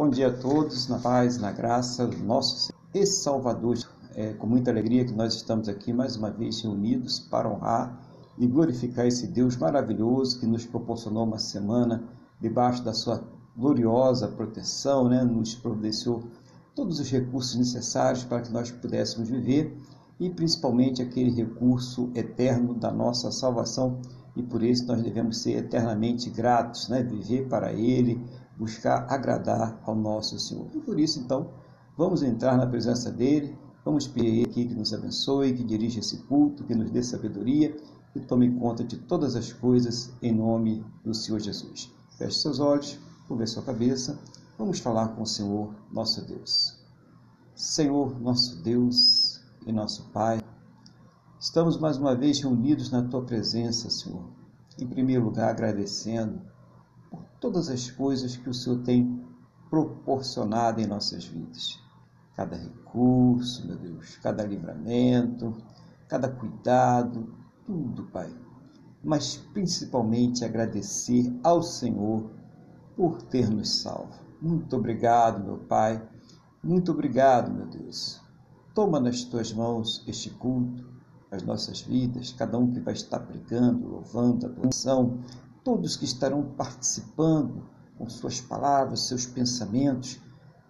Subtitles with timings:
[0.00, 3.76] Bom dia a todos, na paz, na graça nosso e Salvador.
[4.14, 8.00] É com muita alegria que nós estamos aqui mais uma vez reunidos para honrar
[8.38, 12.02] e glorificar esse Deus maravilhoso que nos proporcionou uma semana
[12.40, 13.22] debaixo da sua
[13.54, 15.22] gloriosa proteção, né?
[15.22, 16.22] nos providenciou
[16.74, 19.76] todos os recursos necessários para que nós pudéssemos viver
[20.18, 24.00] e principalmente aquele recurso eterno da nossa salvação
[24.34, 27.02] e por isso nós devemos ser eternamente gratos, né?
[27.02, 28.18] viver para Ele,
[28.60, 30.68] buscar agradar ao nosso Senhor.
[30.74, 31.50] E por isso, então,
[31.96, 36.64] vamos entrar na presença dEle, vamos pedir aqui que nos abençoe, que dirija esse culto,
[36.64, 37.74] que nos dê sabedoria
[38.14, 41.90] e tome conta de todas as coisas em nome do Senhor Jesus.
[42.18, 44.18] Feche seus olhos, curva sua cabeça,
[44.58, 46.78] vamos falar com o Senhor, nosso Deus.
[47.54, 50.38] Senhor, nosso Deus e nosso Pai,
[51.40, 54.28] estamos mais uma vez reunidos na Tua presença, Senhor.
[54.78, 56.49] Em primeiro lugar, agradecendo
[57.40, 59.24] todas as coisas que o Senhor tem
[59.70, 61.80] proporcionado em nossas vidas.
[62.36, 65.56] Cada recurso, meu Deus, cada livramento,
[66.06, 67.34] cada cuidado,
[67.64, 68.30] tudo, Pai.
[69.02, 72.30] Mas principalmente agradecer ao Senhor
[72.96, 74.20] por ter nos salvo.
[74.40, 76.06] Muito obrigado, meu Pai.
[76.62, 78.20] Muito obrigado, meu Deus.
[78.74, 80.84] Toma nas tuas mãos este culto,
[81.30, 85.18] as nossas vidas, cada um que vai estar pregando, louvando, adoração,
[85.64, 90.18] todos que estarão participando com suas palavras, seus pensamentos.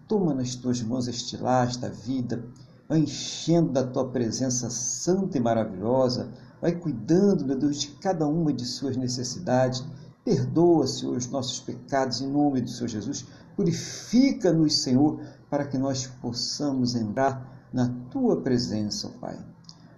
[0.08, 2.44] Toma nas tuas mãos este lar, esta vida,
[2.88, 8.52] vai enchendo da tua presença santa e maravilhosa, vai cuidando, meu Deus, de cada uma
[8.52, 9.84] de suas necessidades.
[10.24, 13.24] Perdoa, Senhor, os nossos pecados em nome do Senhor Jesus.
[13.54, 19.38] Purifica-nos, Senhor, para que nós possamos entrar na tua presença, Pai.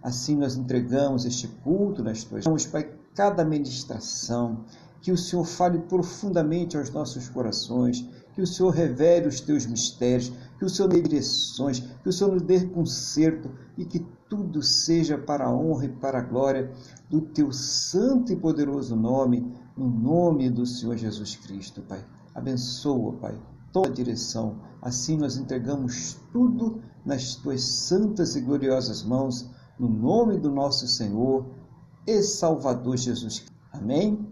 [0.02, 4.64] Assim nós entregamos este culto nas tuas mãos, Pai, cada ministração,
[5.00, 10.32] que o Senhor fale profundamente aos nossos corações, que o Senhor revele os teus mistérios,
[10.58, 15.18] que o Senhor dê direções, que o Senhor nos dê conserto e que tudo seja
[15.18, 16.72] para a honra e para a glória
[17.10, 22.02] do teu santo e poderoso nome, no nome do Senhor Jesus Cristo, Pai.
[22.34, 23.38] Abençoa, Pai,
[23.72, 24.56] toda a direção.
[24.80, 31.44] Assim nós entregamos tudo nas tuas santas e gloriosas mãos, no nome do nosso Senhor
[32.06, 33.52] e Salvador Jesus Cristo.
[33.72, 34.26] Amém?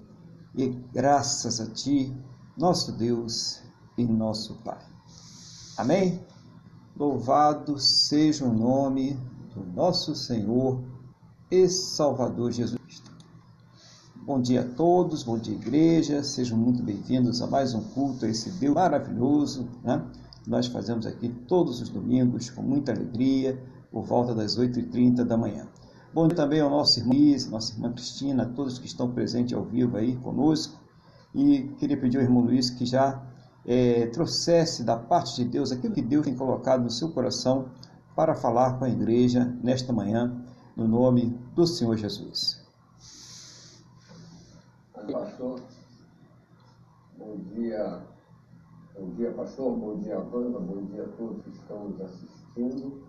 [0.56, 2.12] E graças a Ti,
[2.56, 3.62] nosso Deus
[3.96, 4.84] e nosso Pai.
[5.76, 6.20] Amém?
[6.96, 9.18] Louvado seja o nome
[9.54, 10.82] do nosso Senhor
[11.50, 13.10] e Salvador Jesus Cristo.
[14.16, 18.28] Bom dia a todos, bom dia igreja, sejam muito bem-vindos a mais um culto a
[18.28, 20.04] esse Deus maravilhoso, né?
[20.46, 25.66] Nós fazemos aqui todos os domingos com muita alegria, por volta das 8h30 da manhã.
[26.12, 29.64] Bom dia também ao nosso irmão Luiz, nossa irmã Cristina, todos que estão presentes ao
[29.64, 30.76] vivo aí conosco.
[31.32, 33.22] E queria pedir ao irmão Luiz que já
[33.64, 37.68] é, trouxesse da parte de Deus aquilo que Deus tem colocado no seu coração
[38.16, 40.44] para falar com a igreja nesta manhã,
[40.76, 42.60] no nome do Senhor Jesus.
[47.16, 48.02] Bom dia,
[48.98, 53.00] bom dia, pastor, bom dia, Wanda, bom dia a todos que estão nos assistindo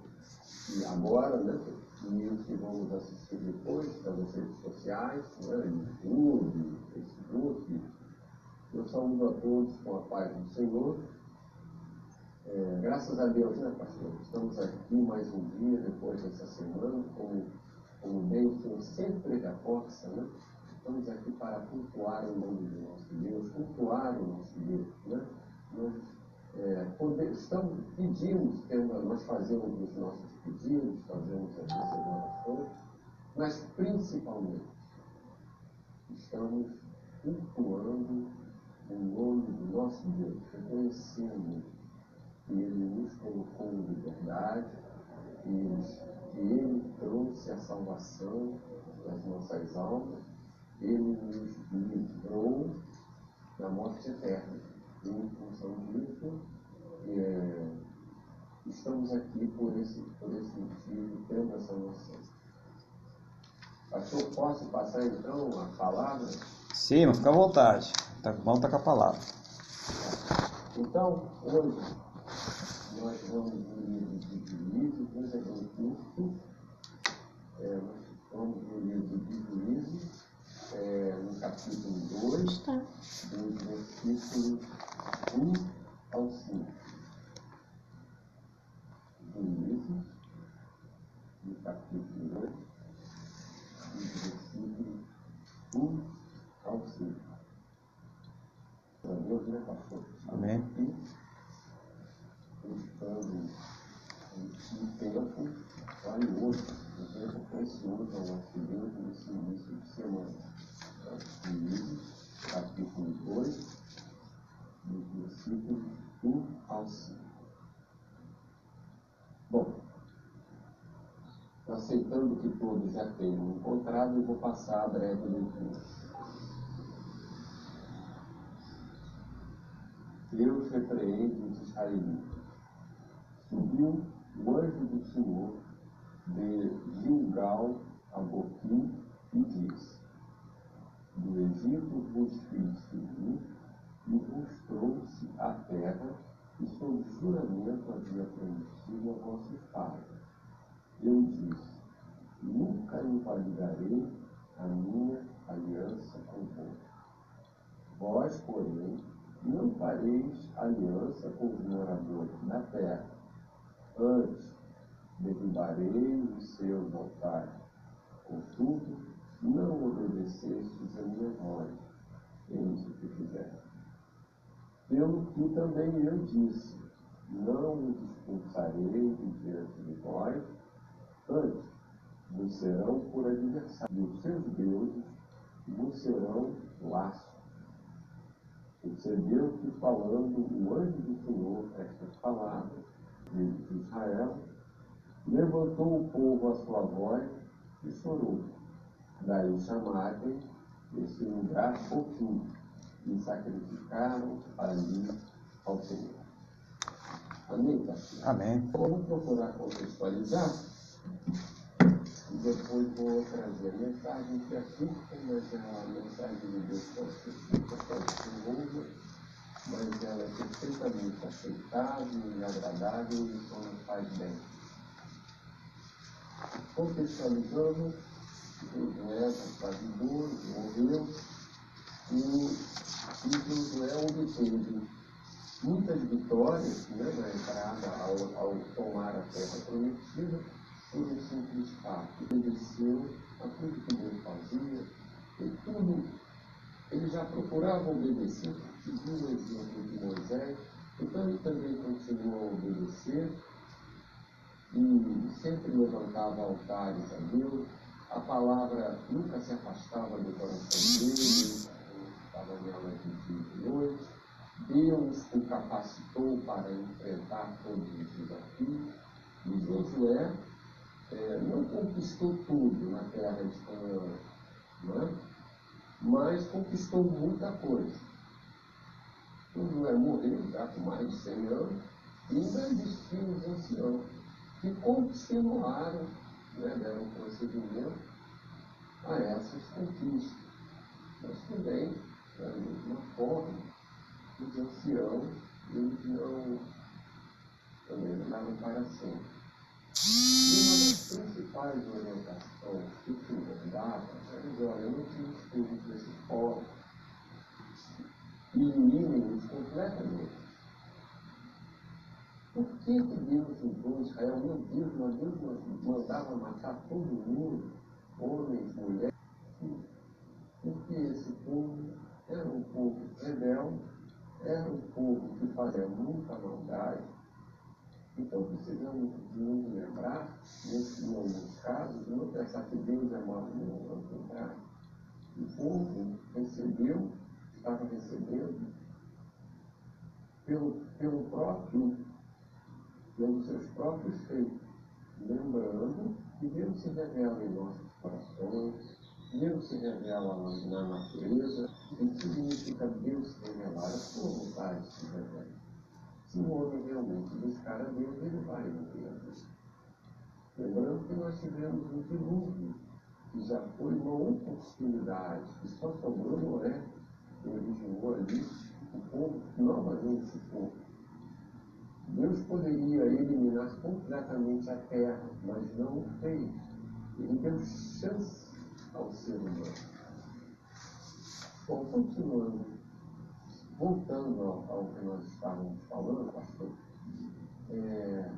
[0.77, 1.59] e agora, né?
[2.03, 7.81] E que vamos assistir depois pelas redes sociais, né, YouTube, Facebook.
[8.73, 10.99] Eu saúdo a todos com a paz do Senhor.
[12.47, 14.11] É, graças a Deus, né, pastor?
[14.21, 17.45] Estamos aqui mais um dia depois dessa semana, como,
[18.01, 20.27] como bem o Senhor sempre reforça, né?
[20.77, 25.23] Estamos aqui para cultuar o nome do nosso Deus, cultuar o nosso Deus, né?
[25.73, 25.93] Nós
[26.57, 28.67] é, poder, estamos, pedimos,
[29.05, 32.67] nós fazemos os nossos pedidos, fazemos as nossas orações,
[33.35, 34.65] mas principalmente
[36.09, 36.67] estamos
[37.23, 38.27] cultuando
[38.89, 41.63] o nome do nosso Deus, reconhecendo
[42.45, 44.67] que Ele nos colocou em liberdade,
[45.43, 48.59] que Ele trouxe a salvação
[49.05, 50.19] das nossas almas,
[50.81, 52.75] Ele nos livrou
[53.57, 54.70] da morte eterna.
[55.03, 56.39] E em função disso,
[57.07, 57.71] é,
[58.67, 62.15] estamos aqui por esse, por esse motivo, tendo essa noção.
[63.89, 66.27] Pastor, posso passar então a palavra?
[66.73, 67.91] Sim, mas fica à vontade.
[68.21, 69.19] Tá, vamos estar com a palavra.
[70.77, 71.77] Então, hoje,
[73.01, 76.39] nós vamos no livro de Juízo, hoje é bem curto.
[77.59, 80.07] É, nós vamos no livro de Juízo,
[80.73, 82.63] é, no capítulo 2,
[83.29, 83.61] dos
[84.03, 84.59] versículos
[85.33, 85.53] 1
[86.13, 86.81] ao 5
[89.33, 90.03] juízo,
[91.43, 92.51] no capítulo 8,
[93.93, 95.07] do versículo
[95.75, 95.79] 1
[96.65, 97.21] ao 5.
[99.03, 100.03] A Deus, né, pastor?
[100.27, 100.63] Amém.
[102.63, 103.49] buscando
[104.37, 105.49] um tempo
[106.03, 106.65] valioso,
[106.99, 110.51] um tempo precioso ao nosso Deus nesse início de semana.
[112.51, 113.70] Capítulo 2,
[115.49, 115.81] do
[116.23, 117.19] 1 ao 5.
[119.49, 119.73] Bom,
[121.67, 125.81] aceitando que todos já tenham encontrado, eu vou passar a breve leitura.
[130.31, 132.41] Deus repreende os israelitas.
[133.49, 134.05] Subiu
[134.45, 135.53] o anjo do Senhor
[136.27, 137.81] de Gilgal
[138.13, 138.93] a Boquim
[139.33, 139.99] e disse:
[141.17, 143.39] Do Egito vos fiz subir
[144.11, 146.13] e vos trouxe a terra
[146.57, 150.03] que sob juramento havia prometido a vossos pais.
[151.01, 151.79] Eu disse:
[152.43, 154.05] Nunca invalidarei
[154.59, 156.91] a minha aliança convosco.
[157.97, 158.99] Vós, porém,
[159.43, 163.05] não fareis aliança com os moradores da terra.
[163.97, 164.53] Antes,
[165.19, 167.61] derribarei os seus altares.
[168.25, 168.97] Contudo,
[169.41, 171.71] não obedecestes a minha voz.
[172.49, 173.70] Eis o que fizeram.
[174.91, 176.77] Pelo que também eu disse,
[177.29, 180.43] não os expulsarei de diante de vós,
[181.29, 181.63] antes
[182.31, 185.05] vos serão por adversário, e os seus deuses
[185.65, 187.31] vos serão laços
[188.81, 192.83] Percebeu que falando o anjo do Senhor estas palavras,
[193.31, 194.39] de Israel,
[195.25, 197.29] levantou o povo a sua voz
[197.85, 198.43] e chorou.
[199.21, 200.37] Daí chamaram
[200.97, 202.41] esse lugar Boquim
[203.05, 205.07] e sacrificaram ali
[205.65, 206.21] ao Senhor.
[207.49, 208.27] Amém, pastor?
[208.27, 208.69] Amém.
[208.71, 210.49] Vamos procurar contextualizar
[212.31, 216.83] e depois vou trazer a mensagem que é curta, mas é a mensagem de Deus
[216.95, 218.87] pode ser longa,
[219.67, 224.35] mas ela é perfeitamente aceitável e agradável e só nos faz bem.
[226.73, 227.93] Contextualizando,
[228.73, 231.07] Josué já quase idoso, morreu,
[232.11, 232.57] e,
[233.27, 234.81] e Josué obteve
[235.63, 240.39] muitas vitórias né, na entrada ao, ao tomar a terra prometida,
[240.91, 242.07] por um simples fato.
[242.29, 243.09] Obedeceu
[243.39, 244.83] a tudo que Deus fazia,
[245.39, 246.03] e tudo
[246.91, 248.53] ele já procurava obedecer,
[248.83, 250.57] seguiu o exemplo de Moisés,
[250.99, 253.31] então ele também continuou a obedecer
[254.73, 257.65] e sempre levantava altares a Deus.
[258.09, 261.70] A palavra nunca se afastava do coração dele,
[262.45, 264.07] nela de dia e de noite.
[264.67, 268.93] Deus o capacitou para enfrentar todos os desafios.
[269.45, 270.31] E Josué
[271.11, 275.13] é, não conquistou tudo na terra de Canaã, é?
[276.01, 277.95] mas conquistou muita coisa.
[279.55, 281.83] Josué morreu já com mais de 100 anos,
[282.29, 284.05] e ainda existiam os anciãos
[284.61, 286.05] que continuaram,
[286.57, 288.11] né, deram procedimento
[289.05, 290.37] a essas conquistas.
[291.21, 291.93] Mas também,
[292.41, 293.53] da mesma forma,
[294.39, 295.27] os anciãos,
[295.73, 296.59] eles não,
[297.87, 299.31] também não davam para sempre.
[300.03, 305.87] E uma das principais orientações que o Senhor dava era olha, eu não tinha estudo
[305.87, 306.63] desses povos
[308.55, 310.41] e eliminem-os completamente.
[312.53, 314.37] Por que, que Deus usou Israel?
[314.37, 317.71] Meu Deus, mas Deus mandava matar todo mundo,
[318.19, 319.15] homens, mulheres.
[320.61, 321.77] Porque esse povo
[322.31, 323.81] era um povo rebelde,
[324.43, 327.03] era um povo que fazia muita maldade,
[328.17, 333.91] então precisamos de nos lembrar, nesse, alguns casos, não pensar que Deus é mau, não,
[333.91, 334.57] ao contrário.
[335.37, 337.11] O povo recebeu,
[337.55, 338.73] estava recebendo,
[340.45, 342.05] pelo, pelo próprio,
[343.15, 344.67] pelos seus próprios feitos,
[345.19, 349.00] lembrando que Deus se revela em nossos corações,
[349.33, 350.35] Deus se revela
[350.65, 353.85] na natureza, o que significa Deus se revelar?
[353.85, 355.47] A sua vontade se revela.
[356.27, 359.45] Se o homem realmente buscar a Deus, ele vai viver a Deus.
[360.57, 362.75] Lembrando que nós tivemos um dilúvio,
[363.31, 366.83] que já foi uma oportunidade, que só sobrou Noé,
[367.41, 368.45] que originou ali
[368.93, 370.73] o povo novamente se povo.
[372.09, 376.51] Deus poderia eliminar completamente a terra, mas não o fez.
[377.17, 378.40] Ele deu chance
[378.93, 379.73] ao ser humano.
[381.67, 382.81] Bom, continuando
[383.81, 386.71] voltando ao, que nós estávamos falando, pastor,
[387.71, 388.31] é,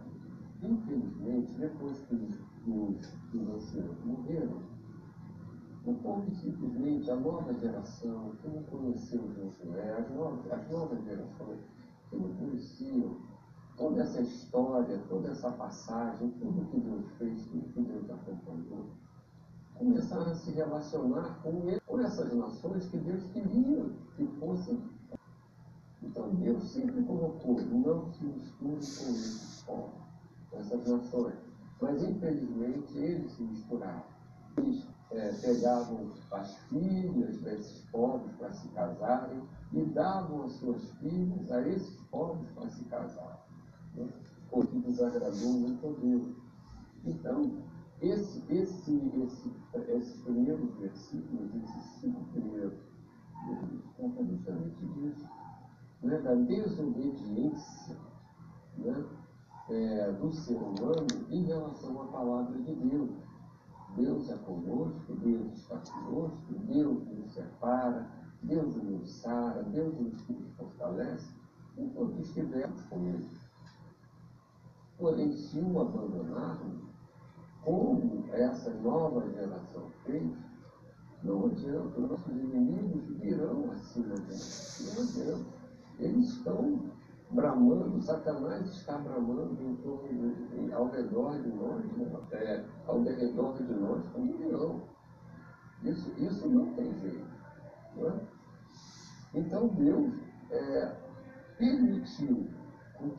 [0.61, 4.63] infelizmente, depois que os, os, os anciãos morreram,
[5.85, 11.59] o povo simplesmente, a nova geração que não conheceu Josué, as novas, as novas gerações
[12.09, 13.17] que não conheciam
[13.75, 18.85] toda essa história, toda essa passagem, tudo que Deus fez, tudo que Deus acompanhou,
[19.77, 24.81] começaram a se relacionar com, essas nações que Deus queria que fossem.
[26.01, 30.01] Então Deus sempre colocou, não se misture com esses povos,
[30.49, 31.35] com essas nações.
[31.81, 34.03] Mas infelizmente eles se misturaram.
[34.57, 41.51] Eles é, pegavam as filhas desses povos para se casarem e davam as suas filhas
[41.51, 43.39] a esses povos para se casarem.
[43.95, 44.07] Né?
[44.51, 46.35] O que desagradou muito a Deus.
[47.05, 47.63] Então,
[48.03, 49.51] esse, esse, esse,
[49.87, 52.77] esses primeiros versículos, esses cinco primeiros,
[53.97, 55.25] conta justamente disso,
[56.01, 56.19] né?
[56.19, 57.97] da desobediência
[58.77, 59.05] né?
[59.69, 63.11] É, do ser humano em relação à palavra de Deus.
[63.95, 68.09] Deus é conosco, Deus está conosco, Deus nos separa,
[68.41, 70.21] Deus nos sara, Deus nos
[70.57, 71.33] fortalece,
[71.77, 73.29] enquanto estivermos com Ele.
[74.97, 76.92] Porém, se o abandonarmos,
[77.63, 80.31] como essa nova geração fez,
[81.23, 84.93] não adianta, nossos inimigos virão acima de nós.
[84.95, 85.63] Não adianta.
[85.99, 86.91] Eles estão
[87.31, 92.11] bramando, Satanás está bramando em torno de, ao redor de nós, né?
[92.33, 94.81] é, ao redor de nós, como leão.
[95.83, 97.27] Isso, isso não tem jeito.
[97.95, 98.19] Não é?
[99.35, 100.13] Então Deus
[100.51, 100.95] é,
[101.57, 102.47] permitiu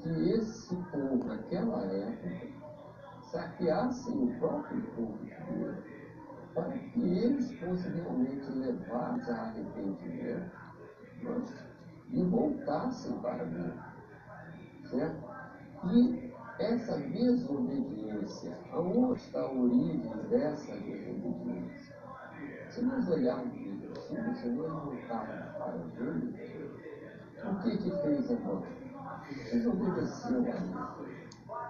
[0.02, 2.53] que esse povo, naquela época,
[3.34, 5.76] saqueassem o próprio povo de Deus,
[6.54, 10.52] para que eles fossem realmente levados a arrependimento
[12.10, 13.74] e voltassem para Deus.
[14.88, 15.34] Certo?
[15.90, 21.94] E essa desobediência, aonde está a origem dessa desobediência?
[22.68, 23.52] Se nós olharmos
[23.96, 26.24] assim, se nós voltarmos para Deus,
[27.44, 28.62] o que que fez a mão?
[29.50, 31.23] Desobedeceu a Deus.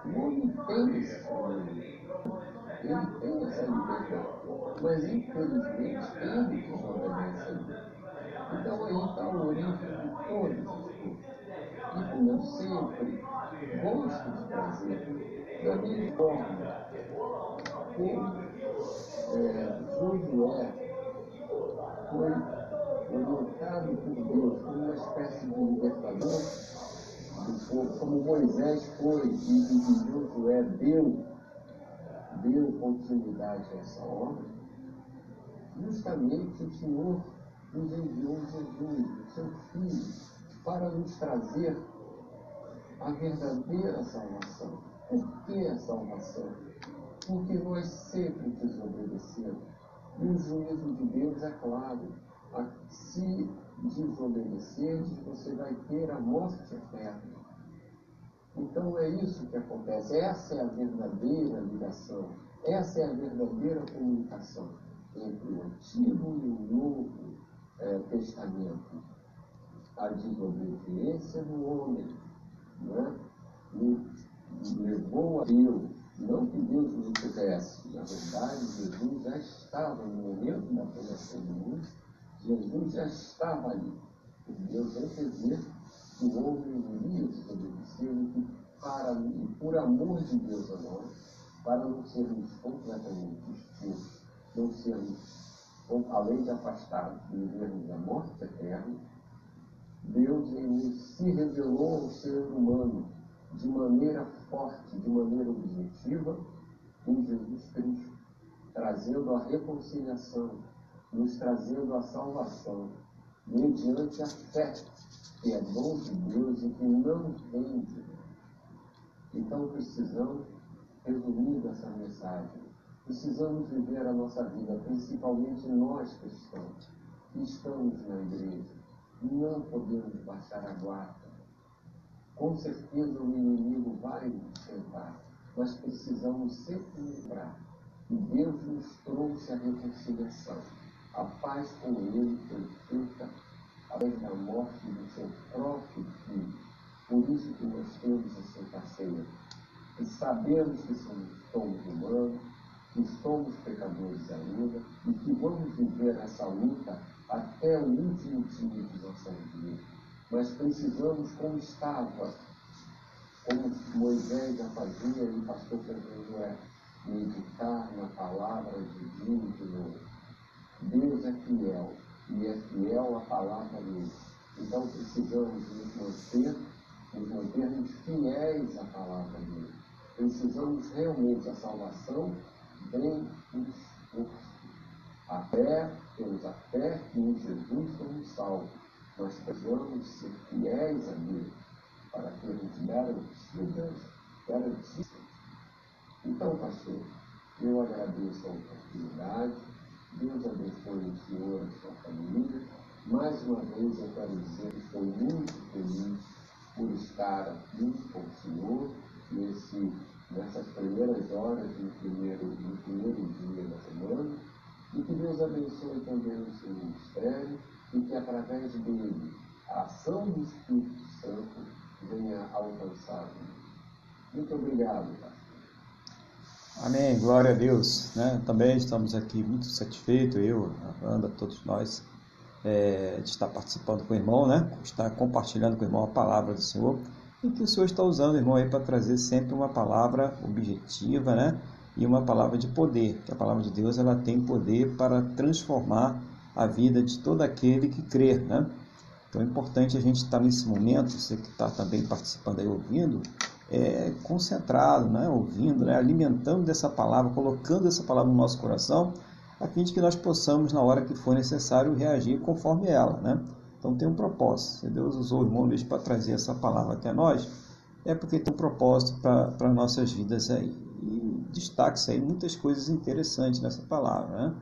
[0.05, 1.25] Poder.
[2.85, 4.27] Ele tem essa liberdade.
[4.83, 7.95] Mas, infelizmente, ele desobedece a Deus.
[8.53, 10.65] Então, aí está a origem de todas as coisas.
[11.95, 13.25] E como sempre
[13.83, 15.01] gosto de trazer,
[15.65, 16.45] da minha forma,
[17.97, 18.21] como
[19.33, 19.49] é,
[19.99, 20.65] Josué
[22.11, 22.33] foi
[23.17, 26.74] orientado por Deus como uma espécie de libertador
[27.47, 31.25] do povo, como Moisés foi e, e Josué deu,
[32.43, 34.45] deu continuidade a essa obra,
[35.81, 37.23] justamente o Senhor
[37.73, 40.15] nos enviou Jesus, o seu Filho,
[40.65, 41.77] para nos trazer
[43.01, 44.79] a verdadeira salvação.
[45.09, 46.49] Por que a salvação?
[47.27, 49.63] Porque nós sempre desobedecemos.
[50.19, 52.15] E o juízo de Deus é claro.
[52.89, 53.51] Se
[53.83, 57.23] desobedeceres, você vai ter a morte eterna.
[58.57, 60.17] Então é isso que acontece.
[60.17, 62.37] Essa é a verdadeira ligação.
[62.65, 64.69] Essa é a verdadeira comunicação
[65.15, 67.35] entre o Antigo e o Novo
[67.81, 69.03] é, Testamento
[69.97, 72.17] a desobediência do homem,
[72.81, 73.17] né?
[74.79, 75.91] levou a Deus.
[76.19, 81.53] Não que Deus não pudesse, na verdade, Jesus já estava no momento da fundação do
[81.53, 81.89] mundo,
[82.45, 83.93] Jesus já estava ali.
[84.71, 85.59] Deus antevia
[86.19, 88.47] que o homem iria desobedecer e
[88.81, 94.23] para, e por amor de Deus a nós, para não sermos completamente extintos,
[94.55, 95.59] não sermos,
[96.11, 98.95] além de afastados, vivermos a morte eterna,
[100.03, 103.09] Deus ele se revelou ao ser humano
[103.55, 106.39] de maneira forte, de maneira objetiva,
[107.07, 108.13] em Jesus Cristo,
[108.75, 110.59] trazendo a reconciliação,
[111.15, 112.91] nos trazendo a salvação,
[113.47, 114.75] mediante a fé,
[115.43, 118.19] que é dom de Deus e que não vem de Deus.
[119.33, 120.47] Então precisamos,
[121.05, 122.63] resumir essa mensagem,
[123.05, 126.89] precisamos viver a nossa vida, principalmente nós cristãos,
[127.33, 128.65] que estamos na igreja,
[129.23, 131.25] não podemos baixar a guarda.
[132.37, 135.21] Com certeza o inimigo vai nos tentar,
[135.57, 137.57] mas precisamos sempre lembrar
[138.09, 140.57] que Deus nos trouxe a reconciliação.
[141.17, 143.29] A paz com Ele foi feita
[143.89, 146.53] através da morte do seu próprio Filho.
[147.09, 149.25] Por isso que nós temos a Santa Ceia.
[150.01, 152.41] E sabemos que somos, somos humanos,
[152.93, 159.03] que somos pecadores ainda e que vamos viver essa luta até o último dia de
[159.03, 159.83] nossa vida.
[160.31, 162.35] Mas precisamos, como estava,
[163.45, 166.57] como Moisés já fazia e pastor Josué,
[167.07, 170.14] meditar na palavra de Deus de novo.
[170.85, 171.93] Deus é fiel
[172.31, 174.13] e é fiel à palavra dele.
[174.59, 176.57] Então precisamos nos manter
[177.15, 179.73] nos mantermos fiéis à palavra dele.
[180.17, 182.35] Precisamos realmente, a salvação
[182.91, 184.55] vem um esforço.
[185.29, 188.71] A fé, temos a fé que em Jesus somos salvos.
[189.19, 191.53] Nós precisamos ser fiéis a Deus
[192.13, 193.93] para termos garantidas,
[194.49, 195.07] garantidas.
[196.25, 197.01] Então, pastor,
[197.61, 199.55] eu agradeço a oportunidade.
[200.17, 202.63] Deus abençoe o senhor e a sua família.
[203.07, 206.21] Mais uma vez eu quero dizer que estou muito feliz
[206.77, 208.91] por estar aqui com o senhor
[209.33, 209.93] nesse,
[210.31, 214.37] nessas primeiras horas do primeiro, do primeiro dia da semana.
[214.95, 217.59] E que Deus abençoe também o seu ministério
[217.93, 219.33] e que através dele
[219.69, 221.67] a ação do Espírito Santo
[222.09, 223.29] venha alcançar.
[224.33, 225.44] Muito obrigado, pastor.
[226.83, 228.11] Amém, glória a Deus.
[228.17, 228.41] Né?
[228.45, 232.03] Também estamos aqui muito satisfeitos, eu, a Wanda, todos nós,
[232.65, 234.69] é, de estar participando com o irmão, né?
[234.83, 236.99] estar compartilhando com o irmão a palavra do Senhor
[237.45, 241.57] e que o Senhor está usando, irmão, aí para trazer sempre uma palavra objetiva né?
[241.97, 246.21] e uma palavra de poder, que a palavra de Deus ela tem poder para transformar
[246.57, 248.35] a vida de todo aquele que crê.
[248.35, 248.67] Né?
[249.31, 253.23] Então é importante a gente estar nesse momento, você que está também participando aí ouvindo,
[253.71, 259.15] é, concentrado, né, ouvindo, né, alimentando dessa palavra, colocando essa palavra no nosso coração,
[259.61, 263.19] a fim de que nós possamos, na hora que for necessário, reagir conforme ela.
[263.21, 263.41] Né?
[263.79, 264.81] Então tem um propósito.
[264.81, 267.49] Se Deus usou o irmão Luiz para trazer essa palavra até nós,
[268.05, 270.77] é porque tem um propósito para nossas vidas aí.
[271.03, 274.37] E destaque-se aí muitas coisas interessantes nessa palavra.
[274.37, 274.55] Né?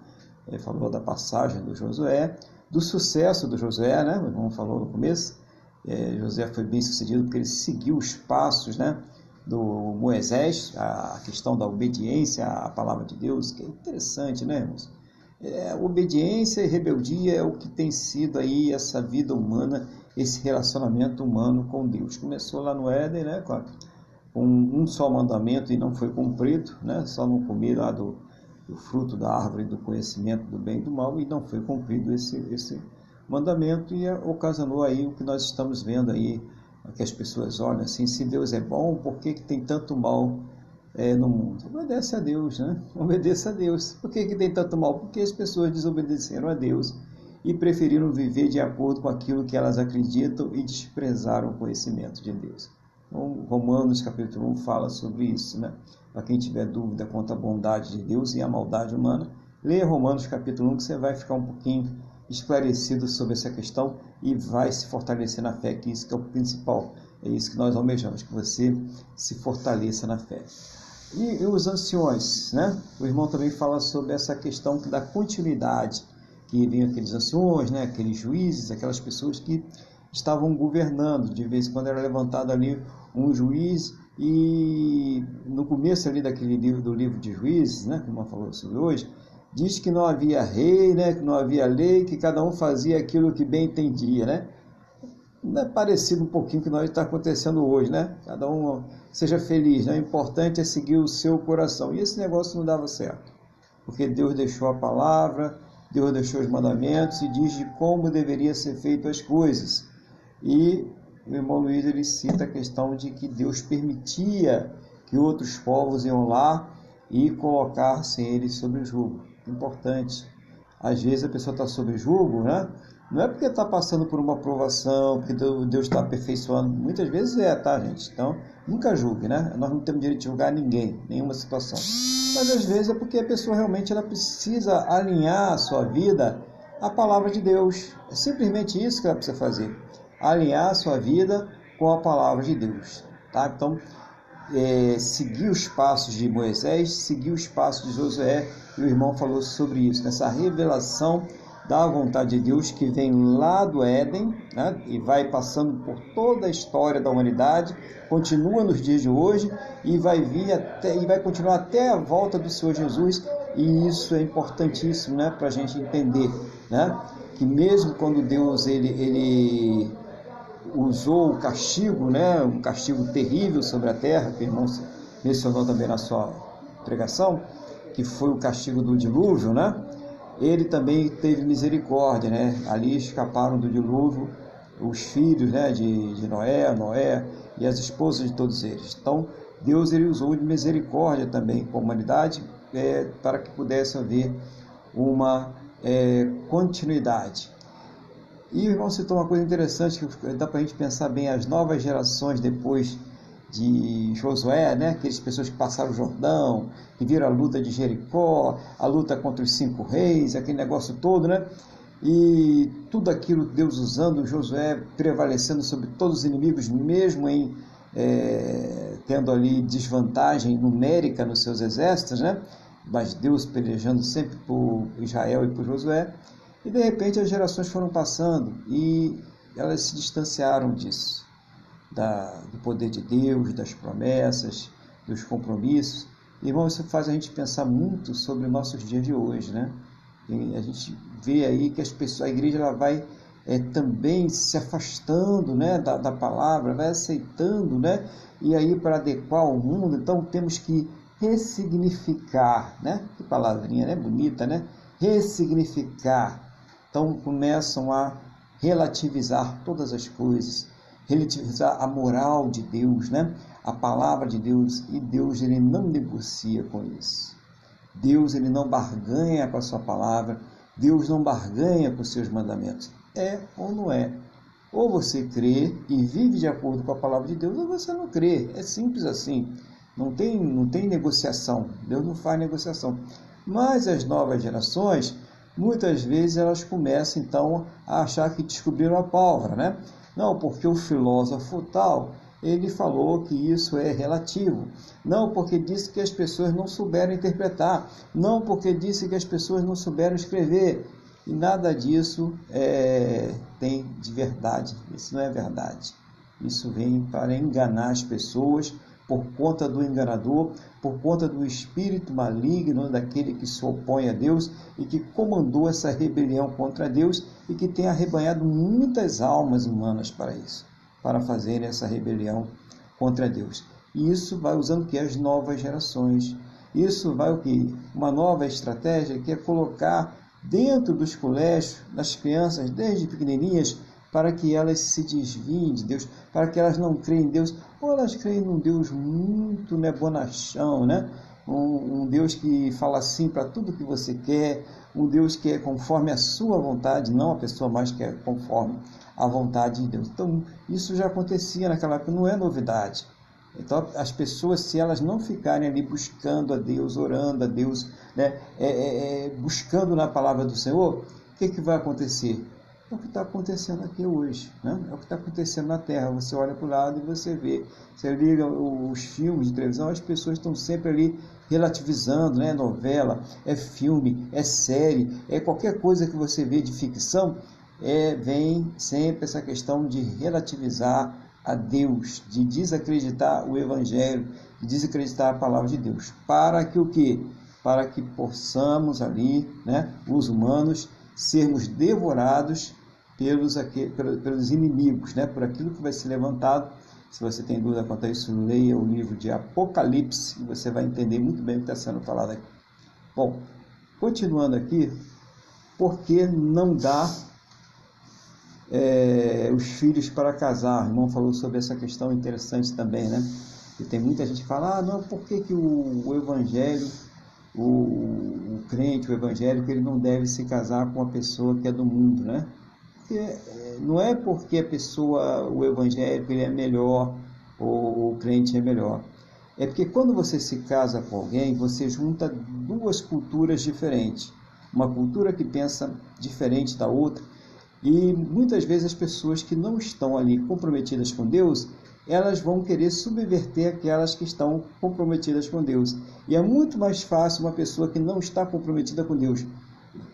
[0.49, 2.37] Ele falou da passagem do Josué,
[2.71, 4.19] do sucesso do Josué, né?
[4.19, 5.41] o irmão falou no começo,
[5.87, 9.03] é, José foi bem sucedido porque ele seguiu os passos né,
[9.47, 14.91] do Moisés, a questão da obediência à palavra de Deus, que é interessante, né, irmãos?
[15.41, 21.25] É, obediência e rebeldia é o que tem sido aí essa vida humana, esse relacionamento
[21.25, 22.17] humano com Deus.
[22.17, 23.65] Começou lá no Éden, né, com
[24.37, 28.19] um, um só mandamento e não foi cumprido, né, só não comer lá do,
[28.69, 32.15] do fruto da árvore do conhecimento do bem e do mal e não foi cumprido
[32.15, 33.02] esse, esse mandamento
[33.95, 36.41] e ocasionou aí o que nós estamos vendo aí,
[36.95, 40.39] que as pessoas olham assim, se Deus é bom, por que, que tem tanto mal
[40.95, 41.65] é, no mundo?
[41.67, 42.83] Obedece a Deus, né?
[42.95, 43.95] Obedeça a Deus.
[43.95, 44.99] Por que, que tem tanto mal?
[44.99, 46.95] Porque as pessoas desobedeceram a Deus
[47.43, 52.33] e preferiram viver de acordo com aquilo que elas acreditam e desprezaram o conhecimento de
[52.33, 52.71] Deus.
[53.09, 55.73] Então, Romanos capítulo 1 fala sobre isso, né?
[56.13, 59.31] Para quem tiver dúvida quanto à bondade de Deus e à maldade humana,
[59.65, 64.35] leia Romanos capítulo 1 que você vai ficar um pouquinho esclarecido sobre essa questão e
[64.35, 66.95] vai se fortalecer na fé, que isso que é o principal.
[67.23, 68.77] É isso que nós almejamos, que você
[69.17, 70.43] se fortaleça na fé.
[71.15, 72.81] E, e os anciões, né?
[72.99, 76.05] O irmão também fala sobre essa questão da continuidade,
[76.49, 77.83] que vinham aqueles anciões, né?
[77.85, 79.65] aqueles juízes, aquelas pessoas que
[80.13, 81.33] estavam governando.
[81.33, 82.81] De vez em quando era levantado ali
[83.15, 88.11] um juiz e no começo ali daquele livro do livro de juízes, né, que o
[88.11, 89.11] irmão falou sobre hoje,
[89.55, 93.33] diz que não havia rei, né, que não havia lei, que cada um fazia aquilo
[93.33, 94.49] que bem entendia, né?
[95.43, 98.17] Não é parecido um pouquinho com o que está acontecendo hoje, né?
[98.25, 99.95] Cada um seja feliz, né?
[99.95, 101.93] O importante é seguir o seu coração.
[101.95, 103.33] E esse negócio não dava certo,
[103.85, 105.59] porque Deus deixou a palavra,
[105.91, 109.85] Deus deixou os mandamentos e diz de como deveria ser feito as coisas.
[110.43, 110.87] E
[111.27, 114.73] o irmão Luiz ele cita a questão de que Deus permitia
[115.07, 116.71] que outros povos iam lá
[117.11, 120.27] e colocassem eles sobre julgo importante.
[120.81, 122.69] Às vezes a pessoa está sob julgo, né?
[123.13, 126.71] Não é porque está passando por uma provação, porque Deus está aperfeiçoando.
[126.71, 128.11] Muitas vezes é, tá, gente?
[128.11, 129.53] Então, nunca julgue, né?
[129.57, 131.79] Nós não temos direito de julgar ninguém, nenhuma situação.
[132.35, 136.41] Mas às vezes é porque a pessoa realmente ela precisa alinhar a sua vida
[136.81, 137.95] à palavra de Deus.
[138.11, 139.77] É simplesmente isso que ela precisa fazer.
[140.19, 143.53] Alinhar a sua vida com a palavra de Deus, tá?
[143.55, 143.79] Então,
[144.55, 149.43] é, seguir os passos de Moisés, seguir os passos de Josué, e o irmão falou
[149.43, 151.27] sobre isso, nessa revelação
[151.69, 156.47] da vontade de Deus que vem lá do Éden né, e vai passando por toda
[156.47, 157.75] a história da humanidade,
[158.09, 159.51] continua nos dias de hoje
[159.85, 163.23] e vai vir até e vai continuar até a volta do Senhor Jesus
[163.55, 166.31] e isso é importantíssimo, né, para a gente entender,
[166.69, 166.99] né,
[167.37, 169.91] que mesmo quando Deus ele, ele
[170.75, 174.67] usou o castigo, né, um castigo terrível sobre a terra, que o irmão
[175.25, 176.33] mencionou também na sua
[176.85, 177.41] pregação,
[177.95, 179.75] que foi o castigo do dilúvio, né?
[180.41, 182.61] Ele também teve misericórdia, né?
[182.69, 184.29] Ali escaparam do dilúvio
[184.81, 187.25] os filhos, né, de, de Noé, Noé
[187.59, 188.97] e as esposas de todos eles.
[189.01, 189.29] Então,
[189.61, 192.43] Deus ele usou de misericórdia também com a humanidade
[192.75, 194.33] é, para que pudesse haver
[194.93, 195.51] uma
[195.85, 197.52] é, continuidade.
[198.53, 201.47] E o irmão citou uma coisa interessante que dá para a gente pensar bem as
[201.47, 202.99] novas gerações depois
[203.51, 204.91] de Josué, né?
[204.91, 206.67] aquelas pessoas que passaram o Jordão,
[206.99, 211.29] que viram a luta de Jericó, a luta contra os cinco reis, aquele negócio todo,
[211.29, 211.47] né?
[212.03, 217.55] E tudo aquilo Deus usando, Josué prevalecendo sobre todos os inimigos, mesmo em
[217.95, 222.39] é, tendo ali desvantagem numérica nos seus exércitos, né?
[222.87, 226.13] Mas Deus pelejando sempre por Israel e por Josué.
[226.65, 229.19] E de repente as gerações foram passando e
[229.57, 231.25] elas se distanciaram disso
[231.95, 234.71] da, do poder de Deus, das promessas,
[235.07, 236.07] dos compromissos.
[236.43, 239.71] Irmão, isso faz a gente pensar muito sobre nossos dias de hoje, né?
[240.29, 243.05] E a gente vê aí que as pessoas, a igreja ela vai
[243.47, 248.09] é, também se afastando né, da, da palavra, vai aceitando, né?
[248.41, 250.89] E aí para adequar ao mundo, então temos que
[251.21, 253.05] ressignificar, né?
[253.17, 253.95] Que palavrinha, né?
[253.95, 254.65] Bonita, né?
[255.01, 256.52] Ressignificar.
[256.93, 258.13] Então começam a
[258.61, 260.67] relativizar todas as coisas,
[261.09, 263.35] relativizar a moral de Deus, né?
[263.65, 267.35] a palavra de Deus, e Deus ele não negocia com isso.
[267.95, 270.39] Deus ele não barganha com a sua palavra,
[270.77, 272.91] Deus não barganha com os seus mandamentos.
[273.17, 274.13] É ou não é?
[274.71, 278.09] Ou você crê e vive de acordo com a palavra de Deus, ou você não
[278.09, 278.51] crê.
[278.55, 279.51] É simples assim.
[279.97, 281.71] Não tem, não tem negociação.
[281.89, 282.99] Deus não faz negociação.
[283.47, 285.15] Mas as novas gerações,
[285.57, 289.77] muitas vezes elas começam então a achar que descobriram a pólvora, né?
[290.17, 294.69] Não, porque o filósofo tal, ele falou que isso é relativo.
[295.05, 297.91] Não, porque disse que as pessoas não souberam interpretar.
[298.15, 300.87] Não, porque disse que as pessoas não souberam escrever.
[301.27, 304.77] E nada disso é, tem de verdade.
[304.95, 305.95] Isso não é verdade.
[306.41, 308.75] Isso vem para enganar as pessoas
[309.13, 314.51] por conta do enganador, por conta do espírito maligno daquele que se opõe a Deus
[314.79, 320.35] e que comandou essa rebelião contra Deus e que tem arrebanhado muitas almas humanas para
[320.35, 320.65] isso,
[321.03, 322.47] para fazerem essa rebelião
[322.99, 323.63] contra Deus.
[323.95, 326.35] E isso vai usando que as novas gerações.
[326.75, 327.75] Isso vai o que?
[327.95, 333.77] Uma nova estratégia que é colocar dentro dos colégios, das crianças, desde pequenininhas,
[334.13, 337.93] para que elas se desviem de Deus, para que elas não creem em Deus, ou
[337.93, 341.09] elas creem num Deus muito né, bonachão, né?
[341.49, 345.59] Um, um Deus que fala sim para tudo que você quer, um Deus que é
[345.59, 348.79] conforme a sua vontade, não a pessoa mais que é conforme
[349.17, 350.09] a vontade de Deus.
[350.09, 353.07] Então, isso já acontecia naquela época, não é novidade.
[353.59, 358.39] Então, as pessoas, se elas não ficarem ali buscando a Deus, orando a Deus, né,
[358.59, 362.45] é, é, é buscando na palavra do Senhor, o que, que vai acontecer?
[362.93, 364.79] É o que está acontecendo aqui hoje, né?
[364.91, 366.11] é o que está acontecendo na Terra.
[366.11, 367.65] Você olha para o lado e você vê.
[367.97, 372.53] Você liga os filmes de televisão, as pessoas estão sempre ali relativizando, né?
[372.53, 377.39] novela, é filme, é série, é qualquer coisa que você vê de ficção,
[377.81, 384.29] é, vem sempre essa questão de relativizar a Deus, de desacreditar o Evangelho,
[384.61, 386.13] de desacreditar a palavra de Deus.
[386.27, 387.19] Para que o quê?
[387.65, 392.75] Para que possamos ali, né, os humanos, sermos devorados
[393.97, 395.27] pelos, pelos inimigos, né?
[395.27, 396.73] por aquilo que vai ser levantado.
[397.11, 400.85] Se você tem dúvida quanto a isso, leia o livro de Apocalipse e você vai
[400.85, 402.43] entender muito bem o que está sendo falado aqui.
[403.15, 403.39] Bom,
[404.01, 404.91] continuando aqui,
[405.77, 407.15] por que não dá
[408.71, 410.87] é, os filhos para casar?
[410.87, 413.23] O irmão falou sobre essa questão interessante também, né?
[413.79, 416.89] E tem muita gente que fala, ah, não, por que, que o, o evangelho,
[417.55, 421.73] o, o crente, o evangélico, ele não deve se casar com uma pessoa que é
[421.73, 422.47] do mundo, né?
[423.11, 427.15] É, não é porque a pessoa, o evangélico, ele é melhor
[427.59, 429.03] ou o crente é melhor.
[429.59, 434.33] É porque quando você se casa com alguém, você junta duas culturas diferentes.
[434.73, 437.23] Uma cultura que pensa diferente da outra.
[437.83, 441.69] E muitas vezes as pessoas que não estão ali comprometidas com Deus,
[442.09, 445.97] elas vão querer subverter aquelas que estão comprometidas com Deus.
[446.27, 449.45] E é muito mais fácil uma pessoa que não está comprometida com Deus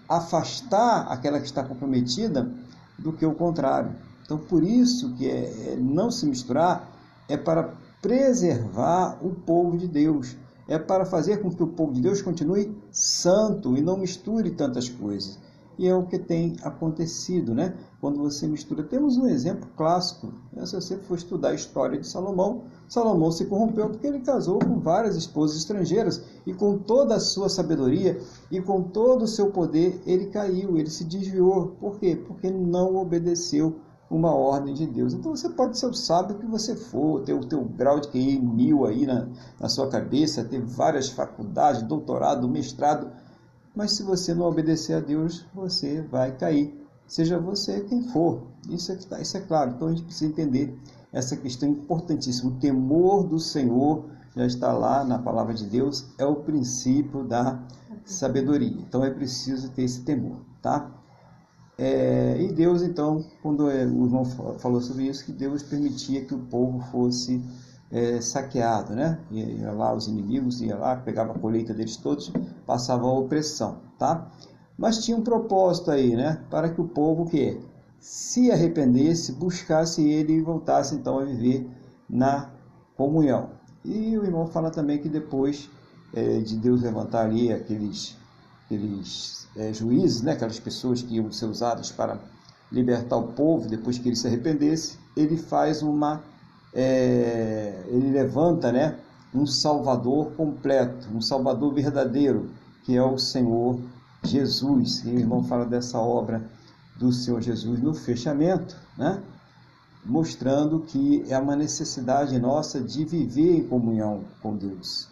[0.09, 2.51] afastar aquela que está comprometida
[2.99, 3.95] do que o contrário.
[4.25, 6.91] Então, por isso que é, é, não se misturar
[7.29, 12.01] é para preservar o povo de Deus, é para fazer com que o povo de
[12.01, 15.39] Deus continue santo e não misture tantas coisas.
[15.79, 17.75] E é o que tem acontecido, né?
[18.01, 18.83] Quando você mistura.
[18.83, 20.33] Temos um exemplo clássico.
[20.53, 20.67] Né?
[20.67, 24.81] Se você for estudar a história de Salomão, Salomão se corrompeu porque ele casou com
[24.81, 28.19] várias esposas estrangeiras e com toda a sua sabedoria
[28.51, 31.77] e com todo o seu poder ele caiu, ele se desviou.
[31.81, 32.17] Por quê?
[32.17, 33.77] Porque não obedeceu
[34.11, 35.13] uma ordem de Deus.
[35.13, 38.41] Então você pode ser o sábio que você for, ter o teu grau de QI
[38.41, 39.29] mil aí na,
[39.61, 43.11] na sua cabeça, ter várias faculdades, doutorado, mestrado,
[43.79, 46.77] mas se você não obedecer a Deus, você vai cair.
[47.07, 48.43] seja você quem for.
[48.69, 49.71] Isso é, tá, isso é claro.
[49.71, 50.77] Então a gente precisa entender
[51.13, 52.51] essa questão importantíssima.
[52.51, 57.63] O temor do Senhor já está lá na palavra de Deus, é o princípio da
[58.05, 58.77] sabedoria.
[58.81, 60.91] Então é preciso ter esse temor, tá?
[61.79, 64.25] É, e Deus, então, quando o irmão
[64.59, 67.41] falou sobre isso, que Deus permitia que o povo fosse
[67.91, 69.19] é, saqueado, né?
[69.31, 72.31] Ia lá os inimigos, ia lá, pegava a colheita deles todos,
[72.67, 74.31] passava a opressão, tá?
[74.77, 76.43] Mas tinha um propósito aí, né?
[76.51, 77.61] Para que o povo que
[77.99, 81.69] se arrependesse, buscasse ele e voltasse então a viver
[82.09, 82.51] na
[82.97, 83.51] comunhão.
[83.85, 85.69] E o irmão fala também que depois
[86.15, 88.17] é, de Deus levantar ali aqueles,
[88.65, 90.33] aqueles é, juízes, né?
[90.33, 92.19] Aquelas pessoas que iam ser usadas para
[92.71, 96.23] libertar o povo depois que ele se arrependesse, ele faz uma
[96.81, 98.97] é, ele levanta né,
[99.35, 102.51] um Salvador completo, um Salvador verdadeiro,
[102.85, 103.81] que é o Senhor
[104.23, 105.03] Jesus.
[105.05, 106.49] E o irmão fala dessa obra
[106.97, 109.21] do Senhor Jesus no fechamento, né?
[110.07, 115.09] mostrando que é uma necessidade nossa de viver em comunhão com Deus.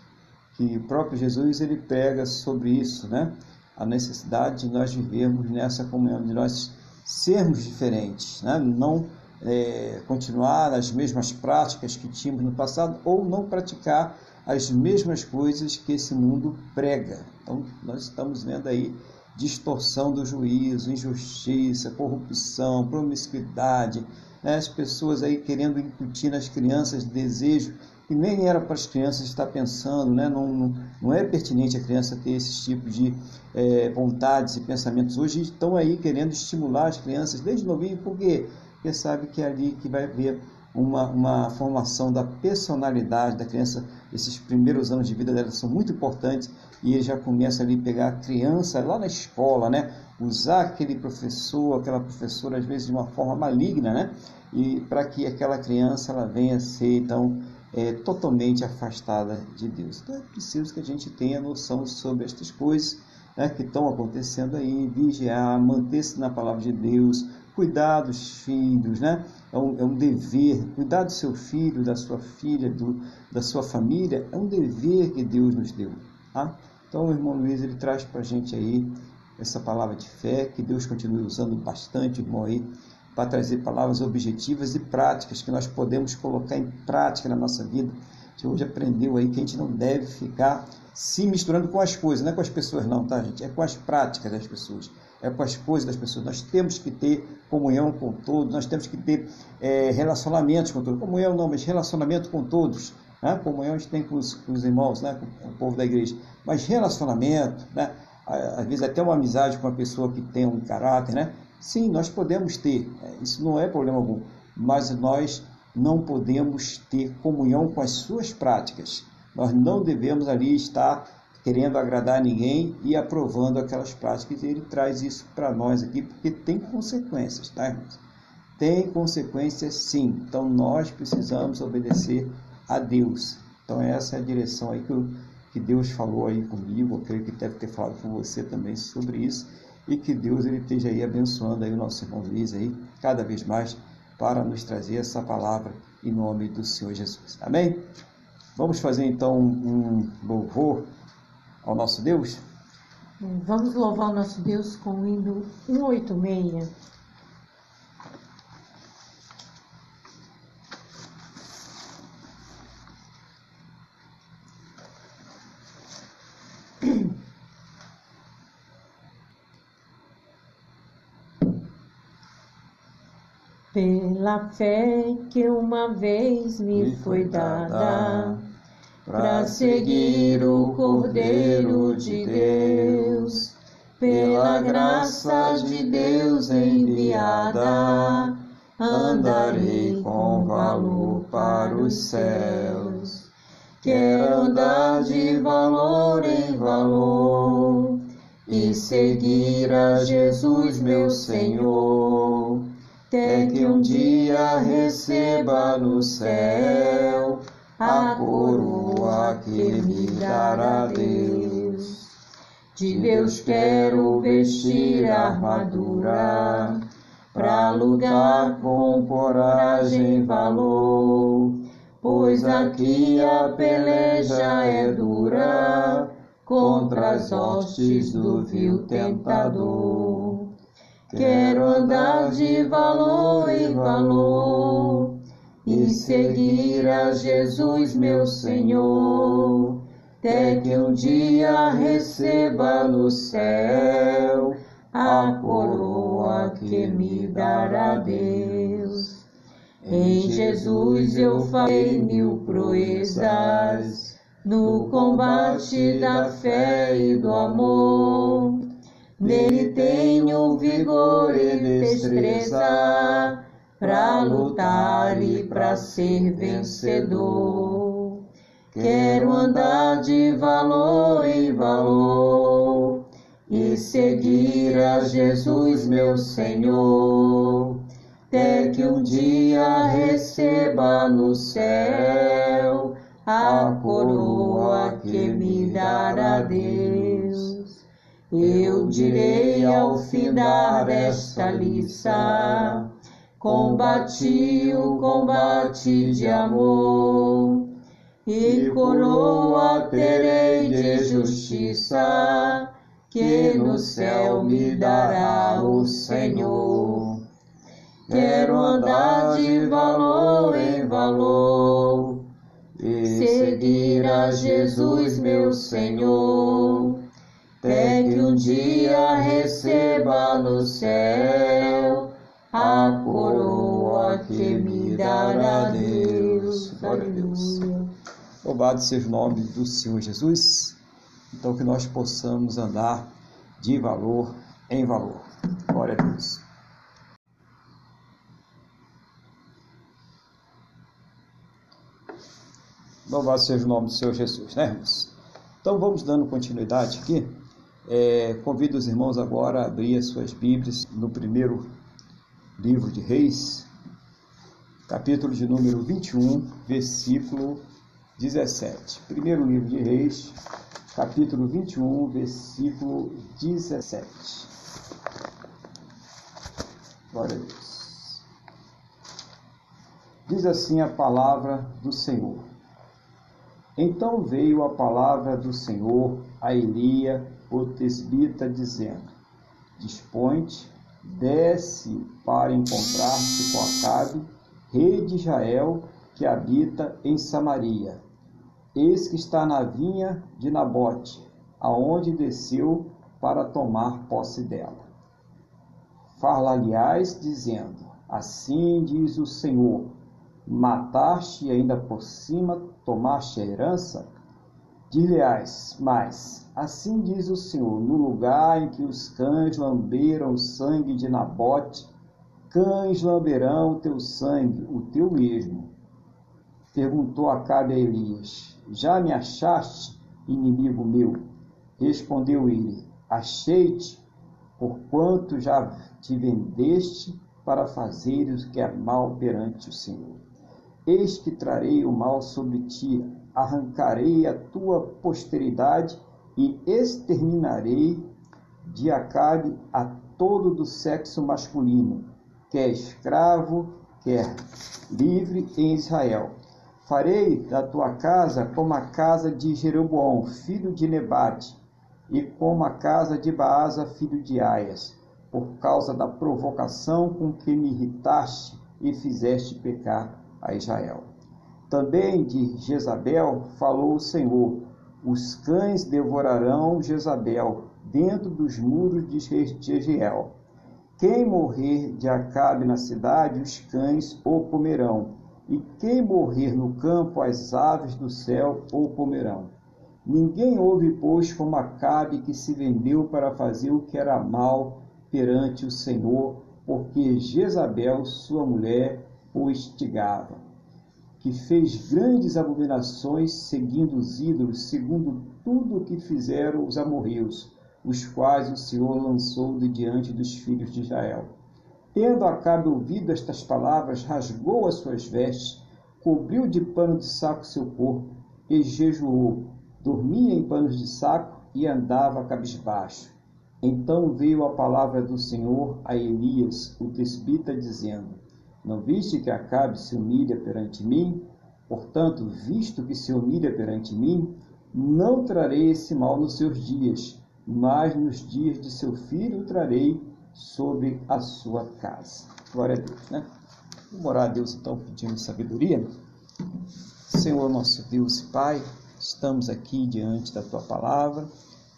[0.56, 3.32] Que o próprio Jesus ele prega sobre isso, né?
[3.76, 6.70] A necessidade de nós vivermos nessa comunhão, de nós
[7.04, 8.58] sermos diferentes, né?
[8.58, 9.04] Não
[9.42, 15.76] é, continuar as mesmas práticas que tínhamos no passado ou não praticar as mesmas coisas
[15.76, 17.20] que esse mundo prega.
[17.42, 18.94] Então, nós estamos vendo aí
[19.36, 24.04] distorção do juízo, injustiça, corrupção, promiscuidade,
[24.42, 24.56] né?
[24.56, 27.74] as pessoas aí querendo incutir nas crianças desejo
[28.06, 30.28] que nem era para as crianças estar pensando, né?
[30.28, 33.12] não, não, não é pertinente a criança ter esse tipo de
[33.52, 35.18] é, vontades e pensamentos.
[35.18, 38.46] Hoje estão aí querendo estimular as crianças desde novinho, porque
[38.86, 40.40] porque sabe que é ali que vai haver
[40.72, 43.84] uma, uma formação da personalidade da criança.
[44.12, 46.48] Esses primeiros anos de vida dela são muito importantes
[46.84, 49.92] e ele já começa ali a pegar a criança lá na escola, né?
[50.20, 54.10] Usar aquele professor, aquela professora, às vezes de uma forma maligna, né?
[54.52, 57.42] E para que aquela criança ela venha a ser, então,
[57.74, 60.00] é, totalmente afastada de Deus.
[60.00, 62.98] Então é preciso que a gente tenha noção sobre estas coisas
[63.36, 69.24] né, que estão acontecendo aí, vigiar, manter-se na palavra de Deus, cuidar dos filhos, né?
[69.50, 73.00] É um, é um dever, cuidar do seu filho, da sua filha, do,
[73.32, 75.90] da sua família, é um dever que Deus nos deu,
[76.34, 76.54] tá?
[76.88, 78.86] Então o irmão Luiz, ele traz para a gente aí
[79.38, 82.64] essa palavra de fé, que Deus continue usando bastante, irmão, aí,
[83.14, 87.90] para trazer palavras objetivas e práticas que nós podemos colocar em prática na nossa vida.
[88.44, 92.22] A hoje aprendeu aí que a gente não deve ficar se misturando com as coisas,
[92.22, 93.42] não é com as pessoas não, tá, gente?
[93.42, 94.90] É com as práticas das pessoas
[95.26, 96.24] é com as coisas das pessoas.
[96.24, 99.28] Nós temos que ter comunhão com todos, nós temos que ter
[99.60, 101.00] é, relacionamentos com todos.
[101.00, 102.92] Comunhão não, mas relacionamento com todos.
[103.22, 103.38] Né?
[103.42, 105.18] Comunhão a gente tem com os, com os irmãos, né?
[105.42, 106.16] com o povo da igreja.
[106.44, 107.90] Mas relacionamento, né?
[108.26, 111.32] às vezes até uma amizade com uma pessoa que tem um caráter, né?
[111.60, 114.20] Sim, nós podemos ter, é, isso não é problema algum,
[114.56, 115.42] mas nós
[115.74, 119.04] não podemos ter comunhão com as suas práticas.
[119.34, 121.06] Nós não devemos ali estar
[121.46, 124.42] querendo agradar ninguém e aprovando aquelas práticas.
[124.42, 128.00] Ele traz isso para nós aqui, porque tem consequências, tá, irmãos?
[128.58, 130.24] Tem consequências sim.
[130.26, 132.28] Então nós precisamos obedecer
[132.68, 133.36] a Deus.
[133.64, 135.08] Então essa é a direção aí que, eu,
[135.52, 139.18] que Deus falou aí comigo, eu creio que deve ter falado com você também sobre
[139.18, 139.46] isso,
[139.86, 143.44] e que Deus ele esteja aí abençoando aí o nosso irmão Luiz aí, cada vez
[143.44, 143.76] mais,
[144.18, 147.38] para nos trazer essa palavra em nome do Senhor Jesus.
[147.40, 147.78] Amém?
[148.56, 150.82] Vamos fazer então um louvor
[151.66, 152.38] ao nosso Deus?
[153.20, 156.70] Vamos louvar o nosso Deus com o hino 186.
[173.72, 178.45] Pela fé que uma vez me foi dada
[179.06, 183.52] para seguir o Cordeiro de Deus,
[184.00, 188.36] pela graça de Deus enviada,
[188.80, 193.30] andarei com valor para os céus.
[193.80, 198.00] Quero andar de valor em valor
[198.48, 202.60] e seguir a Jesus, meu Senhor,
[203.06, 207.40] até que um dia receba no céu
[207.78, 212.06] a coroa que me dará Deus.
[212.74, 216.80] De Deus quero vestir a armadura,
[217.32, 221.52] para lugar com coragem e valor,
[222.00, 226.10] pois aqui a peleja é dura
[226.44, 230.48] contra as hostes do vil tentador.
[231.10, 234.95] Quero andar de valor em valor
[235.66, 239.82] e seguir a Jesus, meu Senhor,
[240.20, 244.54] até que um dia receba no céu
[244.92, 249.26] a coroa que me dará Deus.
[249.84, 258.60] Em Jesus eu farei mil proezas no combate da fé e do amor.
[259.18, 263.45] Nele tenho vigor e destreza
[263.78, 268.20] para lutar e para ser vencedor.
[268.72, 273.06] Quero andar de valor em valor
[273.48, 277.80] e seguir a Jesus, meu Senhor,
[278.26, 287.84] até que um dia receba no céu a coroa que me dará Deus.
[288.32, 292.90] Eu direi ao findar esta liça,
[293.46, 297.68] combati o combate de amor,
[298.26, 302.68] e coroa terei de justiça
[303.08, 307.20] que no céu me dará o Senhor.
[308.10, 312.24] Quero andar de valor em valor
[312.80, 316.98] e seguir a Jesus, meu Senhor,
[317.60, 321.75] até que um dia receba no céu
[322.56, 326.82] a coroa que me dará Deus.
[326.82, 327.86] Aleluia.
[328.42, 330.74] Louvado seja o nome do Senhor Jesus.
[331.34, 333.06] Então, que nós possamos andar
[333.60, 334.34] de valor
[334.70, 335.20] em valor.
[335.70, 336.40] Glória a Deus.
[343.10, 345.14] Louvado seja o nome do Senhor Jesus, né, irmãos?
[345.60, 347.28] Então, vamos dando continuidade aqui.
[347.88, 351.75] É, convido os irmãos agora a abrir as suas Bíblias no primeiro
[352.58, 353.66] livro de Reis,
[354.88, 357.60] capítulo de número 21, versículo
[358.18, 359.00] 17.
[359.08, 360.32] Primeiro livro de Reis,
[360.94, 364.08] capítulo 21, versículo 17.
[367.12, 368.22] Glória a Deus.
[370.26, 372.42] Diz assim a palavra do Senhor.
[373.76, 379.04] Então veio a palavra do Senhor a Elia, o tesbita, dizendo:
[379.78, 380.74] Dispõe-te,
[381.18, 384.24] desce para encontrar-se com Acabe,
[384.72, 385.82] rei de Israel,
[386.14, 388.00] que habita em Samaria.
[388.74, 391.26] Eis que está na vinha de Nabote,
[391.60, 392.86] aonde desceu
[393.20, 394.86] para tomar posse dela.
[396.20, 399.86] Far-lhe-ás dizendo: Assim diz o Senhor:
[400.46, 404.06] Mataste e ainda por cima tomaste a herança?
[404.96, 410.94] Dir-lhe-ás, mas, assim diz o Senhor: No lugar em que os cães lamberam o sangue
[410.94, 411.86] de Nabote,
[412.48, 415.68] cães lamberão o teu sangue, o teu mesmo.
[416.74, 421.12] Perguntou Acabe a Elias: Já me achaste, inimigo meu?
[421.78, 424.02] Respondeu ele: Achei-te,
[424.58, 430.16] porquanto já te vendeste para fazeres o que é mal perante o Senhor.
[430.86, 433.04] Eis que trarei o mal sobre ti,
[433.36, 436.00] arrancarei a tua posteridade
[436.38, 438.02] e exterminarei
[438.72, 439.84] de Acabe a
[440.16, 442.06] todo do sexo masculino,
[442.50, 443.68] quer escravo,
[444.02, 444.34] quer
[444.90, 446.30] livre em Israel.
[446.88, 451.54] Farei da tua casa como a casa de Jeroboão, filho de Nebate,
[452.08, 454.96] e como a casa de Baasa, filho de Aias,
[455.30, 461.05] por causa da provocação com que me irritaste e fizeste pecar a Israel.
[461.68, 464.60] Também de Jezabel falou o Senhor:
[465.04, 470.32] os cães devorarão Jezabel dentro dos muros de Jeziel.
[470.98, 475.08] Quem morrer de Acabe na cidade, os cães o comerão,
[475.48, 479.46] e quem morrer no campo, as aves do céu o comerão.
[480.06, 485.66] Ninguém houve, pois, como Acabe que se vendeu para fazer o que era mal perante
[485.66, 489.04] o Senhor, porque Jezabel, sua mulher,
[489.34, 490.45] o instigava,
[491.26, 497.52] que fez grandes abominações seguindo os ídolos, segundo tudo o que fizeram os amorreus,
[497.84, 501.24] os quais o Senhor lançou de diante dos filhos de Israel.
[501.92, 505.60] Tendo Acabe ouvido estas palavras, rasgou as suas vestes,
[506.00, 508.14] cobriu de pano de saco seu corpo
[508.48, 509.46] e jejuou,
[509.82, 513.12] dormia em panos de saco e andava cabisbaixo.
[513.60, 518.25] Então veio a palavra do Senhor a Elias, o tesbita, dizendo:
[518.66, 521.22] não viste que Acabe se humilha perante mim?
[521.68, 524.34] Portanto, visto que se humilha perante mim,
[524.74, 530.02] não trarei esse mal nos seus dias, mas nos dias de seu filho trarei
[530.34, 532.24] sobre a sua casa.
[532.52, 533.24] Glória a Deus, né?
[533.92, 535.86] Vamos orar a Deus então pedindo sabedoria.
[537.06, 538.60] Senhor nosso Deus e Pai,
[538.98, 541.28] estamos aqui diante da tua palavra.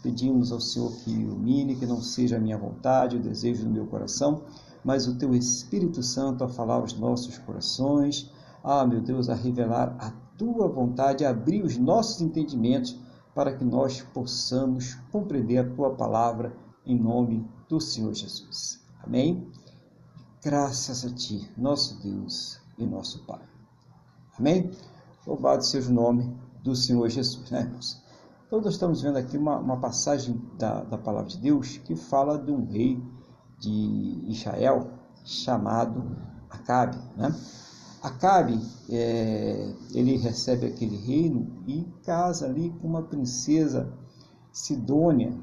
[0.01, 3.85] Pedimos ao Senhor que ilumine, que não seja a minha vontade, o desejo do meu
[3.85, 4.41] coração,
[4.83, 8.31] mas o teu Espírito Santo a falar aos nossos corações.
[8.63, 12.99] Ah, meu Deus, a revelar a tua vontade, a abrir os nossos entendimentos
[13.33, 16.55] para que nós possamos compreender a tua palavra
[16.85, 18.79] em nome do Senhor Jesus.
[19.03, 19.47] Amém?
[20.43, 23.41] Graças a ti, nosso Deus e nosso Pai.
[24.37, 24.71] Amém?
[25.27, 28.01] Louvado seja o nome do Senhor Jesus, né, irmãos?
[28.47, 32.37] Então, nós estamos vendo aqui uma, uma passagem da, da palavra de Deus que fala
[32.37, 32.99] de um rei
[33.59, 34.91] de Israel
[35.23, 36.17] chamado
[36.49, 37.35] Acabe, né?
[38.01, 43.91] Acabe, é, ele recebe aquele reino e casa ali com uma princesa
[44.51, 45.33] Sidônia.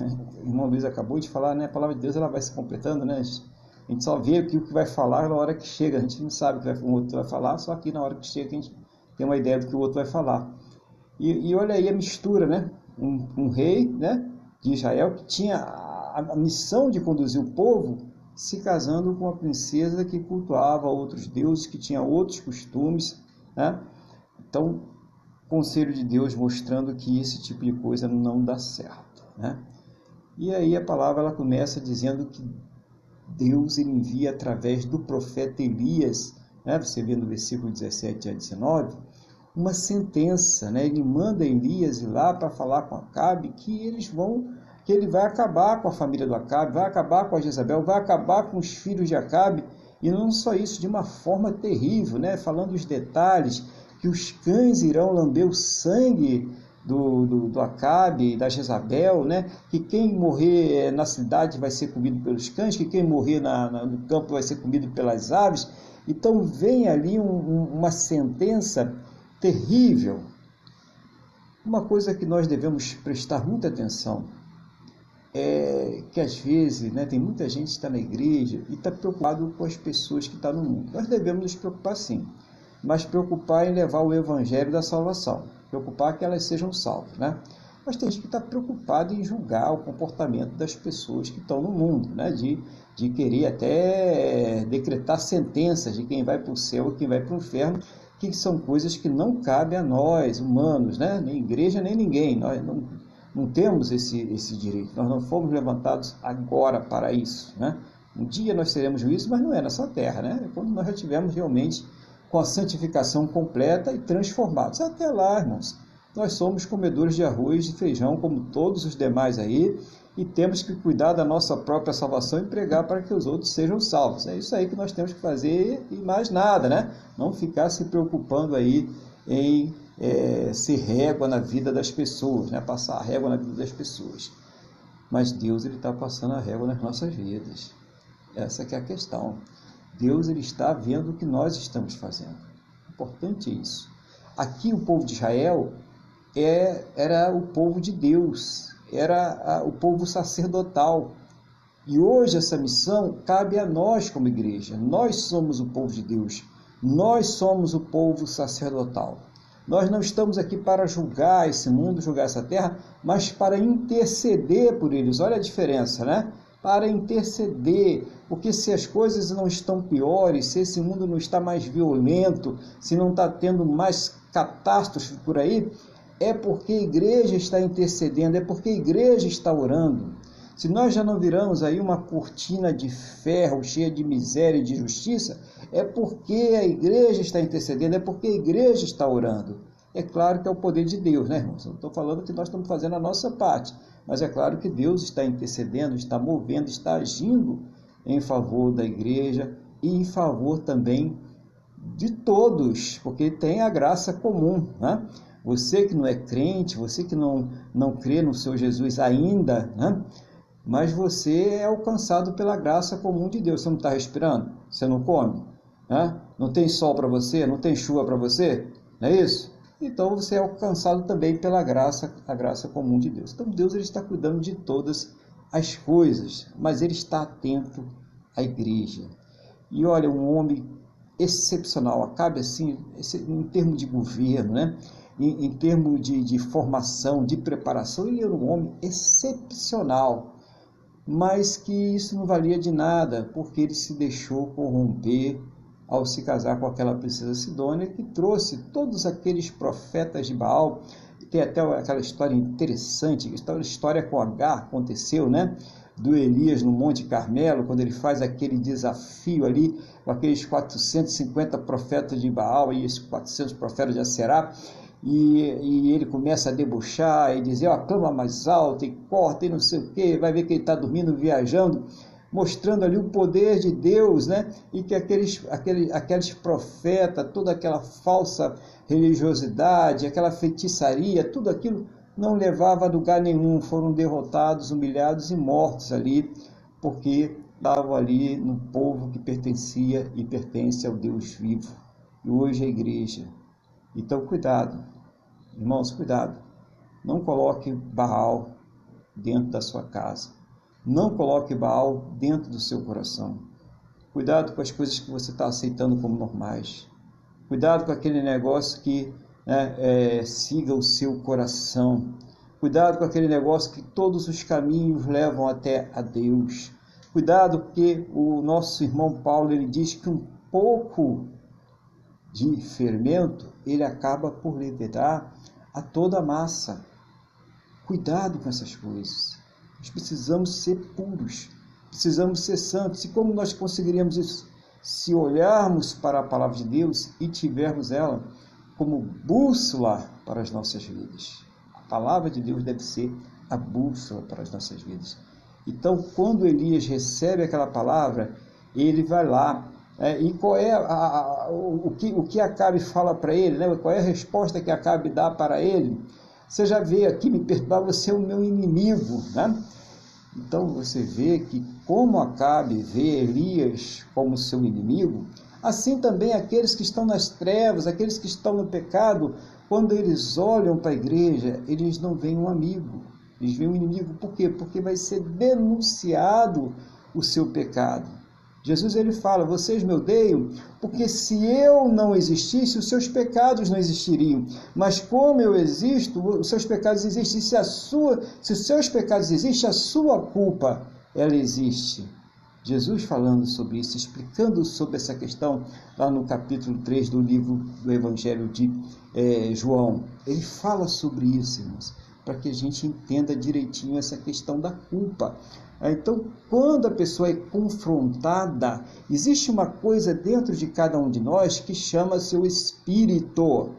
[0.00, 1.66] O irmão Luiz acabou de falar, né?
[1.66, 3.20] A palavra de Deus ela vai se completando, né?
[3.20, 5.98] A gente só vê aqui o que vai falar na hora que chega.
[5.98, 8.26] A gente não sabe o que o outro vai falar, só que na hora que
[8.26, 8.74] chega a gente
[9.16, 10.50] tem uma ideia do que o outro vai falar.
[11.18, 12.70] E, e olha aí a mistura, né?
[12.98, 14.26] Um, um, rei né,
[14.60, 15.58] de Israel que tinha
[16.16, 17.98] a, a missão de conduzir o povo
[18.34, 23.22] se casando com uma princesa que cultuava outros deuses, que tinha outros costumes.
[23.54, 23.78] Né?
[24.40, 24.80] Então,
[25.46, 29.24] conselho de Deus mostrando que esse tipo de coisa não dá certo.
[29.36, 29.58] Né?
[30.38, 32.42] E aí a palavra ela começa dizendo que
[33.36, 36.78] Deus ele envia através do profeta Elias, né?
[36.78, 38.96] você vê no versículo 17 a 19,
[39.54, 40.86] uma sentença, né?
[40.86, 44.55] ele manda Elias ir lá para falar com Acabe que eles vão,
[44.86, 47.98] que ele vai acabar com a família do Acabe, vai acabar com a Jezabel, vai
[47.98, 49.64] acabar com os filhos de Acabe,
[50.00, 52.36] e não só isso, de uma forma terrível, né?
[52.36, 53.64] falando os detalhes,
[54.00, 56.48] que os cães irão lamber o sangue
[56.84, 59.50] do, do, do Acabe, da Jezabel, né?
[59.70, 63.68] que quem morrer eh, na cidade vai ser comido pelos cães, que quem morrer na,
[63.68, 65.68] na, no campo vai ser comido pelas aves.
[66.06, 68.94] Então vem ali um, um, uma sentença
[69.40, 70.20] terrível.
[71.64, 74.35] Uma coisa que nós devemos prestar muita atenção
[75.36, 79.54] é que às vezes né, tem muita gente que está na igreja e está preocupado
[79.56, 80.92] com as pessoas que estão no mundo.
[80.92, 82.26] Nós devemos nos preocupar sim,
[82.82, 87.38] mas preocupar em levar o evangelho da salvação preocupar que elas sejam salvas, né?
[87.84, 91.70] Mas tem gente que está preocupado em julgar o comportamento das pessoas que estão no
[91.70, 92.32] mundo, né?
[92.32, 92.58] De,
[92.96, 97.34] de querer até decretar sentenças de quem vai para o céu e quem vai para
[97.34, 97.78] o inferno,
[98.18, 101.20] que são coisas que não cabem a nós, humanos, né?
[101.24, 102.36] Nem igreja, nem ninguém.
[102.36, 102.82] Nós não,
[103.36, 104.92] não temos esse, esse direito.
[104.96, 107.76] Nós não fomos levantados agora para isso, né?
[108.16, 110.40] Um dia nós seremos juízes, mas não é nessa terra, né?
[110.42, 111.84] É quando nós já tivermos realmente
[112.30, 114.80] com a santificação completa e transformados.
[114.80, 115.76] Até lá, irmãos,
[116.14, 119.78] nós somos comedores de arroz e feijão como todos os demais aí
[120.16, 123.78] e temos que cuidar da nossa própria salvação e pregar para que os outros sejam
[123.78, 124.26] salvos.
[124.26, 126.90] É isso aí que nós temos que fazer e mais nada, né?
[127.18, 128.88] Não ficar se preocupando aí
[129.28, 132.60] em é, ser régua na vida das pessoas, né?
[132.60, 134.30] Passar a régua na vida das pessoas.
[135.10, 137.72] Mas Deus ele está passando a régua nas nossas vidas.
[138.34, 139.38] Essa que é a questão.
[139.98, 142.36] Deus ele está vendo o que nós estamos fazendo.
[142.90, 143.88] Importante isso.
[144.36, 145.72] Aqui o povo de Israel
[146.36, 151.12] é, era o povo de Deus, era a, o povo sacerdotal.
[151.86, 154.76] E hoje essa missão cabe a nós como igreja.
[154.76, 156.44] Nós somos o povo de Deus.
[156.82, 159.18] Nós somos o povo sacerdotal.
[159.66, 164.92] Nós não estamos aqui para julgar esse mundo, julgar essa terra, mas para interceder por
[164.92, 165.20] eles.
[165.20, 166.32] Olha a diferença, né?
[166.66, 171.64] para interceder, porque se as coisas não estão piores, se esse mundo não está mais
[171.64, 175.70] violento, se não está tendo mais catástrofes por aí,
[176.18, 180.16] é porque a igreja está intercedendo, é porque a igreja está orando.
[180.56, 184.74] Se nós já não viramos aí uma cortina de ferro cheia de miséria e de
[184.74, 185.38] justiça,
[185.70, 189.60] é porque a igreja está intercedendo, é porque a igreja está orando.
[189.92, 191.66] É claro que é o poder de Deus, né, irmãos?
[191.66, 193.74] Eu estou falando que nós estamos fazendo a nossa parte,
[194.06, 197.60] mas é claro que Deus está intercedendo, está movendo, está agindo
[198.06, 201.18] em favor da igreja e em favor também
[201.96, 204.68] de todos, porque tem a graça comum.
[204.80, 205.06] Né?
[205.44, 210.02] Você que não é crente, você que não, não crê no seu Jesus ainda, né?
[210.66, 213.62] Mas você é alcançado pela graça comum de Deus.
[213.62, 214.50] Você não está respirando?
[214.68, 215.44] Você não come?
[215.88, 216.20] Né?
[216.38, 217.46] Não tem sol para você?
[217.46, 218.66] Não tem chuva para você?
[219.00, 219.54] Não é isso?
[219.78, 223.32] então você é alcançado também pela graça, a graça comum de Deus.
[223.32, 225.14] Então Deus ele está cuidando de todas
[225.52, 227.84] as coisas, mas ele está atento
[228.34, 229.06] à igreja.
[229.70, 230.66] E olha, um homem
[231.18, 232.78] excepcional, acabe assim,
[233.28, 234.76] em termos de governo, né?
[235.18, 240.35] em, em termos de, de formação, de preparação, ele era um homem excepcional.
[241.06, 245.40] Mas que isso não valia de nada, porque ele se deixou corromper
[245.86, 250.82] ao se casar com aquela princesa Sidônia, que trouxe todos aqueles profetas de Baal.
[251.30, 255.56] Tem até aquela história interessante, a história com H aconteceu, né?
[255.96, 262.20] Do Elias no Monte Carmelo, quando ele faz aquele desafio ali com aqueles 450 profetas
[262.20, 264.52] de Baal e esses 400 profetas de Aserá,
[265.06, 269.48] e, e, ele começa a debochar e dizer, ó, clama mais alto e corta e
[269.48, 271.84] não sei o que, vai ver que ele está dormindo, viajando
[272.32, 274.50] mostrando ali o poder de Deus, né?
[274.72, 278.56] E que aqueles, aqueles, aqueles profetas, toda aquela falsa
[278.88, 281.86] religiosidade, aquela feitiçaria, tudo aquilo
[282.16, 286.30] não levava a lugar nenhum, foram derrotados, humilhados e mortos ali,
[286.80, 291.72] porque estavam ali no povo que pertencia e pertence ao Deus vivo.
[292.24, 293.26] E hoje a igreja.
[293.94, 294.84] Então, cuidado,
[295.58, 296.40] irmãos, cuidado.
[297.04, 298.50] Não coloque Baal
[299.14, 300.30] dentro da sua casa.
[300.84, 303.38] Não coloque Baal dentro do seu coração.
[304.12, 306.88] Cuidado com as coisas que você está aceitando como normais.
[307.48, 309.12] Cuidado com aquele negócio que
[309.46, 312.14] né, é, siga o seu coração.
[312.58, 316.72] Cuidado com aquele negócio que todos os caminhos levam até a Deus.
[317.12, 321.28] Cuidado porque o nosso irmão Paulo ele diz que um pouco
[322.32, 325.32] de fermento ele acaba por levedar
[325.76, 326.82] a toda a massa.
[327.86, 329.38] Cuidado com essas coisas.
[329.78, 331.50] Nós precisamos ser puros,
[331.90, 333.04] precisamos ser santos.
[333.04, 334.48] E como nós conseguiríamos isso?
[334.82, 338.22] Se olharmos para a palavra de Deus e tivermos ela
[338.78, 341.44] como bússola para as nossas vidas.
[341.74, 343.14] A palavra de Deus deve ser
[343.50, 345.18] a bússola para as nossas vidas.
[345.66, 348.34] Então, quando Elias recebe aquela palavra,
[348.74, 349.68] ele vai lá.
[349.98, 353.56] É, e qual é a, a, o, que, o que Acabe fala para ele?
[353.56, 353.74] Né?
[353.80, 355.98] Qual é a resposta que Acabe dá para ele?
[356.48, 359.22] Você já vê aqui, me perdoar, você é o meu inimigo.
[359.34, 359.62] Né?
[360.36, 365.26] Então você vê que, como Acabe vê Elias como seu inimigo,
[365.62, 369.34] assim também aqueles que estão nas trevas, aqueles que estão no pecado,
[369.66, 373.02] quando eles olham para a igreja, eles não veem um amigo,
[373.40, 374.14] eles veem um inimigo.
[374.14, 374.48] Por quê?
[374.48, 376.74] Porque vai ser denunciado
[377.14, 378.15] o seu pecado.
[378.66, 380.50] Jesus ele fala: Vocês me odeiam
[380.80, 384.44] porque se eu não existisse, os seus pecados não existiriam.
[384.74, 387.40] Mas como eu existo, os seus pecados existem.
[387.40, 392.08] Se, a sua, se os seus pecados existem, a sua culpa ela existe.
[392.64, 395.64] Jesus falando sobre isso, explicando sobre essa questão
[395.96, 398.68] lá no capítulo 3 do livro do Evangelho de
[399.14, 400.02] é, João.
[400.26, 401.94] Ele fala sobre isso, irmãos,
[402.24, 405.36] para que a gente entenda direitinho essa questão da culpa.
[405.82, 411.60] Então, quando a pessoa é confrontada, existe uma coisa dentro de cada um de nós
[411.60, 413.70] que chama seu espírito.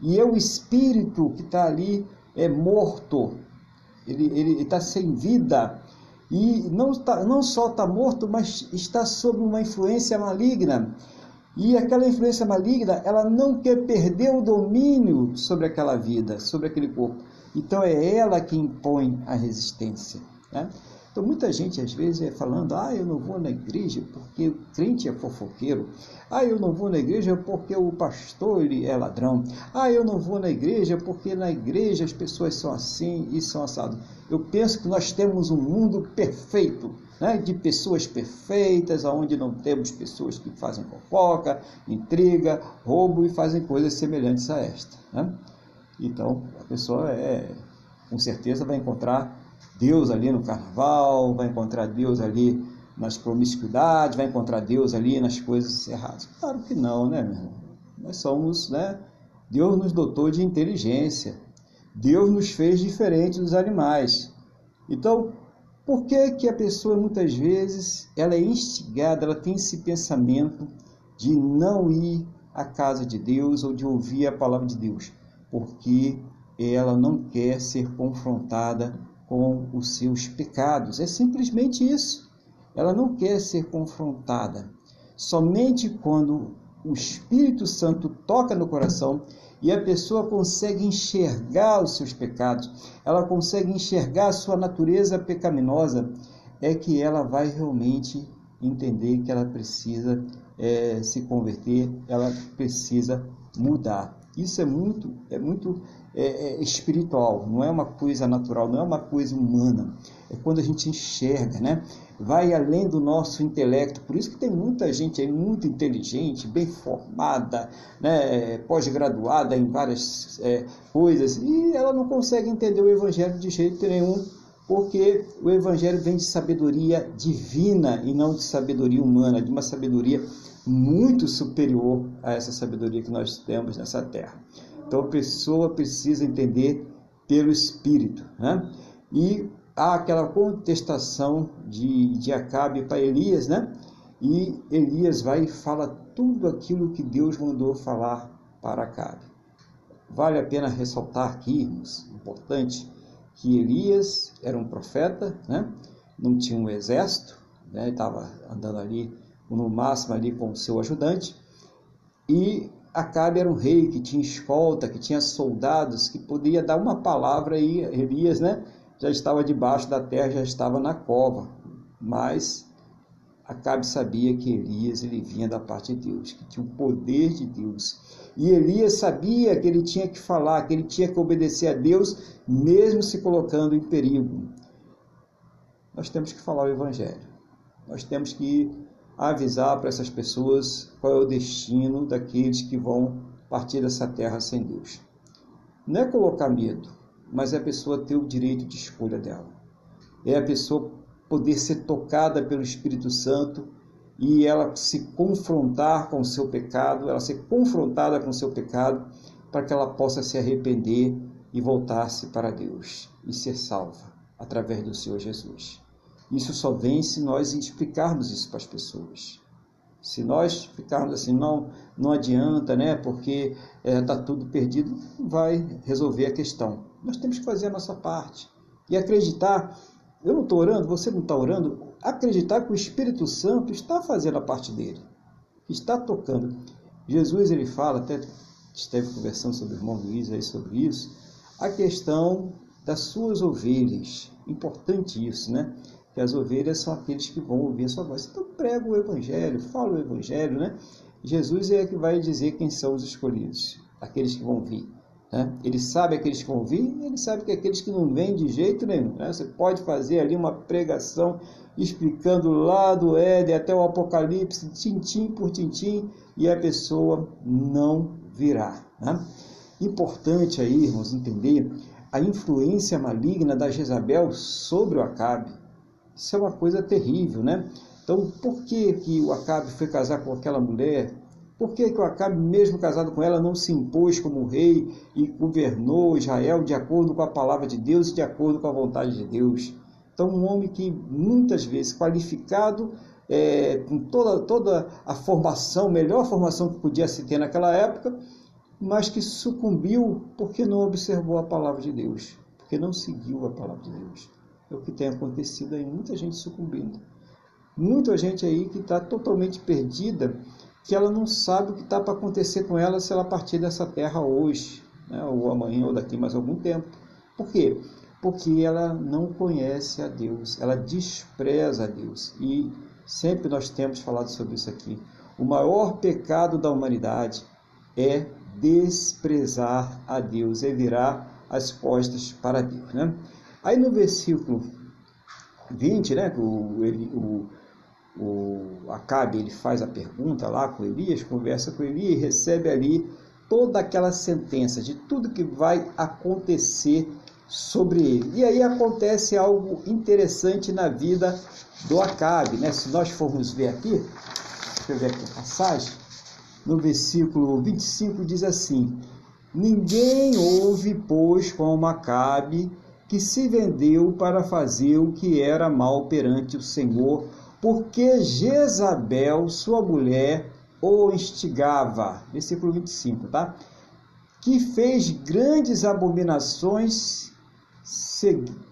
[0.00, 2.04] E é o espírito que está ali
[2.34, 3.34] é morto,
[4.06, 5.80] ele está sem vida.
[6.30, 10.94] E não, tá, não só está morto, mas está sob uma influência maligna.
[11.54, 16.88] E aquela influência maligna, ela não quer perder o domínio sobre aquela vida, sobre aquele
[16.88, 17.16] corpo.
[17.54, 20.20] Então é ela que impõe a resistência.
[20.50, 20.68] Né?
[21.12, 24.54] Então, muita gente às vezes é falando: ah, eu não vou na igreja porque o
[24.74, 25.90] crente é fofoqueiro.
[26.30, 29.44] Ah, eu não vou na igreja porque o pastor ele é ladrão.
[29.74, 33.62] Ah, eu não vou na igreja porque na igreja as pessoas são assim e são
[33.62, 33.98] assados.
[34.30, 39.90] Eu penso que nós temos um mundo perfeito, né, de pessoas perfeitas, onde não temos
[39.90, 44.96] pessoas que fazem fofoca, intriga, roubo e fazem coisas semelhantes a esta.
[45.12, 45.30] Né?
[46.00, 47.50] Então, a pessoa é,
[48.08, 49.41] com certeza vai encontrar
[49.82, 52.64] Deus ali no carnaval, vai encontrar Deus ali
[52.96, 56.28] nas promiscuidades, vai encontrar Deus ali nas coisas erradas.
[56.38, 57.52] Claro que não, né, meu irmão?
[57.98, 59.00] Nós somos, né?
[59.50, 61.34] Deus nos dotou de inteligência.
[61.92, 64.32] Deus nos fez diferentes dos animais.
[64.88, 65.32] Então,
[65.84, 70.64] por que que a pessoa muitas vezes ela é instigada, ela tem esse pensamento
[71.18, 72.24] de não ir
[72.54, 75.12] à casa de Deus ou de ouvir a palavra de Deus?
[75.50, 76.20] Porque
[76.56, 78.94] ela não quer ser confrontada
[79.32, 81.00] com os seus pecados.
[81.00, 82.30] É simplesmente isso.
[82.76, 84.68] Ela não quer ser confrontada.
[85.16, 86.50] Somente quando
[86.84, 89.22] o Espírito Santo toca no coração
[89.62, 92.70] e a pessoa consegue enxergar os seus pecados,
[93.06, 96.12] ela consegue enxergar a sua natureza pecaminosa,
[96.60, 98.28] é que ela vai realmente
[98.60, 100.22] entender que ela precisa
[100.58, 103.26] é, se converter, ela precisa
[103.56, 104.20] mudar.
[104.36, 105.80] Isso é muito, é muito
[106.14, 109.94] é, é, espiritual, não é uma coisa natural, não é uma coisa humana.
[110.30, 111.82] É quando a gente enxerga, né?
[112.20, 114.00] Vai além do nosso intelecto.
[114.02, 117.68] Por isso que tem muita gente aí muito inteligente, bem formada,
[118.00, 118.58] né?
[118.68, 124.22] pós-graduada em várias é, coisas, e ela não consegue entender o evangelho de jeito nenhum.
[124.68, 130.24] Porque o evangelho vem de sabedoria divina e não de sabedoria humana, de uma sabedoria
[130.66, 134.40] muito superior a essa sabedoria que nós temos nessa terra.
[134.92, 136.86] Então a pessoa precisa entender
[137.26, 138.28] pelo Espírito.
[138.38, 138.70] Né?
[139.10, 143.72] E há aquela contestação de, de Acabe para Elias, né?
[144.20, 148.30] E Elias vai e fala tudo aquilo que Deus mandou falar
[148.60, 149.24] para Acabe.
[150.10, 151.62] Vale a pena ressaltar aqui,
[152.14, 152.86] importante,
[153.36, 155.72] que Elias era um profeta, né?
[156.18, 157.38] não tinha um exército,
[157.72, 157.88] né?
[157.88, 159.10] estava andando ali
[159.48, 161.34] no máximo ali com o seu ajudante,
[162.28, 166.96] e Acabe era um rei que tinha escolta, que tinha soldados, que podia dar uma
[166.96, 168.62] palavra e Elias né,
[168.98, 171.48] já estava debaixo da terra, já estava na cova.
[172.00, 172.70] Mas
[173.44, 177.44] Acabe sabia que Elias ele vinha da parte de Deus, que tinha o poder de
[177.44, 178.30] Deus.
[178.36, 182.40] E Elias sabia que ele tinha que falar, que ele tinha que obedecer a Deus,
[182.46, 184.48] mesmo se colocando em perigo.
[185.94, 187.20] Nós temos que falar o Evangelho.
[187.86, 188.70] Nós temos que
[189.30, 194.62] avisar para essas pessoas qual é o destino daqueles que vão partir dessa terra sem
[194.62, 195.00] Deus.
[195.86, 196.88] Não é colocar medo,
[197.32, 199.48] mas é a pessoa ter o direito de escolha dela.
[200.24, 200.90] É a pessoa
[201.28, 203.68] poder ser tocada pelo Espírito Santo
[204.18, 209.06] e ela se confrontar com o seu pecado, ela ser confrontada com o seu pecado,
[209.50, 211.14] para que ela possa se arrepender
[211.52, 215.81] e voltar-se para Deus e ser salva através do Senhor Jesus.
[216.32, 219.38] Isso só vem se nós explicarmos isso para as pessoas.
[220.00, 222.96] Se nós ficarmos assim, não, não adianta, né?
[222.96, 223.54] Porque
[223.84, 226.86] está é, tá tudo perdido, vai resolver a questão.
[227.04, 228.48] Nós temos que fazer a nossa parte
[228.88, 229.78] e acreditar.
[230.24, 231.92] Eu não estou orando, você não está orando.
[232.02, 235.00] Acreditar que o Espírito Santo está fazendo a parte dele,
[235.68, 236.56] está tocando.
[237.06, 238.20] Jesus ele fala, até
[238.74, 241.14] esteve conversando sobre o irmão Luiz aí sobre isso,
[241.60, 242.54] a questão
[242.84, 244.32] das suas ovelhas.
[244.46, 245.72] Importante isso, né?
[246.14, 248.28] Que as ovelhas são aqueles que vão ouvir a sua voz.
[248.30, 250.76] Então prega o evangelho, fala o evangelho, né?
[251.24, 254.88] Jesus é que vai dizer quem são os escolhidos, aqueles que vão vir.
[255.32, 255.50] Né?
[255.64, 258.86] Ele sabe aqueles que vão vir, ele sabe que aqueles que não vêm de jeito
[258.86, 259.14] nenhum.
[259.14, 259.32] Né?
[259.32, 261.40] Você pode fazer ali uma pregação
[261.78, 268.84] explicando lá do Éden até o Apocalipse, tintim por tintim, e a pessoa não virá.
[269.00, 269.24] Né?
[269.80, 271.70] Importante aí, irmãos, entender
[272.10, 275.61] a influência maligna da Jezabel sobre o Acabe.
[276.14, 277.68] Isso é uma coisa terrível, né?
[278.04, 281.14] Então, por que, que o Acabe foi casar com aquela mulher?
[281.58, 285.26] Por que, que o Acabe, mesmo casado com ela, não se impôs como rei e
[285.26, 289.16] governou Israel de acordo com a palavra de Deus e de acordo com a vontade
[289.16, 289.74] de Deus?
[290.12, 292.92] Então, um homem que muitas vezes qualificado,
[293.28, 298.18] é, com toda, toda a formação, melhor formação que podia se ter naquela época,
[298.78, 303.82] mas que sucumbiu porque não observou a palavra de Deus, porque não seguiu a palavra
[303.82, 304.41] de Deus
[304.74, 307.00] é o que tem acontecido aí, muita gente sucumbindo.
[307.76, 310.36] Muita gente aí que está totalmente perdida,
[310.84, 313.86] que ela não sabe o que está para acontecer com ela se ela partir dessa
[313.86, 316.86] terra hoje, né, ou amanhã, ou daqui mais algum tempo.
[317.36, 317.80] Por quê?
[318.20, 322.34] Porque ela não conhece a Deus, ela despreza a Deus.
[322.40, 322.70] E
[323.06, 325.00] sempre nós temos falado sobre isso aqui.
[325.38, 327.42] O maior pecado da humanidade
[327.96, 328.26] é
[328.60, 332.92] desprezar a Deus, é virar as costas para Deus.
[332.92, 333.14] Né?
[333.62, 334.62] Aí no versículo
[335.70, 337.48] 20, né, o, ele, o,
[338.18, 343.10] o Acabe ele faz a pergunta lá com Elias, conversa com Elias e recebe ali
[343.48, 347.10] toda aquela sentença de tudo que vai acontecer
[347.46, 348.32] sobre ele.
[348.34, 351.38] E aí acontece algo interessante na vida
[351.88, 352.72] do Acabe, né?
[352.72, 355.92] Se nós formos ver aqui, deixa eu ver aqui a passagem,
[356.64, 358.98] no versículo 25 diz assim:
[359.54, 362.70] Ninguém ouve, pois, como Acabe
[363.12, 367.26] que se vendeu para fazer o que era mal perante o Senhor,
[367.60, 370.50] porque Jezabel, sua mulher,
[370.80, 372.22] o instigava.
[372.32, 373.54] Versículo 25, tá?
[374.40, 377.30] Que fez grandes abominações,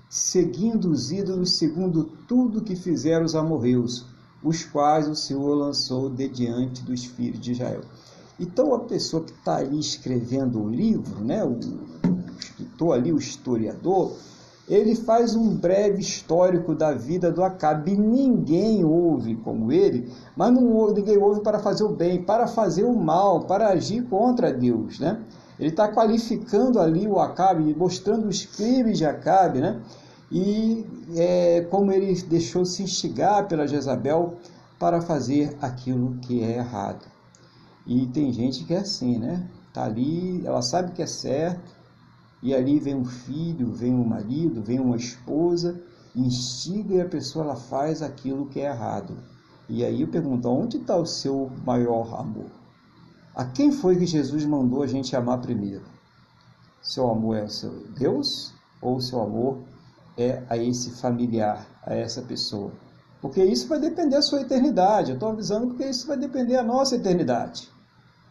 [0.09, 4.07] seguindo os ídolos, segundo tudo que fizeram os amorreus,
[4.43, 7.82] os quais o Senhor lançou de diante dos filhos de Israel.
[8.38, 11.61] Então, a pessoa que está ali escrevendo o livro, né, o,
[12.41, 14.16] escritor ali, o historiador,
[14.68, 17.97] ele faz um breve histórico da vida do Acabe.
[17.97, 22.95] Ninguém ouve como ele, mas não, ninguém ouve para fazer o bem, para fazer o
[22.95, 25.01] mal, para agir contra Deus.
[25.01, 25.20] Né?
[25.59, 29.80] Ele está qualificando ali o Acabe, mostrando os crimes de Acabe, né?
[30.30, 30.86] e
[31.16, 34.36] é, como ele deixou se instigar pela Jezabel
[34.78, 37.05] para fazer aquilo que é errado.
[37.86, 39.49] E tem gente que é assim, né?
[39.72, 41.80] Tá ali, ela sabe que é certo,
[42.43, 45.80] e ali vem um filho, vem um marido, vem uma esposa,
[46.14, 49.16] instiga e a pessoa ela faz aquilo que é errado.
[49.68, 52.51] E aí eu pergunto, onde está o seu maior amor?
[53.34, 55.84] A quem foi que Jesus mandou a gente amar primeiro?
[56.82, 59.59] Seu amor é o seu Deus ou seu amor
[60.16, 62.72] é a esse familiar, a essa pessoa?
[63.20, 65.11] Porque isso vai depender da sua eternidade.
[65.11, 67.70] Eu estou avisando porque isso vai depender da nossa eternidade.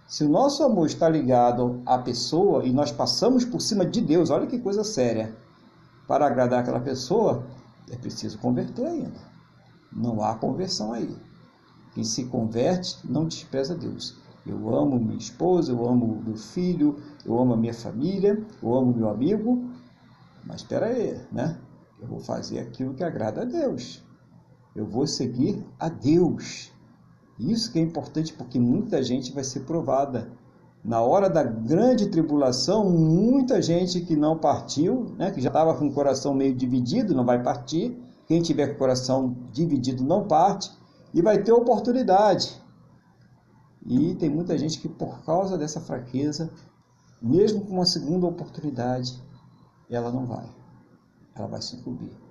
[0.09, 4.31] Se o nosso amor está ligado à pessoa e nós passamos por cima de Deus,
[4.31, 5.37] olha que coisa séria.
[6.07, 7.45] Para agradar aquela pessoa,
[7.91, 9.19] é preciso converter ainda.
[9.93, 11.15] Não há conversão aí.
[11.93, 14.17] Quem se converte não despreza Deus.
[14.47, 18.91] Eu amo minha esposa, eu amo meu filho, eu amo a minha família, eu amo
[18.91, 19.69] meu amigo,
[20.43, 21.55] mas espera aí, né?
[22.01, 24.03] Eu vou fazer aquilo que agrada a Deus.
[24.75, 26.71] Eu vou seguir a Deus.
[27.39, 30.29] Isso que é importante porque muita gente vai ser provada.
[30.83, 35.87] Na hora da grande tribulação, muita gente que não partiu, né, que já estava com
[35.87, 37.97] o coração meio dividido, não vai partir.
[38.27, 40.71] Quem tiver com o coração dividido não parte
[41.13, 42.61] e vai ter oportunidade.
[43.85, 46.51] E tem muita gente que, por causa dessa fraqueza,
[47.21, 49.21] mesmo com uma segunda oportunidade,
[49.89, 50.47] ela não vai.
[51.35, 52.28] Ela vai se encobrir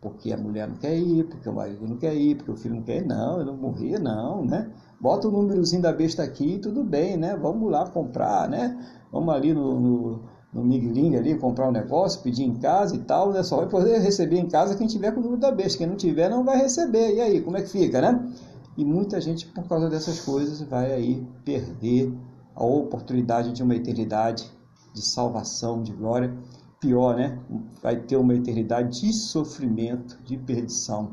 [0.00, 2.76] porque a mulher não quer ir, porque o marido não quer ir, porque o filho
[2.76, 4.70] não quer ir, não, eu não morrer, não, né?
[4.98, 7.36] Bota o númerozinho da besta aqui, tudo bem, né?
[7.36, 8.78] Vamos lá comprar, né?
[9.12, 10.20] Vamos ali no, no,
[10.52, 13.42] no Miguelinho ali, comprar um negócio, pedir em casa e tal, né?
[13.42, 15.96] Só vai poder receber em casa quem tiver com o número da besta, quem não
[15.96, 18.32] tiver não vai receber, e aí, como é que fica, né?
[18.78, 22.10] E muita gente, por causa dessas coisas, vai aí perder
[22.54, 24.50] a oportunidade de uma eternidade
[24.94, 26.34] de salvação, de glória,
[26.80, 27.38] pior, né?
[27.82, 31.10] Vai ter uma eternidade de sofrimento, de perdição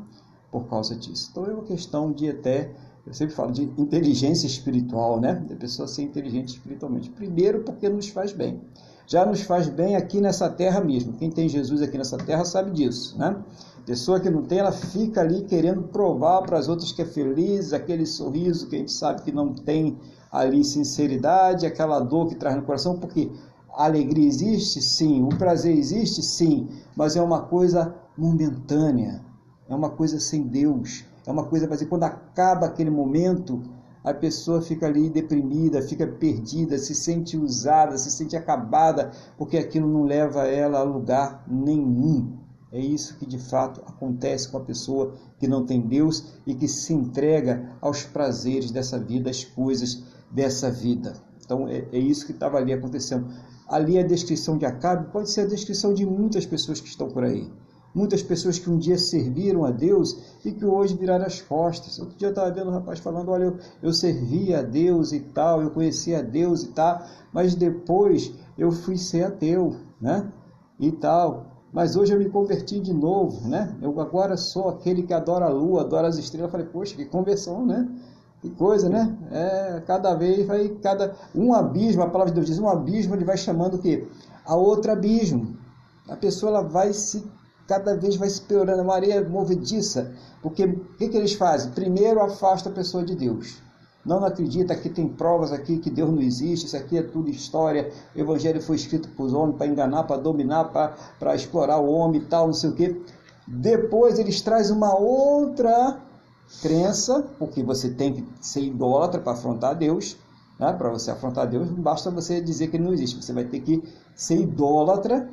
[0.50, 1.28] por causa disso.
[1.30, 2.72] Então é uma questão de até,
[3.06, 5.34] eu sempre falo de inteligência espiritual, né?
[5.34, 7.10] Da pessoa ser inteligente espiritualmente.
[7.10, 8.60] Primeiro, porque nos faz bem.
[9.06, 11.14] Já nos faz bem aqui nessa terra mesmo.
[11.14, 13.36] Quem tem Jesus aqui nessa terra sabe disso, né?
[13.84, 17.72] Pessoa que não tem, ela fica ali querendo provar para as outras que é feliz,
[17.72, 19.98] aquele sorriso que a gente sabe que não tem
[20.30, 23.30] ali sinceridade, aquela dor que traz no coração, porque
[23.84, 24.80] alegria existe?
[24.82, 25.22] Sim.
[25.22, 26.22] O prazer existe?
[26.22, 26.68] Sim.
[26.96, 29.24] Mas é uma coisa momentânea.
[29.68, 31.04] É uma coisa sem Deus.
[31.26, 33.62] É uma coisa, mas quando acaba aquele momento,
[34.02, 39.86] a pessoa fica ali deprimida, fica perdida, se sente usada, se sente acabada, porque aquilo
[39.86, 42.38] não leva ela a lugar nenhum.
[42.72, 46.68] É isso que de fato acontece com a pessoa que não tem Deus e que
[46.68, 51.14] se entrega aos prazeres dessa vida, às coisas dessa vida.
[51.44, 53.26] Então é, é isso que estava ali acontecendo.
[53.68, 57.22] Ali a descrição de Acabe pode ser a descrição de muitas pessoas que estão por
[57.22, 57.50] aí.
[57.94, 61.98] Muitas pessoas que um dia serviram a Deus e que hoje viraram as costas.
[61.98, 65.20] Outro dia eu estava vendo um rapaz falando: Olha, eu, eu servia a Deus e
[65.20, 67.02] tal, eu conhecia a Deus e tal,
[67.32, 70.30] mas depois eu fui ser ateu, né?
[70.78, 71.46] E tal.
[71.72, 73.76] Mas hoje eu me converti de novo, né?
[73.82, 76.48] Eu agora sou aquele que adora a lua, adora as estrelas.
[76.48, 77.88] Eu falei: Poxa, que conversão, né?
[78.40, 79.16] Que coisa, né?
[79.32, 83.24] É, cada vez vai, cada um abismo, a palavra de Deus diz, um abismo ele
[83.24, 84.06] vai chamando o quê?
[84.44, 85.56] A outro abismo.
[86.08, 87.24] A pessoa ela vai se
[87.66, 90.10] cada vez vai se piorando, uma areia movediça,
[90.40, 91.70] porque o que, que eles fazem?
[91.72, 93.62] Primeiro afasta a pessoa de Deus.
[94.06, 97.92] Não acredita que tem provas aqui que Deus não existe, isso aqui é tudo história.
[98.16, 101.90] O evangelho foi escrito para os homens, para enganar, para dominar, para, para explorar o
[101.90, 103.02] homem e tal, não sei o quê.
[103.46, 106.00] Depois eles trazem uma outra
[106.60, 110.16] crença, porque você tem que ser idólatra para afrontar Deus.
[110.58, 110.72] Né?
[110.72, 113.60] Para você afrontar Deus, não basta você dizer que ele não existe, você vai ter
[113.60, 113.82] que
[114.14, 115.28] ser idólatra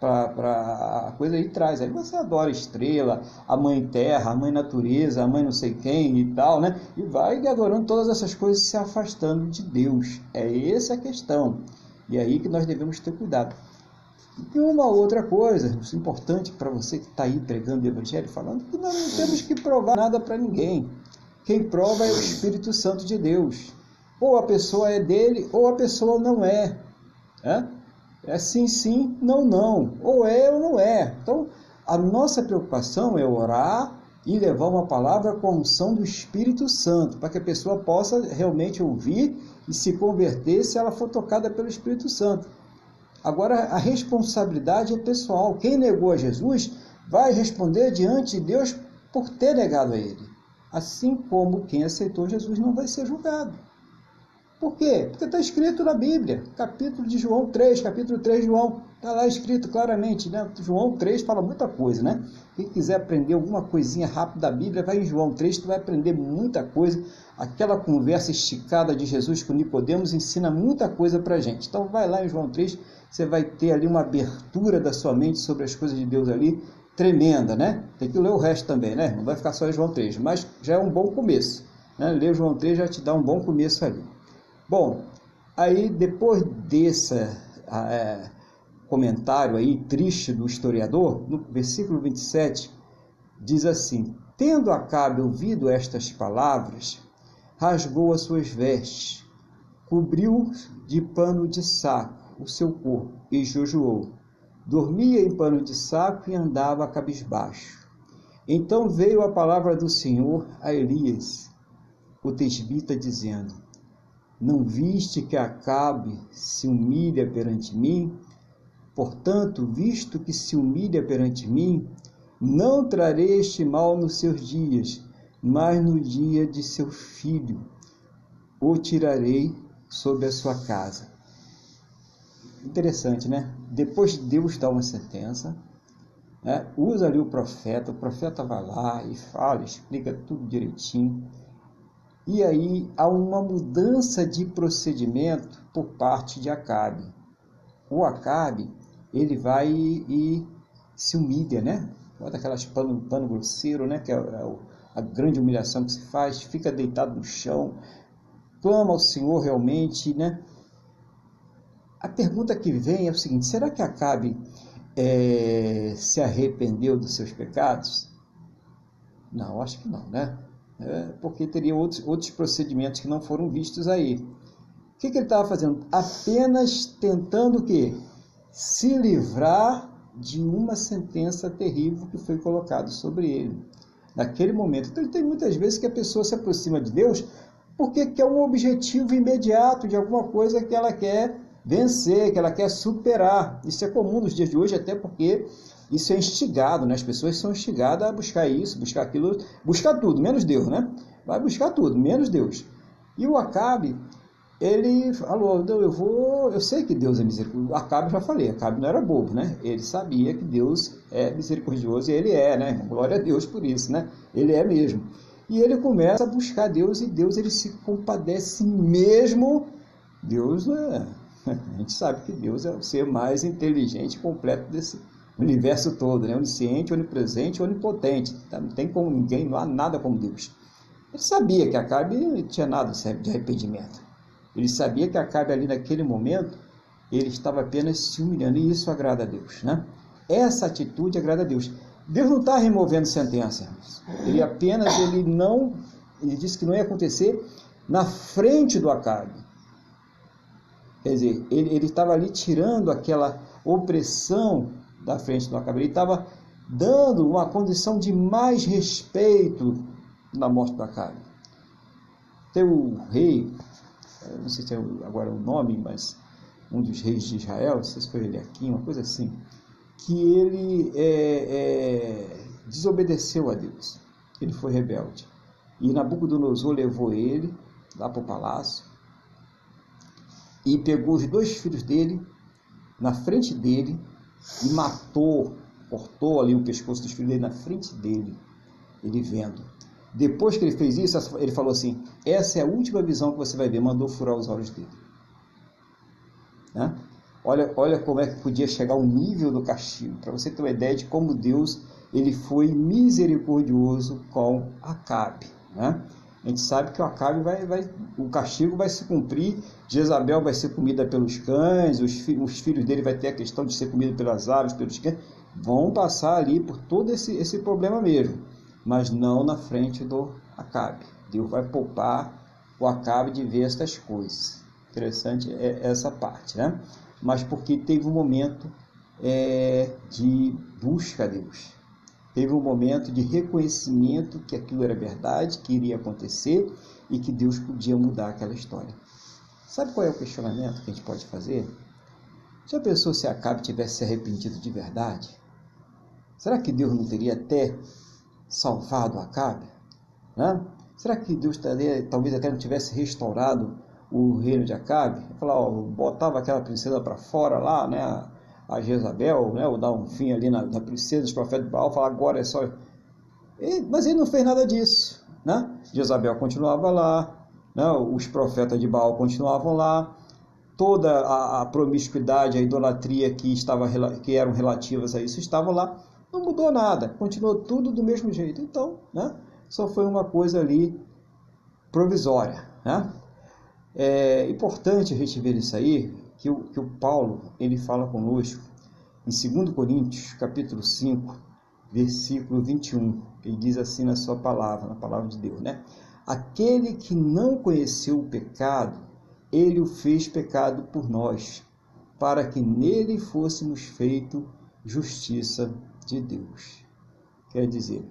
[0.00, 1.80] para a coisa aí traz.
[1.80, 6.18] Aí você adora estrela, a mãe terra, a mãe natureza, a mãe não sei quem
[6.18, 6.80] e tal, né?
[6.96, 10.20] E vai adorando todas essas coisas se afastando de Deus.
[10.32, 11.60] É essa a questão.
[12.08, 13.54] E é aí que nós devemos ter cuidado.
[14.54, 18.78] E uma outra coisa, importante para você que está aí pregando o Evangelho, falando que
[18.78, 20.88] nós não temos que provar nada para ninguém.
[21.44, 23.72] Quem prova é o Espírito Santo de Deus.
[24.20, 26.78] Ou a pessoa é dele, ou a pessoa não é.
[27.42, 27.64] É,
[28.26, 29.94] é sim, sim, não, não.
[30.02, 31.14] Ou é ou não é.
[31.22, 31.46] Então,
[31.86, 37.16] a nossa preocupação é orar e levar uma palavra com a unção do Espírito Santo,
[37.16, 39.36] para que a pessoa possa realmente ouvir
[39.66, 42.46] e se converter se ela for tocada pelo Espírito Santo.
[43.28, 45.54] Agora, a responsabilidade é pessoal.
[45.56, 46.70] Quem negou a Jesus
[47.10, 48.74] vai responder diante de Deus
[49.12, 50.26] por ter negado a ele.
[50.72, 53.52] Assim como quem aceitou Jesus não vai ser julgado.
[54.58, 55.06] Por quê?
[55.10, 59.24] Porque está escrito na Bíblia, capítulo de João 3, capítulo 3 de João, está lá
[59.24, 60.50] escrito claramente, né?
[60.60, 62.20] João 3 fala muita coisa, né?
[62.56, 66.12] Quem quiser aprender alguma coisinha rápida da Bíblia, vai em João 3, tu vai aprender
[66.12, 67.00] muita coisa.
[67.38, 71.68] Aquela conversa esticada de Jesus com Nicodemos ensina muita coisa para gente.
[71.68, 72.76] Então vai lá em João 3,
[73.10, 76.62] você vai ter ali uma abertura da sua mente sobre as coisas de Deus ali,
[76.96, 77.84] tremenda, né?
[77.98, 79.14] Tem que ler o resto também, né?
[79.16, 81.64] Não vai ficar só em João 3, mas já é um bom começo.
[81.98, 82.10] Né?
[82.10, 84.04] Ler João 3 já te dá um bom começo ali.
[84.68, 85.04] Bom,
[85.56, 88.30] aí depois desse é,
[88.88, 92.70] comentário aí triste do historiador, no versículo 27,
[93.40, 97.00] diz assim: Tendo Acabe ouvido estas palavras,
[97.56, 99.24] rasgou as suas vestes,
[99.86, 100.50] cobriu
[100.86, 104.12] de pano de saco o seu corpo e jejuou.
[104.66, 107.88] Dormia em pano de saco e andava cabisbaixo.
[108.46, 111.50] Então veio a palavra do Senhor a Elias,
[112.22, 113.54] o tesbita, dizendo:
[114.40, 118.16] não viste que Acabe se humilha perante mim?
[118.94, 121.88] Portanto, visto que se humilha perante mim,
[122.40, 125.04] não trarei este mal nos seus dias,
[125.42, 127.66] mas no dia de seu filho
[128.60, 129.52] o tirarei
[129.88, 131.17] sobre a sua casa.
[132.64, 133.54] Interessante, né?
[133.70, 135.56] Depois de Deus dar uma sentença,
[136.42, 136.66] né?
[136.76, 141.28] usa ali o profeta, o profeta vai lá e fala, explica tudo direitinho
[142.30, 147.02] e aí há uma mudança de procedimento por parte de Acabe.
[147.90, 148.70] O Acabe,
[149.14, 150.46] ele vai e,
[150.94, 151.88] se humilha, né?
[152.20, 153.98] Bota aquelas pano, pano grosseiro, né?
[153.98, 154.56] Que é, é
[154.94, 157.78] a grande humilhação que se faz, fica deitado no chão,
[158.60, 160.38] clama ao Senhor realmente, né?
[162.00, 164.36] A pergunta que vem é o seguinte: será que Acabe
[164.96, 168.08] é, se arrependeu dos seus pecados?
[169.32, 170.38] Não, acho que não, né?
[170.78, 174.16] né, porque teria outros, outros procedimentos que não foram vistos aí.
[174.16, 175.86] O que, que ele estava fazendo?
[175.92, 177.94] Apenas tentando o quê?
[178.50, 183.62] Se livrar de uma sentença terrível que foi colocada sobre ele
[184.16, 184.90] naquele momento.
[184.90, 187.24] Então, tem muitas vezes que a pessoa se aproxima de Deus
[187.76, 191.38] porque quer um objetivo imediato de alguma coisa que ela quer
[191.68, 193.60] vencer, que ela quer superar.
[193.62, 195.44] Isso é comum nos dias de hoje, até porque
[195.92, 196.94] isso é instigado, né?
[196.94, 200.88] As pessoas são instigadas a buscar isso, buscar aquilo, buscar tudo, menos Deus, né?
[201.26, 202.64] Vai buscar tudo, menos Deus.
[203.18, 203.94] E o Acabe,
[204.58, 207.74] ele falou, eu vou, eu sei que Deus é misericordioso.
[207.74, 209.58] Acabe já falei, Acabe não era bobo, né?
[209.62, 212.82] Ele sabia que Deus é misericordioso e ele é, né?
[212.88, 214.08] Glória a Deus por isso, né?
[214.34, 215.02] Ele é mesmo.
[215.50, 219.66] E ele começa a buscar Deus e Deus ele se compadece mesmo.
[220.22, 221.17] Deus não é.
[221.74, 225.00] A gente sabe que Deus é o ser mais inteligente e completo desse
[225.38, 226.36] universo todo, né?
[226.36, 228.34] onisciente, onipresente, onipotente.
[228.50, 228.60] Tá?
[228.60, 230.50] Não tem como ninguém, não há nada como Deus.
[231.12, 234.00] Ele sabia que Acabe tinha nada de arrependimento.
[234.54, 236.58] Ele sabia que Acabe ali naquele momento,
[237.10, 239.62] ele estava apenas se humilhando, e isso agrada a Deus.
[239.62, 239.84] Né?
[240.28, 241.70] Essa atitude agrada a Deus.
[242.06, 243.70] Deus não está removendo sentença.
[244.26, 245.74] Ele apenas, ele não,
[246.22, 247.40] ele disse que não ia acontecer
[247.88, 249.47] na frente do Acabe.
[251.08, 254.72] Quer dizer, ele, ele estava ali tirando aquela opressão
[255.06, 255.80] da frente do Acabe.
[255.80, 256.26] Ele estava
[256.68, 259.74] dando uma condição de mais respeito
[260.34, 261.16] na morte do Acabe.
[262.52, 263.50] Tem o rei,
[264.42, 266.14] não sei se é agora o nome, mas
[266.70, 269.32] um dos reis de Israel, não sei se foi ele aqui, uma coisa assim,
[269.96, 273.98] que ele é, é, desobedeceu a Deus.
[274.42, 275.26] Ele foi rebelde.
[275.80, 277.54] E Nabucodonosor levou ele
[277.96, 278.87] lá para o palácio
[280.74, 282.20] e pegou os dois filhos dele
[283.00, 283.98] na frente dele
[284.64, 285.54] e matou,
[285.88, 288.36] cortou ali o pescoço dos filhos dele na frente dele,
[289.02, 289.62] ele vendo.
[290.12, 293.56] Depois que ele fez isso, ele falou assim: Essa é a última visão que você
[293.56, 293.80] vai ver.
[293.80, 294.88] Mandou furar os olhos dele.
[296.74, 296.94] Né?
[297.44, 300.70] Olha, olha como é que podia chegar o nível do castigo, para você ter uma
[300.70, 301.80] ideia de como Deus
[302.12, 305.46] ele foi misericordioso com Acabe.
[305.74, 306.02] Né?
[306.48, 307.86] A gente sabe que o Acabe vai, vai,
[308.16, 312.86] o castigo vai se cumprir, Jezabel vai ser comida pelos cães, os, fi, os filhos
[312.86, 315.18] dele vai ter a questão de ser comida pelas aves, pelos cães,
[315.54, 318.38] vão passar ali por todo esse, esse problema mesmo,
[318.82, 321.04] mas não na frente do Acabe.
[321.30, 322.32] Deus vai poupar
[322.80, 324.62] o Acabe de ver estas coisas.
[324.90, 326.80] Interessante é essa parte, né?
[327.20, 328.72] Mas porque teve um momento
[329.22, 331.77] é, de busca a Deus
[332.38, 336.72] teve um momento de reconhecimento que aquilo era verdade, que iria acontecer
[337.10, 338.94] e que Deus podia mudar aquela história.
[339.66, 341.68] Sabe qual é o questionamento que a gente pode fazer?
[342.64, 345.28] Já pensou se Acabe tivesse se arrependido de verdade?
[346.36, 347.76] Será que Deus não teria até
[348.48, 349.66] salvado Acabe?
[350.36, 350.64] Né?
[350.96, 353.76] Será que Deus taria, talvez até não tivesse restaurado
[354.12, 358.30] o reino de Acabe, falar, ó, botava aquela princesa para fora lá, né,
[358.68, 361.92] a, Jezabel, né, ou dar um fim ali na, na princesa dos profetas de Baal,
[361.92, 362.68] falar agora é só...
[363.58, 365.68] E, mas ele não fez nada disso, né?
[365.92, 370.16] Jezabel continuava lá, né, os profetas de Baal continuavam lá,
[370.76, 373.88] toda a, a promiscuidade, a idolatria que, estava,
[374.20, 375.96] que eram relativas a isso estavam lá,
[376.32, 378.60] não mudou nada, continuou tudo do mesmo jeito.
[378.60, 379.34] Então, né,
[379.68, 380.98] só foi uma coisa ali
[381.90, 382.64] provisória.
[382.84, 383.12] Né?
[383.96, 388.62] É importante a gente ver isso aí, que o, que o Paulo ele fala conosco
[389.26, 391.36] em 2 Coríntios, capítulo 5,
[391.92, 393.20] versículo 21.
[393.44, 395.84] Ele diz assim na sua palavra, na palavra de Deus, né?
[396.26, 399.00] Aquele que não conheceu o pecado,
[399.50, 401.64] ele o fez pecado por nós,
[402.18, 404.46] para que nele fôssemos feito
[404.84, 405.74] justiça
[406.06, 406.84] de Deus.
[407.50, 408.06] Quer dizer,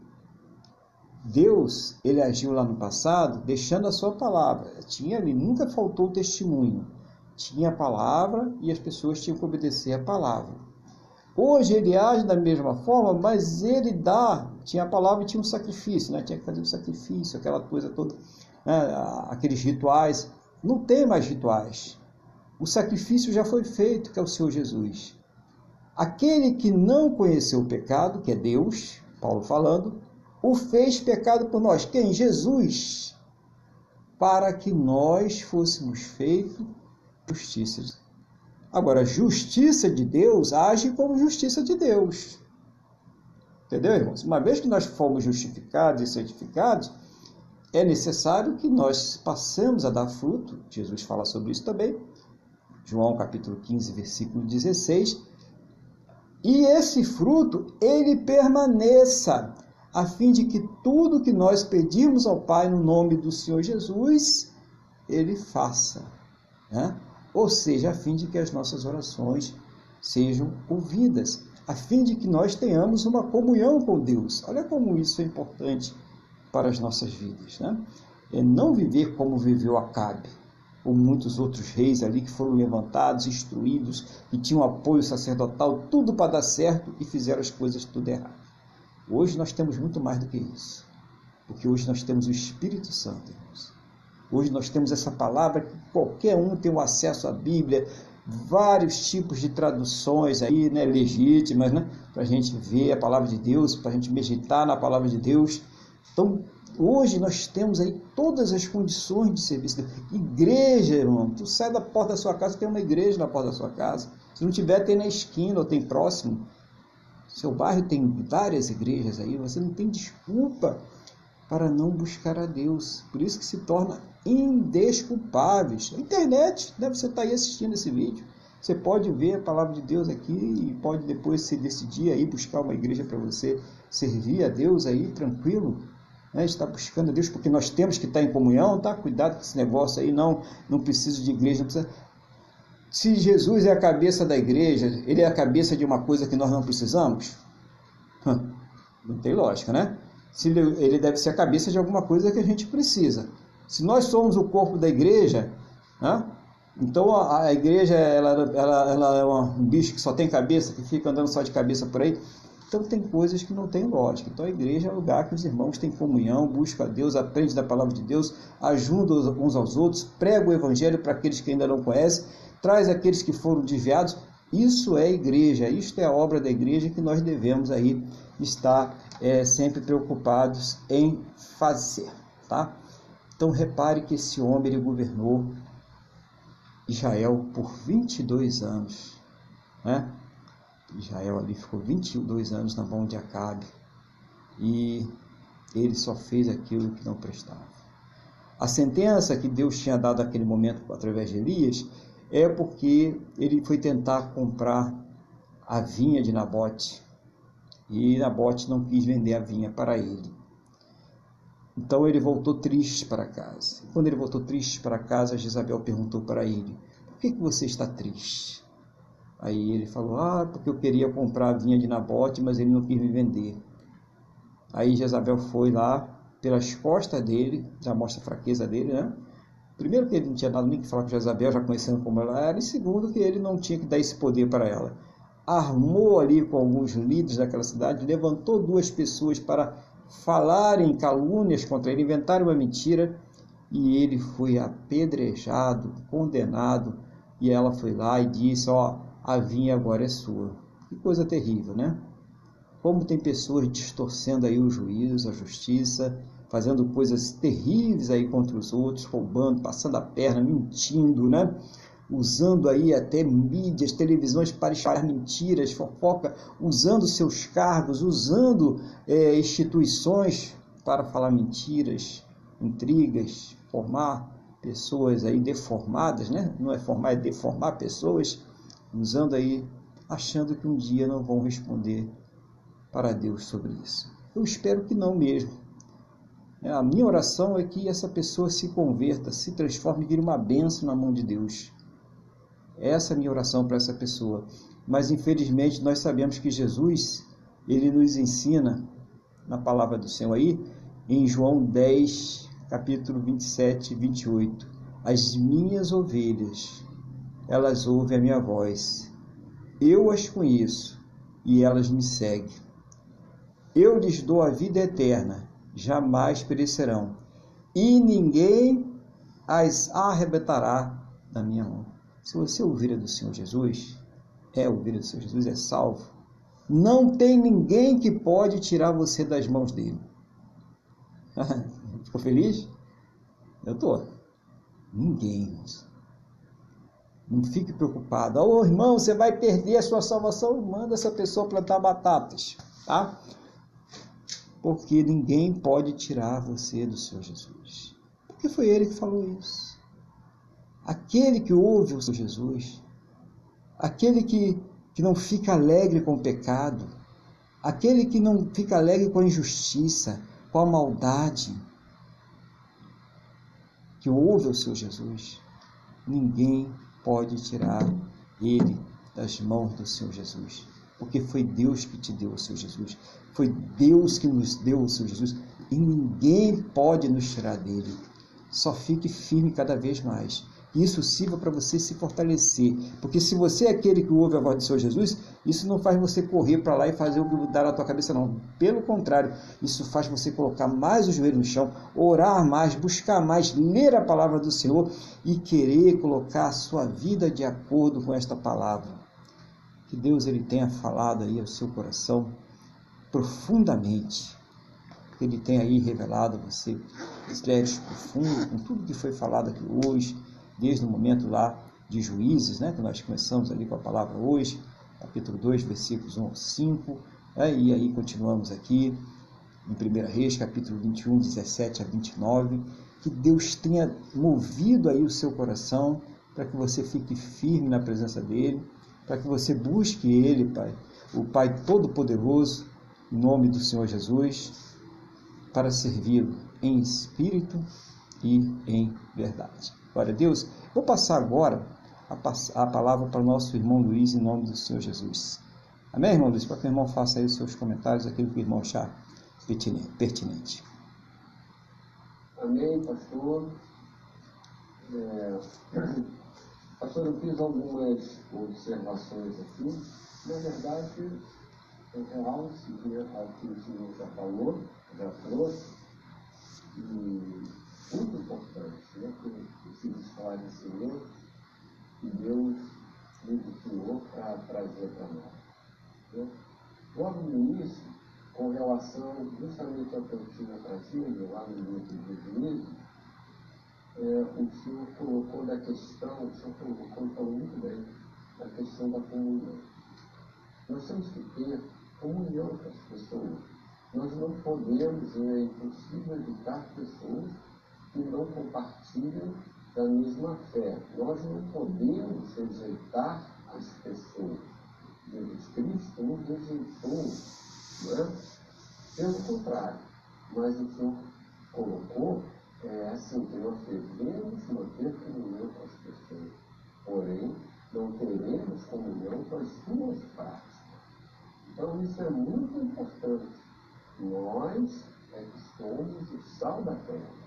[1.23, 4.79] Deus, ele agiu lá no passado deixando a sua palavra.
[4.87, 6.96] Tinha ali, nunca faltou testemunho.
[7.37, 10.55] Tinha a palavra e as pessoas tinham que obedecer a palavra.
[11.35, 15.43] Hoje ele age da mesma forma, mas ele dá, tinha a palavra e tinha um
[15.43, 16.23] sacrifício, né?
[16.23, 18.15] tinha que fazer um sacrifício, aquela coisa toda,
[18.65, 18.75] né?
[19.29, 20.31] aqueles rituais.
[20.63, 21.99] Não tem mais rituais.
[22.59, 25.15] O sacrifício já foi feito, que é o Senhor Jesus.
[25.95, 30.01] Aquele que não conheceu o pecado, que é Deus, Paulo falando,
[30.41, 31.85] o fez pecado por nós.
[31.85, 32.11] Quem?
[32.11, 33.15] Jesus.
[34.17, 36.65] Para que nós fôssemos feitos
[37.29, 37.97] justiça.
[38.71, 42.39] Agora, justiça de Deus age como justiça de Deus.
[43.65, 44.23] Entendeu, irmãos?
[44.23, 46.91] Uma vez que nós fomos justificados e santificados,
[47.73, 50.59] é necessário que nós passemos a dar fruto.
[50.69, 51.97] Jesus fala sobre isso também.
[52.85, 55.21] João capítulo 15, versículo 16.
[56.43, 59.53] E esse fruto, ele permaneça,
[59.93, 64.53] a fim de que tudo que nós pedimos ao Pai no nome do Senhor Jesus,
[65.09, 66.05] ele faça.
[66.71, 66.95] Né?
[67.37, 69.53] Ou seja, a fim de que as nossas orações
[70.01, 74.43] sejam ouvidas, a fim de que nós tenhamos uma comunhão com Deus.
[74.47, 75.93] Olha como isso é importante
[76.51, 77.59] para as nossas vidas.
[77.59, 77.77] Né?
[78.33, 80.27] É não viver como viveu Acabe,
[80.83, 86.31] ou muitos outros reis ali que foram levantados, instruídos, e tinham apoio sacerdotal, tudo para
[86.31, 88.33] dar certo e fizeram as coisas tudo errado.
[89.07, 90.87] Hoje nós temos muito mais do que isso,
[91.45, 93.76] porque hoje nós temos o Espírito Santo, irmãos.
[94.31, 97.87] Hoje nós temos essa palavra que qualquer um tem o acesso à Bíblia,
[98.25, 103.37] vários tipos de traduções aí, né, legítimas, né, para a gente ver a palavra de
[103.37, 105.61] Deus, para a gente meditar na palavra de Deus.
[106.11, 106.43] Então,
[106.77, 109.85] hoje nós temos aí todas as condições de serviço.
[110.11, 113.55] Igreja, irmão, tu sai da porta da sua casa, tem uma igreja na porta da
[113.55, 114.09] sua casa.
[114.35, 116.45] Se não tiver, tem na esquina ou tem próximo.
[117.29, 120.77] Seu bairro tem várias igrejas aí, você não tem desculpa
[121.49, 123.03] para não buscar a Deus.
[123.11, 125.93] Por isso que se torna indesculpáveis.
[125.95, 126.89] A internet, né?
[126.89, 128.25] você está aí assistindo esse vídeo.
[128.61, 132.61] Você pode ver a palavra de Deus aqui e pode depois se decidir aí buscar
[132.61, 135.77] uma igreja para você servir a Deus aí tranquilo.
[136.33, 136.43] Né?
[136.43, 138.93] Está buscando a Deus porque nós temos que estar em comunhão, tá?
[138.93, 141.87] Cuidado com esse negócio aí, não, não precisa de igreja, não precisa.
[142.89, 146.35] Se Jesus é a cabeça da igreja, ele é a cabeça de uma coisa que
[146.35, 147.37] nós não precisamos?
[149.05, 149.97] Não tem lógica, né?
[150.37, 153.27] Se ele deve ser a cabeça de alguma coisa que a gente precisa.
[153.67, 155.51] Se nós somos o corpo da igreja,
[155.99, 156.23] né?
[156.79, 160.83] então a, a, igreja ela, ela, ela é um bicho que só tem cabeça, que
[160.83, 162.21] fica andando só de cabeça por aí.
[162.67, 164.29] Então tem coisas que não tem lógica.
[164.31, 167.55] Então a igreja é o lugar que os irmãos têm comunhão, buscam a Deus, aprendem
[167.55, 171.67] da palavra de Deus, ajudam uns aos outros, pregam o evangelho para aqueles que ainda
[171.67, 172.25] não conhecem,
[172.61, 174.15] traz aqueles que foram desviados.
[174.53, 178.05] Isso é igreja, isto é a obra da igreja que nós devemos aí
[178.39, 181.25] estar é, sempre preocupados em
[181.57, 182.11] fazer,
[182.47, 182.75] tá?
[183.35, 185.53] Então repare que esse homem ele governou
[186.87, 189.17] Israel por 22 anos.
[189.83, 190.11] Né?
[190.95, 193.65] Israel ali ficou 22 anos na mão de Acabe
[194.57, 195.07] e
[195.75, 197.67] ele só fez aquilo que não prestava.
[198.59, 201.85] A sentença que Deus tinha dado naquele momento através de Elias
[202.31, 204.93] é porque ele foi tentar comprar
[205.67, 207.03] a vinha de Nabote
[207.89, 210.33] e Nabote não quis vender a vinha para ele.
[211.77, 213.83] Então ele voltou triste para casa.
[213.93, 216.75] Quando ele voltou triste para casa, Jezabel perguntou para ele:
[217.05, 218.65] Por que, que você está triste?
[219.39, 222.83] Aí ele falou: Ah, porque eu queria comprar a vinha de Nabote, mas ele não
[222.83, 223.61] quis me vender.
[224.73, 225.99] Aí Jezabel foi lá
[226.41, 229.13] pelas costas dele, já mostra a fraqueza dele, né?
[229.77, 232.39] Primeiro que ele não tinha nada nem que falar com Jezabel, já conhecendo como ela
[232.39, 234.97] era, e segundo que ele não tinha que dar esse poder para ela.
[235.47, 239.77] Armou ali com alguns líderes daquela cidade, levantou duas pessoas para
[240.25, 243.17] falarem calúnias contra ele, inventarem uma mentira
[243.71, 246.95] e ele foi apedrejado, condenado,
[247.39, 250.51] e ela foi lá e disse: Ó, a vinha agora é sua.
[250.89, 251.97] Que coisa terrível, né?
[252.81, 256.17] Como tem pessoas distorcendo aí o juízo, a justiça,
[256.49, 261.53] fazendo coisas terríveis aí contra os outros, roubando, passando a perna, mentindo, né?
[262.09, 270.55] Usando aí até mídias, televisões para espalhar mentiras, fofoca, usando seus cargos, usando é, instituições
[270.85, 272.25] para falar mentiras,
[272.61, 276.55] intrigas, formar pessoas aí deformadas, né?
[276.59, 278.41] Não é formar, é deformar pessoas,
[278.93, 279.67] usando aí,
[280.09, 282.09] achando que um dia não vão responder
[282.91, 284.09] para Deus sobre isso.
[284.35, 285.51] Eu espero que não mesmo.
[286.63, 290.87] A minha oração é que essa pessoa se converta, se transforme e vire uma benção
[290.87, 291.71] na mão de Deus.
[292.79, 294.45] Essa é a minha oração para essa pessoa.
[294.87, 297.25] Mas infelizmente nós sabemos que Jesus,
[297.67, 298.87] ele nos ensina
[299.47, 300.59] na palavra do Senhor aí,
[301.09, 304.67] em João 10, capítulo 27 e 28.
[305.03, 306.83] As minhas ovelhas,
[307.47, 309.11] elas ouvem a minha voz.
[309.79, 310.99] Eu as conheço
[311.45, 312.55] e elas me seguem.
[313.73, 317.15] Eu lhes dou a vida eterna, jamais perecerão,
[317.75, 318.91] e ninguém
[319.47, 321.96] as arrebatará da minha mão.
[322.27, 323.97] Se você ouvir do Senhor Jesus,
[324.53, 326.11] é ouvir do Senhor Jesus, é salvo.
[326.67, 329.97] Não tem ninguém que pode tirar você das mãos dele.
[332.03, 332.67] Ficou feliz?
[333.65, 334.01] Eu tô.
[334.91, 335.57] Ninguém.
[337.29, 338.39] Não fique preocupado.
[338.41, 340.61] Ô oh, irmão, você vai perder a sua salvação.
[340.61, 343.17] Manda essa pessoa plantar batatas, tá?
[344.61, 347.95] porque ninguém pode tirar você do Senhor Jesus.
[348.27, 349.66] Porque foi ele que falou isso.
[350.87, 352.81] Aquele que ouve o Senhor Jesus,
[353.77, 354.57] aquele que,
[354.93, 356.87] que não fica alegre com o pecado,
[357.61, 360.19] aquele que não fica alegre com a injustiça,
[360.51, 361.53] com a maldade,
[363.99, 365.41] que ouve o Senhor Jesus,
[366.07, 366.71] ninguém
[367.03, 367.83] pode tirar
[368.41, 368.79] ele
[369.13, 370.65] das mãos do Senhor Jesus
[370.97, 372.97] porque foi Deus que te deu o seu Jesus.
[373.33, 375.35] Foi Deus que nos deu o seu Jesus
[375.69, 377.93] e ninguém pode nos tirar dele.
[378.49, 380.45] Só fique firme cada vez mais.
[380.77, 382.77] Isso sirva para você se fortalecer.
[383.01, 385.99] Porque se você é aquele que ouve a voz do Senhor Jesus, isso não faz
[385.99, 388.39] você correr para lá e fazer o que dá na tua cabeça, não.
[388.59, 393.55] Pelo contrário, isso faz você colocar mais o joelho no chão, orar mais, buscar mais,
[393.55, 394.91] ler a palavra do Senhor
[395.25, 399.07] e querer colocar a sua vida de acordo com esta palavra
[399.87, 402.33] que Deus ele tenha falado aí ao seu coração
[403.11, 404.35] profundamente,
[405.17, 406.77] que ele tenha aí revelado a você
[407.27, 410.15] mistérios profundos com tudo que foi falado aqui hoje,
[410.57, 411.57] desde o momento lá
[411.89, 414.59] de Juízes, né, que nós começamos ali com a palavra hoje,
[414.99, 416.97] capítulo 2, versículos 1 ao 5,
[417.35, 418.97] né, e aí continuamos aqui
[419.67, 422.59] em 1 Reis, capítulo 21, 17 a 29,
[423.01, 426.01] que Deus tenha movido aí o seu coração
[426.33, 428.61] para que você fique firme na presença dele,
[429.05, 430.73] para que você busque Ele, Pai,
[431.13, 432.65] o Pai Todo-Poderoso,
[433.11, 434.51] em nome do Senhor Jesus,
[435.53, 437.63] para servi-lo em espírito
[438.23, 438.35] e
[438.67, 439.71] em verdade.
[439.97, 440.45] Glória a Deus.
[440.75, 441.65] Vou passar agora
[442.07, 445.39] a, a palavra para o nosso irmão Luiz, em nome do Senhor Jesus.
[445.91, 446.45] Amém, irmão Luiz?
[446.45, 448.95] Para que o irmão faça aí os seus comentários, aquilo que o irmão achar
[449.97, 450.63] pertinente.
[452.39, 453.49] Amém, pastor.
[454.93, 455.39] É...
[456.79, 459.83] Pastor, eu fiz algumas observações aqui.
[460.27, 461.11] Na verdade,
[461.95, 464.59] é real, se aqui o senhor já falou,
[464.95, 465.65] já trouxe,
[466.77, 471.07] e muito importante, né, que esse esclarecimento
[472.01, 472.57] que Deus
[473.27, 475.33] iniciou para trazer para nós.
[476.13, 476.27] Né?
[476.95, 477.83] Logo no início,
[478.33, 482.75] com relação justamente ao que eu tinha trazido lá no livro de Juízo,
[483.97, 486.53] é, o senhor colocou da questão, o senhor
[486.93, 487.85] colocou muito bem,
[488.39, 489.59] a questão da comunhão.
[490.69, 491.59] Nós temos que ter
[491.99, 493.39] comunhão com as pessoas.
[493.93, 497.31] Nós não podemos, é impossível evitar pessoas
[498.03, 499.33] que não compartilham
[499.75, 500.77] da mesma fé.
[500.95, 503.23] Nós não podemos rejeitar
[503.55, 504.37] as pessoas.
[505.11, 507.11] Jesus Cristo não rejeitou,
[507.85, 508.11] não é?
[508.95, 509.79] Pelo contrário,
[510.35, 510.95] mas o Senhor
[511.53, 512.23] colocou
[512.63, 516.31] é assim que nós devemos manter comunhão com as pessoas,
[516.83, 517.35] porém
[517.71, 520.57] não teremos comunhão com as suas práticas.
[521.49, 523.27] Então isso é muito importante.
[523.99, 524.83] Nós
[525.13, 527.26] é que somos o sal da terra.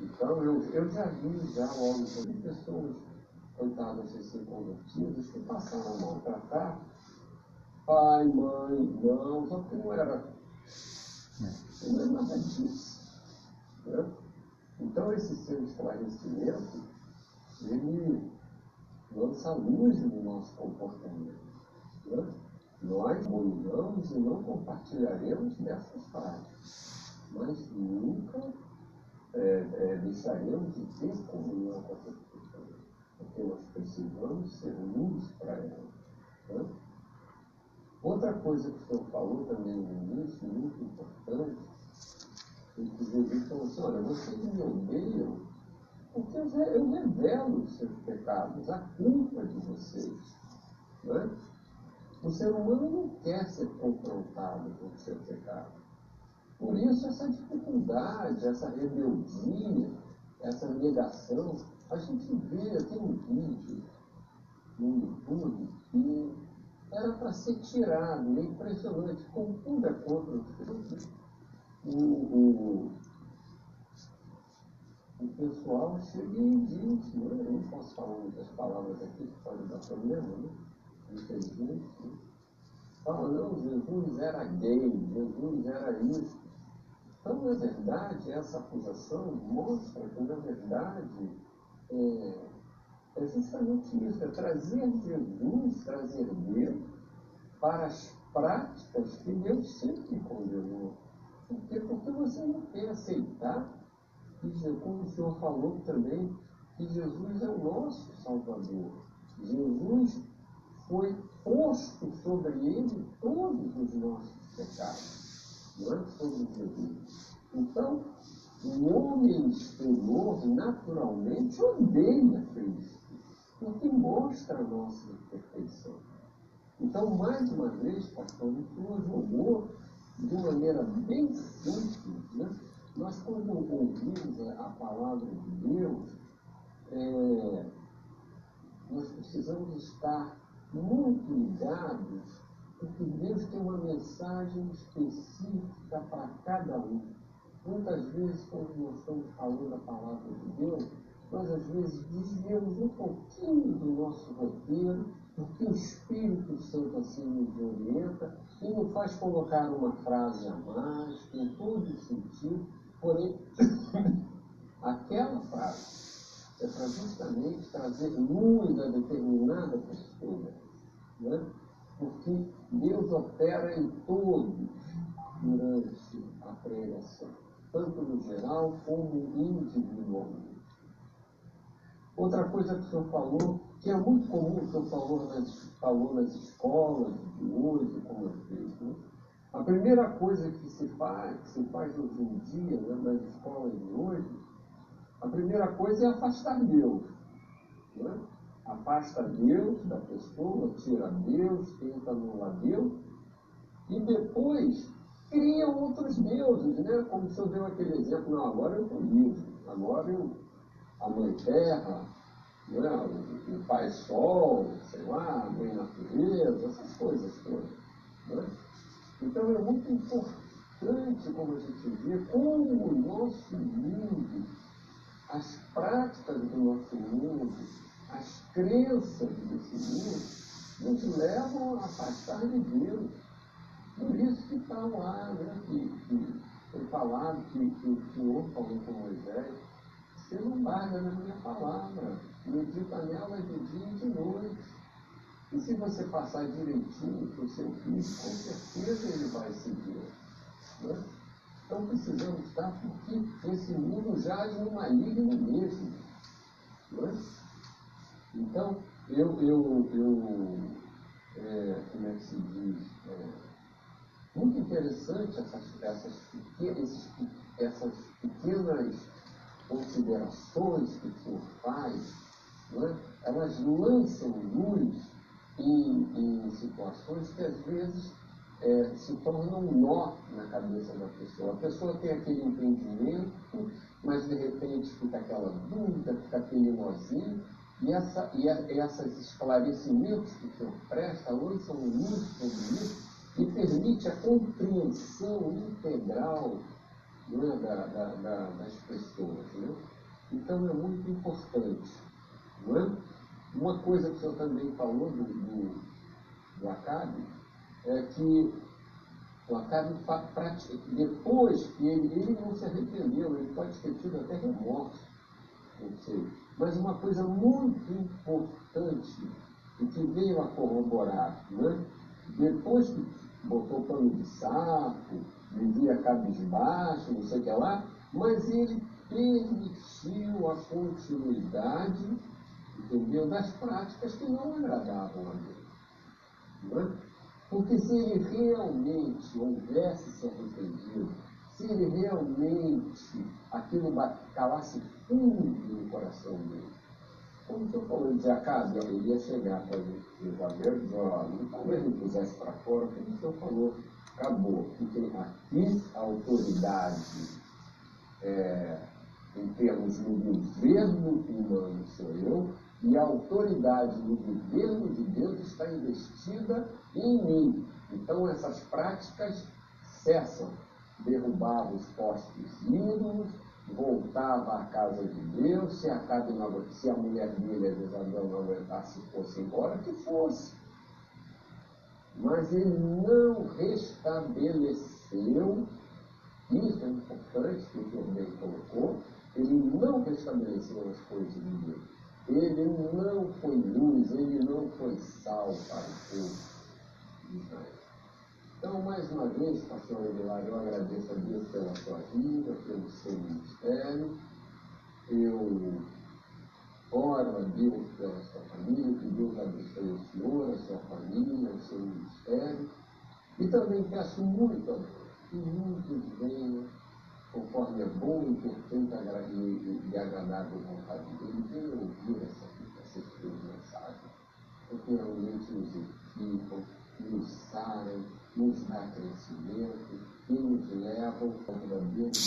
[0.00, 2.96] Então eu, eu já vi já logo de pessoas,
[3.56, 6.80] coitadas recém-convertidas, que passaram a maltratar
[7.86, 10.24] pai, mãe, irmãos, só que não era.
[11.86, 13.00] Não é nada disso.
[13.86, 14.12] Né?
[14.80, 16.82] Então, esse seu esclarecimento,
[17.62, 18.30] ele
[19.14, 21.46] lança luz no nosso comportamento.
[22.06, 22.34] Né?
[22.82, 28.52] Nós dominamos e não compartilharemos dessas práticas, mas nunca
[29.36, 32.76] é, é, deixaremos de ter comunhão com essas pessoas,
[33.18, 35.94] porque nós precisamos ser luz para elas.
[36.48, 36.66] Né?
[38.02, 41.58] Outra coisa que o senhor falou também no início, muito importante,
[42.78, 45.46] é que Jesus falou assim, olha, vocês me odeiam
[46.16, 50.36] porque eu revelo os seus pecados, a culpa de vocês.
[51.04, 51.30] Não é?
[52.22, 55.72] O ser humano não quer ser confrontado com o seu pecado.
[56.58, 59.90] Por isso, essa dificuldade, essa rebeldia,
[60.40, 61.56] essa negação,
[61.90, 63.82] a gente vê, tem um vídeo
[64.78, 66.34] no YouTube que
[66.90, 70.40] era para ser tirado, é impressionante, contudo é contra
[71.84, 72.92] o, o,
[75.20, 77.28] o pessoal chega e diz, né?
[77.30, 80.48] eu não posso falar muitas palavras aqui, que pode dar problema, né?
[81.12, 81.84] infelizmente.
[82.00, 82.10] Né?
[83.04, 86.45] Fala, não, Jesus era gay, Jesus era isso.
[87.26, 91.28] Então, na verdade, essa acusação mostra que, na verdade,
[91.90, 92.48] é,
[93.16, 96.84] é justamente isso, é trazer Jesus, trazer Deus
[97.60, 100.94] para as práticas que Deus sempre condenou.
[101.48, 101.80] Por quê?
[101.80, 103.76] Porque você não quer aceitar
[104.40, 104.48] que,
[104.84, 106.32] como o Senhor falou também,
[106.76, 109.04] que Jesus é o nosso Salvador.
[109.42, 110.22] Jesus
[110.86, 111.12] foi
[111.42, 115.15] posto sobre ele todos os nossos pecados,
[115.78, 116.98] não é sobre.
[117.54, 118.04] Então,
[118.64, 123.14] o homem exterior naturalmente odeia Cristo,
[123.58, 125.94] porque mostra a nossa imperfeição.
[126.80, 129.68] Então, mais uma vez, pastor, Senhor jogou
[130.18, 132.54] de maneira bem simples, né?
[132.96, 136.18] Nós, quando ouvimos a palavra de Deus,
[136.92, 137.66] é,
[138.90, 140.36] nós precisamos estar
[140.72, 142.22] muito ligados,
[142.78, 147.14] porque Deus tem uma mensagem específica para cada um.
[147.64, 150.88] Muitas vezes, quando nós estamos falando a palavra de Deus,
[151.32, 157.56] nós às vezes desviamos um pouquinho do nosso roteiro, porque o Espírito Santo assim nos
[157.58, 162.66] orienta e nos faz colocar uma frase a mais, com todo o sentido,
[163.00, 163.38] Porém,
[164.82, 166.06] aquela frase
[166.60, 170.52] é para justamente trazer luz a determinada pessoa,
[171.20, 171.46] né?
[171.98, 174.70] porque Deus opera em todos
[175.42, 177.28] durante a pregação,
[177.72, 180.56] tanto no geral como individualmente.
[182.16, 186.14] Outra coisa que o senhor falou, que é muito comum, o senhor falou nas, falou
[186.14, 188.94] nas escolas de hoje, como é feito, né?
[189.52, 193.72] A primeira coisa que se faz, que se faz hoje em dia, né, nas escolas
[193.72, 194.28] de hoje,
[195.20, 197.02] a primeira coisa é afastar Deus.
[197.96, 198.20] Né?
[198.66, 202.92] Afasta Deus da pessoa, tira Deus, tenta anular Deus,
[203.88, 204.90] e depois
[205.30, 207.06] cria outros deuses, né?
[207.08, 210.30] Como se eu deu aquele exemplo, não, agora eu estou livre, agora eu,
[211.00, 212.04] a mãe terra,
[212.68, 212.90] né?
[212.90, 217.70] o, o pai sol, sei lá, a mãe natureza, essas coisas todas.
[218.28, 218.44] Né?
[219.22, 224.44] Então é muito importante como a gente vê como o nosso mundo,
[225.30, 227.54] as práticas do nosso mundo,
[228.10, 230.22] as crenças desse mundo,
[230.80, 233.10] nos levam a afastar de Deus.
[233.98, 238.78] Por isso que está lá, né, que, que foi falado, que, que o Senhor falou
[238.84, 239.54] com Moisés,
[240.16, 244.76] você não guarda na minha palavra, medita nela de dia e de noite
[245.52, 250.02] e se você passar direitinho para o seu filho, com certeza ele vai seguir.
[250.82, 251.04] Né?
[251.64, 255.92] Então precisamos estar, porque esse mundo jaz no maligno mesmo.
[256.92, 257.22] Né?
[258.36, 258.76] Então,
[259.08, 260.58] eu, eu, eu
[261.36, 262.76] é, como é que se diz?
[263.08, 263.46] É,
[264.34, 267.08] muito interessante essas, essas, pequenas,
[267.58, 268.96] essas pequenas
[269.68, 272.14] considerações que o senhor faz,
[272.72, 272.96] né?
[273.24, 275.10] elas lançam luz
[275.58, 278.12] em, em situações que às vezes
[278.60, 281.52] é, se tornam um nó na cabeça da pessoa.
[281.52, 283.32] A pessoa tem aquele entendimento,
[284.02, 287.42] mas de repente fica aquela dúvida, fica aquele nozinho,
[287.82, 293.06] e, essa, e esses esclarecimentos que o senhor presta lançam luz sobre isso
[293.38, 296.58] e permite a compreensão integral
[297.28, 299.46] né, da, da, da, das pessoas.
[299.54, 299.74] Né?
[300.32, 301.92] Então é muito importante.
[302.68, 302.96] É?
[303.54, 305.82] Uma coisa que o senhor também falou do, do,
[306.60, 307.22] do Acabe
[307.84, 308.54] é que
[309.48, 309.94] O Acabe,
[310.88, 314.98] depois que ele, ele não se arrependeu, ele pode ter tido até remorso,
[315.80, 316.26] não sei.
[316.58, 319.28] Mas uma coisa muito importante,
[319.80, 321.84] e que veio a corroborar, né?
[322.38, 323.06] depois que
[323.44, 325.16] botou pano de saco,
[325.52, 332.18] vivia cabisbaixo, não sei o que lá, mas ele permitiu a continuidade,
[332.78, 335.66] entendeu, das práticas que não agradavam a Deus.
[336.64, 336.90] Não é?
[337.50, 341.08] Porque se ele realmente houvesse se arrependido,
[341.56, 343.92] se ele realmente aquilo
[344.34, 346.76] calasse fundo no coração dele,
[347.46, 349.78] como o senhor falou de Acabe, ele ia chegar para
[350.20, 353.74] Isabel e dizer, talvez pusesse para fora, como o senhor falou,
[354.16, 354.66] acabou.
[354.76, 357.40] Porque aqui a autoridade,
[358.22, 358.78] é,
[359.36, 362.50] em termos do governo humano, sou eu,
[362.82, 367.68] e a autoridade do governo de Deus está investida em mim.
[367.92, 369.44] Então essas práticas
[370.02, 370.50] cessam.
[371.00, 373.30] Derrubava os postes ídolos,
[373.74, 378.28] voltava à casa de Deus, se a, casa não, se a mulher dele, a Jezabel,
[378.28, 380.52] não aguentasse fosse embora, que fosse.
[382.16, 385.66] Mas ele não restabeleceu,
[386.50, 389.00] isso é importante que o bem colocou,
[389.34, 391.96] ele não restabeleceu as coisas de Deus.
[392.28, 396.34] Ele não foi luz, ele não foi sal para o povo
[397.30, 397.75] de Israel.
[398.58, 403.12] Então, mais uma vez, pastor Aguilar, eu agradeço a Deus pela sua vida, pelo seu
[403.12, 404.18] ministério.
[405.10, 405.82] Eu
[406.90, 411.58] oro a Deus pela sua família, que Deus abençoe o senhor, a sua família, o
[411.60, 412.70] seu ministério.
[413.38, 416.64] E também peço muito a Deus que muitos venham
[417.36, 418.34] conforme é bom,
[419.30, 422.46] e, e agradável vontade dele, venha ouvir essa,
[422.80, 424.10] essa mensagem,
[424.68, 426.64] porque realmente nos edificam,
[427.00, 428.04] nos saram,
[428.36, 429.98] nos dá crescimento
[430.28, 432.20] e nos levam ao conhecimento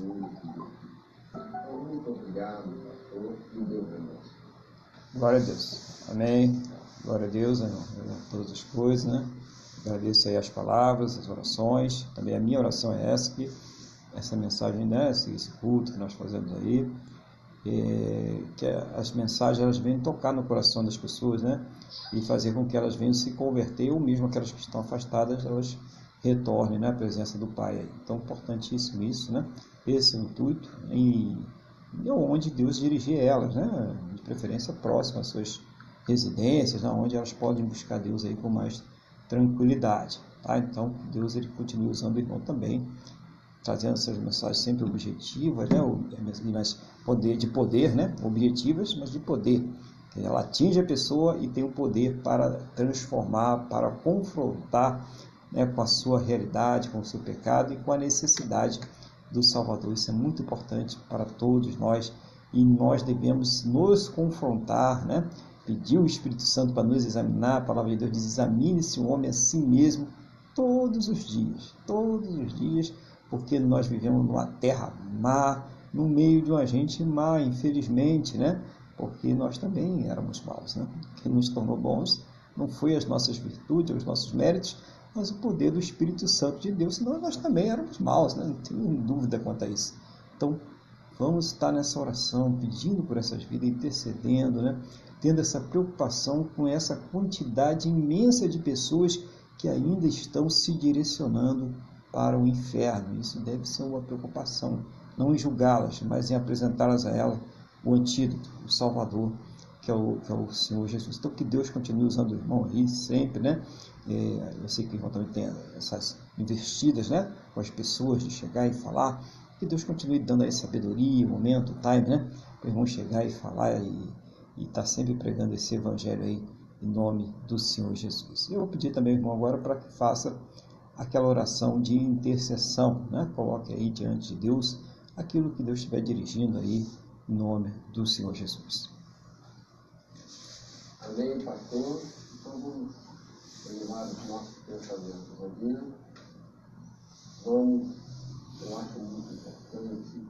[0.00, 0.86] do Deus.
[1.34, 4.46] Então, muito obrigado, pastor, e Deus abençoe.
[5.14, 6.08] Glória a Deus.
[6.10, 6.62] Amém.
[7.04, 7.70] Glória a Deus em
[8.30, 9.26] todas as coisas, né?
[9.84, 12.06] Agradeço aí as palavras, as orações.
[12.14, 13.50] Também a minha oração é essa que
[14.14, 16.90] essa mensagem, né, esse culto que nós fazemos aí,
[17.68, 18.66] é, que
[18.96, 21.64] as mensagens elas vêm tocar no coração das pessoas, né,
[22.12, 25.76] e fazer com que elas venham se converter, ou mesmo aquelas que estão afastadas, elas
[26.22, 27.88] retornem né, à presença do Pai.
[28.02, 29.44] Então, importantíssimo isso, né,
[29.86, 31.36] esse é o intuito, e,
[32.10, 35.60] onde Deus dirigir elas, né, de preferência próxima às suas
[36.06, 38.82] residências, né, onde elas podem buscar Deus aí com mais
[39.28, 40.20] tranquilidade.
[40.42, 40.58] Tá?
[40.58, 42.86] Então, Deus ele continua usando o irmão também
[43.66, 45.78] trazendo essas mensagens sempre objetivas, né?
[46.44, 48.14] mas poder de poder, né?
[48.22, 49.68] objetivas, mas de poder.
[50.16, 55.04] Ela atinge a pessoa e tem o poder para transformar, para confrontar
[55.52, 58.80] né, com a sua realidade, com o seu pecado e com a necessidade
[59.30, 59.92] do Salvador.
[59.92, 62.12] Isso é muito importante para todos nós
[62.52, 65.28] e nós devemos nos confrontar, né?
[65.66, 67.58] pedir o Espírito Santo para nos examinar.
[67.58, 70.06] A palavra de Deus diz: examine-se o homem a si mesmo
[70.54, 72.94] todos os dias, todos os dias
[73.30, 78.62] porque nós vivemos numa terra má, no meio de uma gente má, infelizmente, né?
[78.96, 80.86] Porque nós também éramos maus, né?
[81.22, 82.24] Que nos tornou bons
[82.56, 84.76] não foi as nossas virtudes, os nossos méritos,
[85.14, 88.44] mas o poder do Espírito Santo de Deus, senão nós também éramos maus, né?
[88.44, 89.94] Não tenho dúvida quanto a isso.
[90.36, 90.58] Então,
[91.18, 94.78] vamos estar nessa oração, pedindo por essas vidas, intercedendo, né?
[95.20, 99.18] Tendo essa preocupação com essa quantidade imensa de pessoas
[99.58, 101.74] que ainda estão se direcionando
[102.16, 103.20] para o inferno.
[103.20, 104.86] Isso deve ser uma preocupação,
[105.18, 107.38] não em julgá-las, mas em apresentá-las a ela
[107.84, 109.32] o antídoto, o Salvador,
[109.82, 111.18] que é o, que é o Senhor Jesus.
[111.18, 113.62] Então, que Deus continue usando o irmão aí sempre, né?
[114.08, 117.30] É, eu sei que o irmão também tem essas investidas, né?
[117.52, 119.22] Com as pessoas de chegar e falar.
[119.58, 122.30] Que Deus continue dando aí sabedoria, momento, time, né?
[122.62, 124.10] Para o irmão chegar e falar e
[124.56, 126.42] estar tá sempre pregando esse evangelho aí
[126.80, 128.48] em nome do Senhor Jesus.
[128.50, 130.34] Eu vou pedir também, irmão, agora para que faça
[130.96, 133.30] aquela oração de intercessão, né?
[133.34, 134.78] Coloque aí diante de Deus
[135.16, 136.86] aquilo que Deus estiver dirigindo aí
[137.28, 138.90] em nome do Senhor Jesus.
[141.00, 142.02] Amém, pastor.
[142.34, 142.94] Então vamos
[143.70, 146.06] elevar os nossos pensamentos a.
[147.44, 147.96] Vamos,
[148.60, 150.26] eu acho muito importante,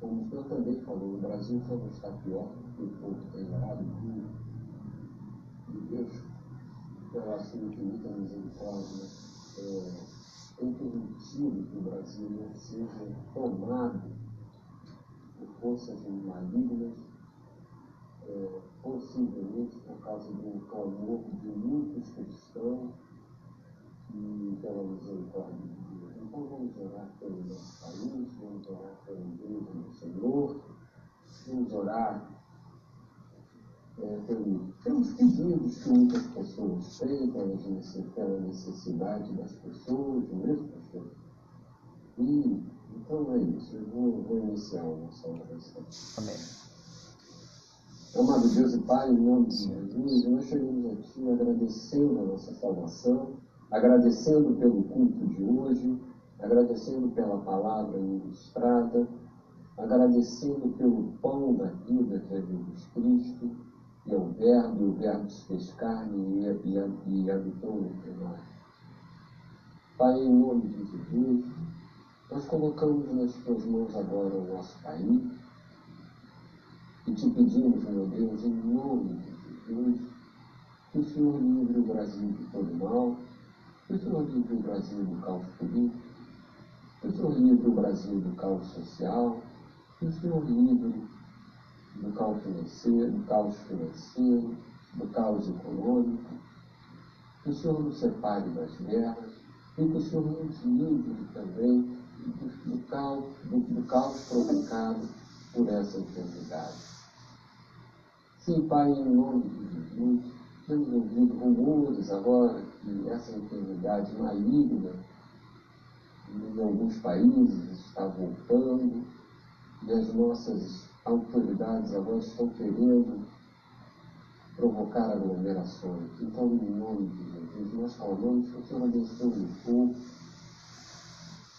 [0.00, 3.40] como o senhor também falou, o Brasil só não está pior porque o povo está
[3.40, 3.84] enganado
[5.68, 6.12] de Deus,
[7.12, 9.06] pela sua infinita misericórdia,
[9.58, 10.16] é,
[10.58, 14.10] tem permitido que o Brasil seja tomado
[15.38, 16.94] por forças malignas,
[18.26, 22.94] é, possivelmente por causa do clamor de muitos cristãos
[24.14, 26.16] e pela misericórdia de Deus.
[26.16, 30.60] Então vamos orar pelo nosso país, vamos orar pela igreja do Senhor,
[31.46, 32.35] vamos orar
[34.02, 40.68] é, pelo, pelos pedidos que muitas pessoas têm, pela necessidade das pessoas, não é mesmo,
[40.68, 41.06] pastor?
[42.18, 42.62] E,
[42.96, 45.82] então é isso, eu vou, vou iniciar a nossa oração.
[46.18, 46.36] Amém.
[48.18, 53.34] Amado Deus e Pai, em nome de Jesus, nós chegamos aqui agradecendo a nossa salvação,
[53.70, 56.00] agradecendo pelo culto de hoje,
[56.38, 59.06] agradecendo pela palavra ministrada,
[59.76, 63.50] agradecendo pelo pão da vida que é Jesus Cristo,
[64.08, 68.40] é o Verbo, o Verbo se fez carne e, e, e habitou entre nós.
[69.98, 71.44] Pai, em nome de Jesus,
[72.30, 75.22] nós colocamos nas tuas mãos agora o nosso país
[77.06, 80.00] e te pedimos, meu Deus, em nome de Jesus,
[80.92, 83.16] que o Senhor livre o Brasil de todo mal,
[83.86, 86.02] que o Senhor livre o Brasil do caos político,
[87.00, 89.40] que o Senhor livre o Brasil do caos social,
[89.98, 91.15] que o Senhor livre
[92.00, 94.56] do caos financeiro, do caos financeiro,
[94.94, 96.34] do caos econômico,
[97.42, 99.32] que o Senhor nos separe das guerras
[99.78, 105.08] e que o Senhor nos livre também do, do, caos, do, do caos provocado
[105.52, 106.96] por essa enfermidade.
[108.40, 110.32] Sim, Pai, em nome de Jesus,
[110.66, 114.92] temos ouvido rumores agora que essa enfermidade maligna
[116.28, 119.04] em alguns países está voltando
[119.86, 123.24] e as nossas autoridades agora estão querendo
[124.56, 126.10] provocar aglomerações.
[126.20, 129.94] Então, em nome de Jesus, nós falamos que o Senhor abençoe o povo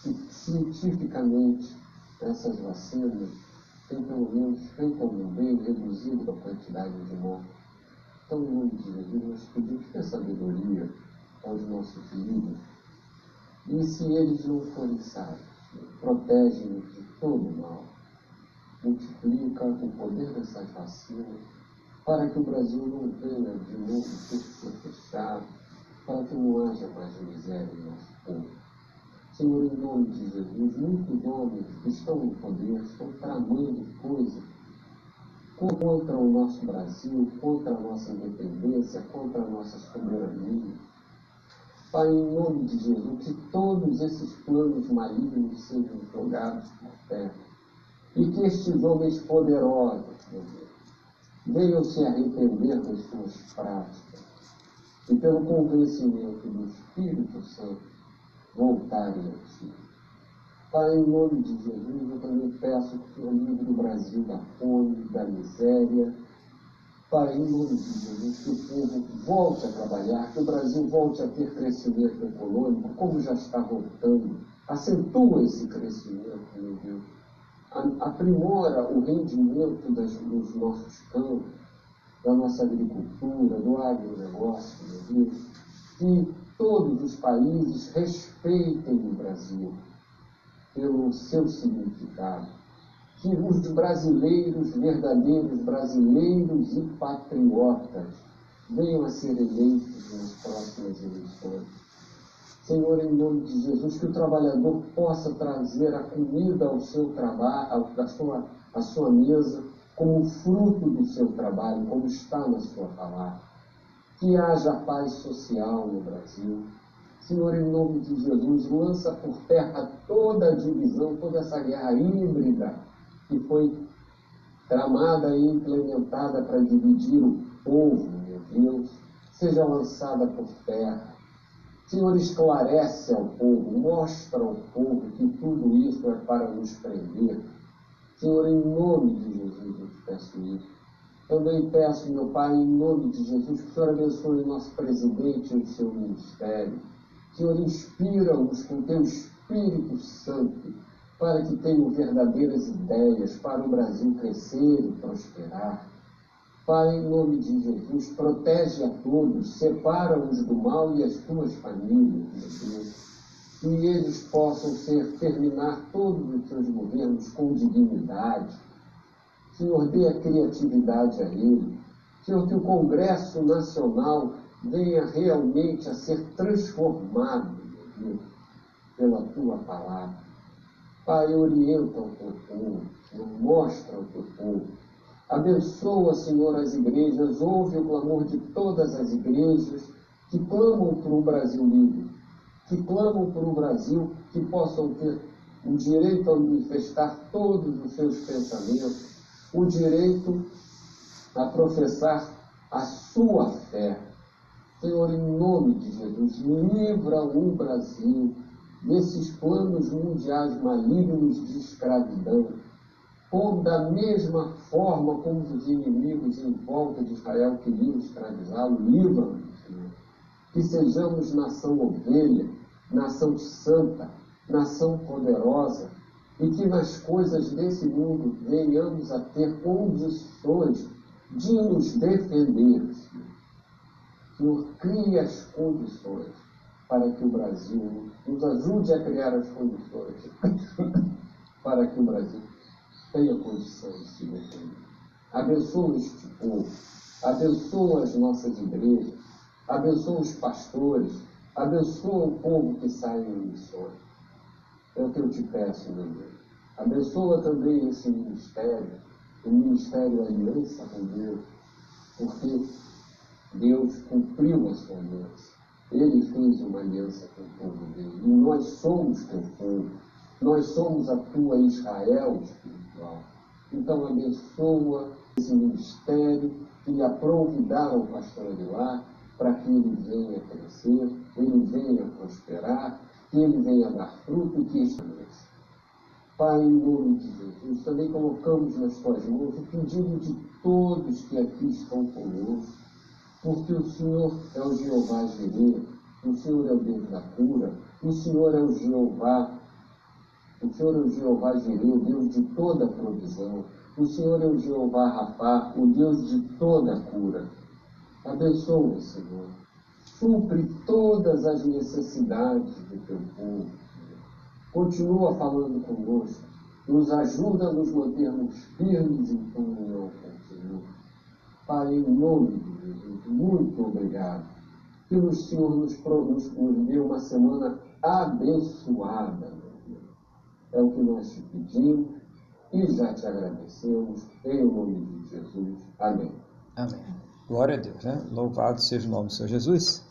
[0.06, 1.76] e cientificamente
[2.20, 3.30] essas vacinas
[3.88, 7.50] tem pelo menos feito algum bem, reduzido a quantidade de mortes.
[8.26, 10.90] Então, em nome de Jesus, nós pedimos que a sabedoria
[11.44, 12.58] aos nossos líderes.
[13.66, 15.40] E se eles não forem sábios,
[16.00, 17.84] protege-nos de todo mal.
[18.84, 21.40] Multiplica o poder dessas vacinas
[22.08, 25.44] para que o Brasil não venha de novo ser fechado,
[26.06, 28.46] para que não haja mais miséria em nosso povo.
[29.34, 34.42] Senhor, em nome de Jesus, muitos homens que estão no poder estão tramando coisas
[35.58, 40.74] contra o nosso Brasil, contra a nossa independência, contra a nossa soberania.
[41.92, 47.47] Pai, em nome de Jesus, que todos esses planos malignos sejam jogados por terra
[48.16, 50.68] e que estes homens poderosos, meu Deus,
[51.46, 54.20] venham se arrepender das suas práticas
[55.08, 57.80] e pelo convencimento do Espírito Santo
[58.54, 59.72] voltarem a Ti.
[60.70, 64.96] Pai, em nome de Jesus, eu também peço que o livre o Brasil da fome,
[65.10, 66.14] da miséria.
[67.10, 71.22] Pai, em nome de Jesus, que o povo volte a trabalhar, que o Brasil volte
[71.22, 74.40] a ter crescimento econômico, como já está voltando.
[74.68, 77.02] Acentua esse crescimento, meu Deus.
[78.00, 81.52] Aprimora o rendimento das, dos nossos campos,
[82.24, 85.46] da nossa agricultura, do agronegócio, meu Deus.
[85.96, 89.72] Que todos os países respeitem o Brasil
[90.74, 92.46] pelo seu significado.
[93.18, 98.14] Que os brasileiros, verdadeiros brasileiros e patriotas,
[98.70, 101.77] venham a ser eleitos nas próximas eleições.
[102.68, 107.88] Senhor, em nome de Jesus, que o trabalhador possa trazer a comida ao seu trabalho,
[107.96, 109.64] à sua, à sua mesa,
[109.96, 113.48] como fruto do seu trabalho, como está na sua palavra
[114.18, 116.66] que haja paz social no Brasil.
[117.20, 122.74] Senhor, em nome de Jesus, lança por terra toda a divisão, toda essa guerra híbrida
[123.28, 123.72] que foi
[124.68, 128.90] tramada e implementada para dividir o povo, meu Deus,
[129.32, 131.17] seja lançada por terra.
[131.88, 137.40] Senhor, esclarece ao povo, mostra ao povo que tudo isso é para nos prender.
[138.18, 140.68] Senhor, em nome de Jesus, eu te peço isso.
[141.28, 145.54] Também peço, meu Pai, em nome de Jesus, que o Senhor abençoe o nosso presidente
[145.54, 146.78] e o seu ministério.
[147.34, 150.74] Senhor, inspira-os com teu Espírito Santo
[151.18, 155.86] para que tenham verdadeiras ideias para o Brasil crescer e prosperar.
[156.68, 162.28] Pai, em nome de Jesus, protege a todos, separa-os do mal e as tuas famílias,
[162.30, 162.94] meu Deus.
[163.58, 168.54] Que eles possam ser, terminar todos os seus governos com dignidade
[169.58, 171.80] Senhor, dê a criatividade a ele.
[172.22, 177.56] Senhor, que o Congresso Nacional venha realmente a ser transformado,
[177.98, 178.20] meu Deus,
[178.96, 180.14] pela tua palavra.
[181.04, 182.82] Pai, orienta o teu povo,
[183.40, 184.66] mostra o teu povo.
[185.28, 189.82] Abençoa, Senhor, as igrejas, ouve o clamor de todas as igrejas
[190.30, 192.08] que clamam por um Brasil livre.
[192.68, 195.18] que clamam por um Brasil que possam ter
[195.64, 199.06] o direito a manifestar todos os seus pensamentos,
[199.54, 200.44] o direito
[201.34, 202.28] a professar
[202.70, 203.98] a sua fé.
[204.80, 208.34] Senhor, em nome de Jesus, livra o Brasil
[208.82, 212.48] desses planos mundiais malignos de escravidão,
[213.30, 219.90] ou da mesma forma como os inimigos em volta de Israel queriam escravizá-lo, livra-nos, Senhor.
[220.52, 222.48] Que sejamos nação ovelha,
[222.90, 224.10] nação santa,
[224.48, 225.90] nação poderosa,
[226.40, 230.88] e que nas coisas desse mundo venhamos a ter condições
[231.32, 232.94] de nos defender,
[234.38, 234.66] Senhor.
[234.78, 236.32] Crie as condições
[236.88, 240.30] para que o Brasil nos ajude a criar as condições
[241.62, 242.40] para que o Brasil
[243.12, 244.88] tenha condição de defender.
[245.32, 246.68] Abençoa este povo,
[247.22, 249.14] abençoa as nossas igrejas,
[249.68, 251.12] abençoa os pastores,
[251.54, 253.92] abençoa o povo que sai em missões.
[254.96, 256.32] É o que eu te peço, meu Deus.
[256.78, 259.00] Abençoa também esse ministério,
[259.44, 261.40] o Ministério Aliança com Deus,
[262.16, 262.66] porque
[263.54, 265.58] Deus cumpriu a sua aliança.
[265.90, 268.20] Ele fez uma aliança com o povo dele.
[268.22, 269.90] E nós somos teu povo.
[270.40, 272.42] Nós somos a tua Israel
[272.98, 273.22] espiritual.
[273.72, 276.52] Então abençoa esse ministério
[276.86, 279.04] e lhe aprove dar ao pastor Aguilar
[279.36, 283.00] para que ele venha crescer, ele venha prosperar,
[283.30, 285.48] que ele venha dar fruto e que estabeleça.
[286.36, 291.38] Pai, em nome de Jesus, também colocamos nas tuas mãos o pedido de todos que
[291.38, 292.72] aqui estão conosco,
[293.42, 295.82] porque o Senhor é o Jeová Jireh,
[296.24, 297.72] o Senhor é o Deus da cura,
[298.02, 299.57] o Senhor é o Jeová,
[300.60, 303.64] o Senhor é o Jeová Jireh, o Deus de toda provisão,
[303.96, 307.48] o Senhor é o Jeová Rafá, o Deus de toda cura.
[308.24, 309.46] Abençoa, Senhor.
[310.04, 313.66] Supre todas as necessidades do teu povo.
[314.72, 316.42] Continua falando conosco.
[316.88, 320.82] Nos ajuda a nos mantermos firmes em comunhão com o Senhor.
[321.66, 324.44] Pai, em nome de Jesus, muito obrigado.
[325.08, 329.67] Que o Senhor nos, nos, nos dê uma semana abençoada.
[330.72, 332.08] É o que nós te pedimos
[332.72, 334.26] e já te agradecemos.
[334.44, 335.78] Em nome de Jesus.
[335.98, 336.32] Amém.
[336.76, 337.00] Amém.
[337.48, 338.22] Glória a Deus, né?
[338.30, 340.04] Louvado seja o nome do Senhor Jesus.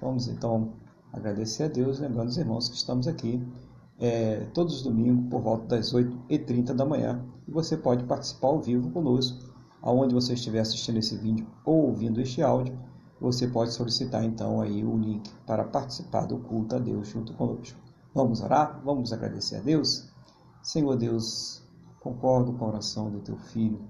[0.00, 0.72] Vamos então
[1.12, 3.40] agradecer a Deus, lembrando os irmãos que estamos aqui
[4.02, 7.24] é, todos os domingos por volta das 8h30 da manhã.
[7.46, 12.20] E você pode participar ao vivo conosco aonde você estiver assistindo esse vídeo ou ouvindo
[12.20, 12.76] este áudio,
[13.20, 17.78] você pode solicitar então aí o link para participar do culto a Deus junto conosco.
[18.14, 18.82] Vamos orar?
[18.84, 20.06] Vamos agradecer a Deus?
[20.62, 21.62] Senhor Deus,
[21.98, 23.80] concordo com a oração do teu filho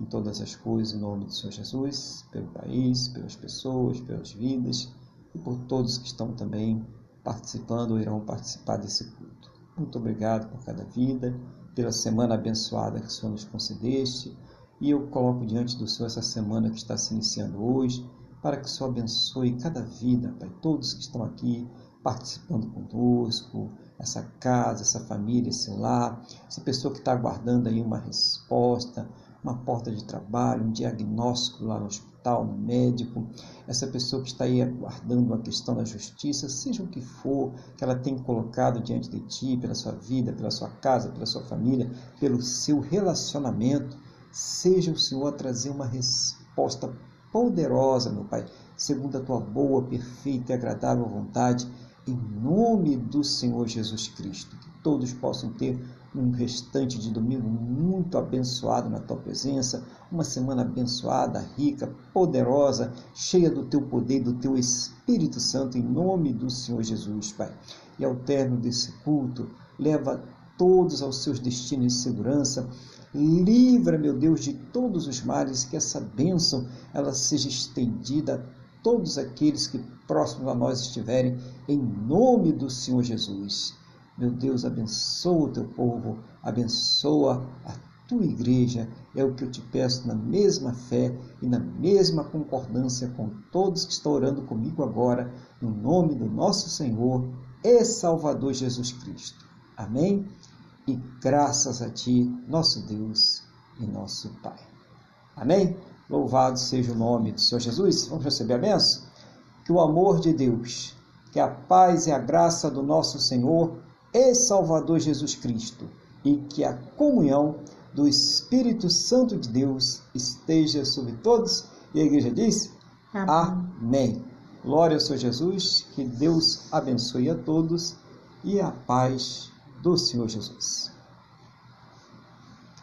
[0.00, 4.94] em todas as coisas, em nome do Senhor Jesus, pelo país, pelas pessoas, pelas vidas
[5.34, 6.86] e por todos que estão também
[7.24, 9.50] participando ou irão participar desse culto.
[9.76, 11.34] Muito obrigado por cada vida,
[11.74, 14.36] pela semana abençoada que o Senhor nos concedeste
[14.80, 18.08] e eu coloco diante do Senhor essa semana que está se iniciando hoje,
[18.40, 21.68] para que o Senhor abençoe cada vida, Pai, todos que estão aqui
[22.02, 27.98] participando conosco, essa casa, essa família, esse lar, essa pessoa que está aguardando aí uma
[27.98, 29.08] resposta,
[29.42, 33.26] uma porta de trabalho, um diagnóstico lá no hospital, no médico,
[33.66, 37.84] essa pessoa que está aí aguardando uma questão da justiça, seja o que for que
[37.84, 41.90] ela tem colocado diante de ti, pela sua vida, pela sua casa, pela sua família,
[42.18, 43.96] pelo seu relacionamento,
[44.32, 46.92] Seja o Senhor a trazer uma resposta
[47.32, 48.46] poderosa, meu Pai,
[48.76, 51.68] segundo a tua boa, perfeita e agradável vontade,
[52.06, 54.56] em nome do Senhor Jesus Cristo.
[54.56, 55.78] Que todos possam ter
[56.14, 63.50] um restante de domingo muito abençoado na tua presença, uma semana abençoada, rica, poderosa, cheia
[63.50, 67.52] do teu poder do teu Espírito Santo, em nome do Senhor Jesus, Pai.
[67.98, 69.48] E ao término desse culto,
[69.78, 70.24] leva
[70.58, 72.68] todos aos seus destinos de segurança,
[73.12, 79.18] Livra, meu Deus, de todos os males, que essa bênção ela seja estendida a todos
[79.18, 81.38] aqueles que próximos a nós estiverem,
[81.68, 83.74] em nome do Senhor Jesus.
[84.18, 87.74] Meu Deus, abençoa o teu povo, abençoa a
[88.08, 93.08] tua igreja, é o que eu te peço na mesma fé e na mesma concordância
[93.16, 97.28] com todos que estão orando comigo agora, no nome do nosso Senhor
[97.62, 99.48] e Salvador Jesus Cristo.
[99.76, 100.28] Amém?
[100.90, 103.42] e graças a Ti, nosso Deus
[103.78, 104.58] e nosso Pai.
[105.36, 105.76] Amém?
[106.10, 108.08] Louvado seja o nome do Senhor Jesus.
[108.08, 109.04] Vamos receber a benção?
[109.64, 110.96] Que o amor de Deus,
[111.30, 113.78] que a paz e a graça do nosso Senhor
[114.12, 115.88] e Salvador Jesus Cristo
[116.24, 117.56] e que a comunhão
[117.94, 121.66] do Espírito Santo de Deus esteja sobre todos.
[121.94, 122.70] E a igreja diz:
[123.14, 123.70] Amém.
[123.80, 124.24] Amém.
[124.64, 127.96] Glória ao Senhor Jesus, que Deus abençoe a todos
[128.44, 129.50] e a paz
[129.80, 130.90] do Senhor Jesus.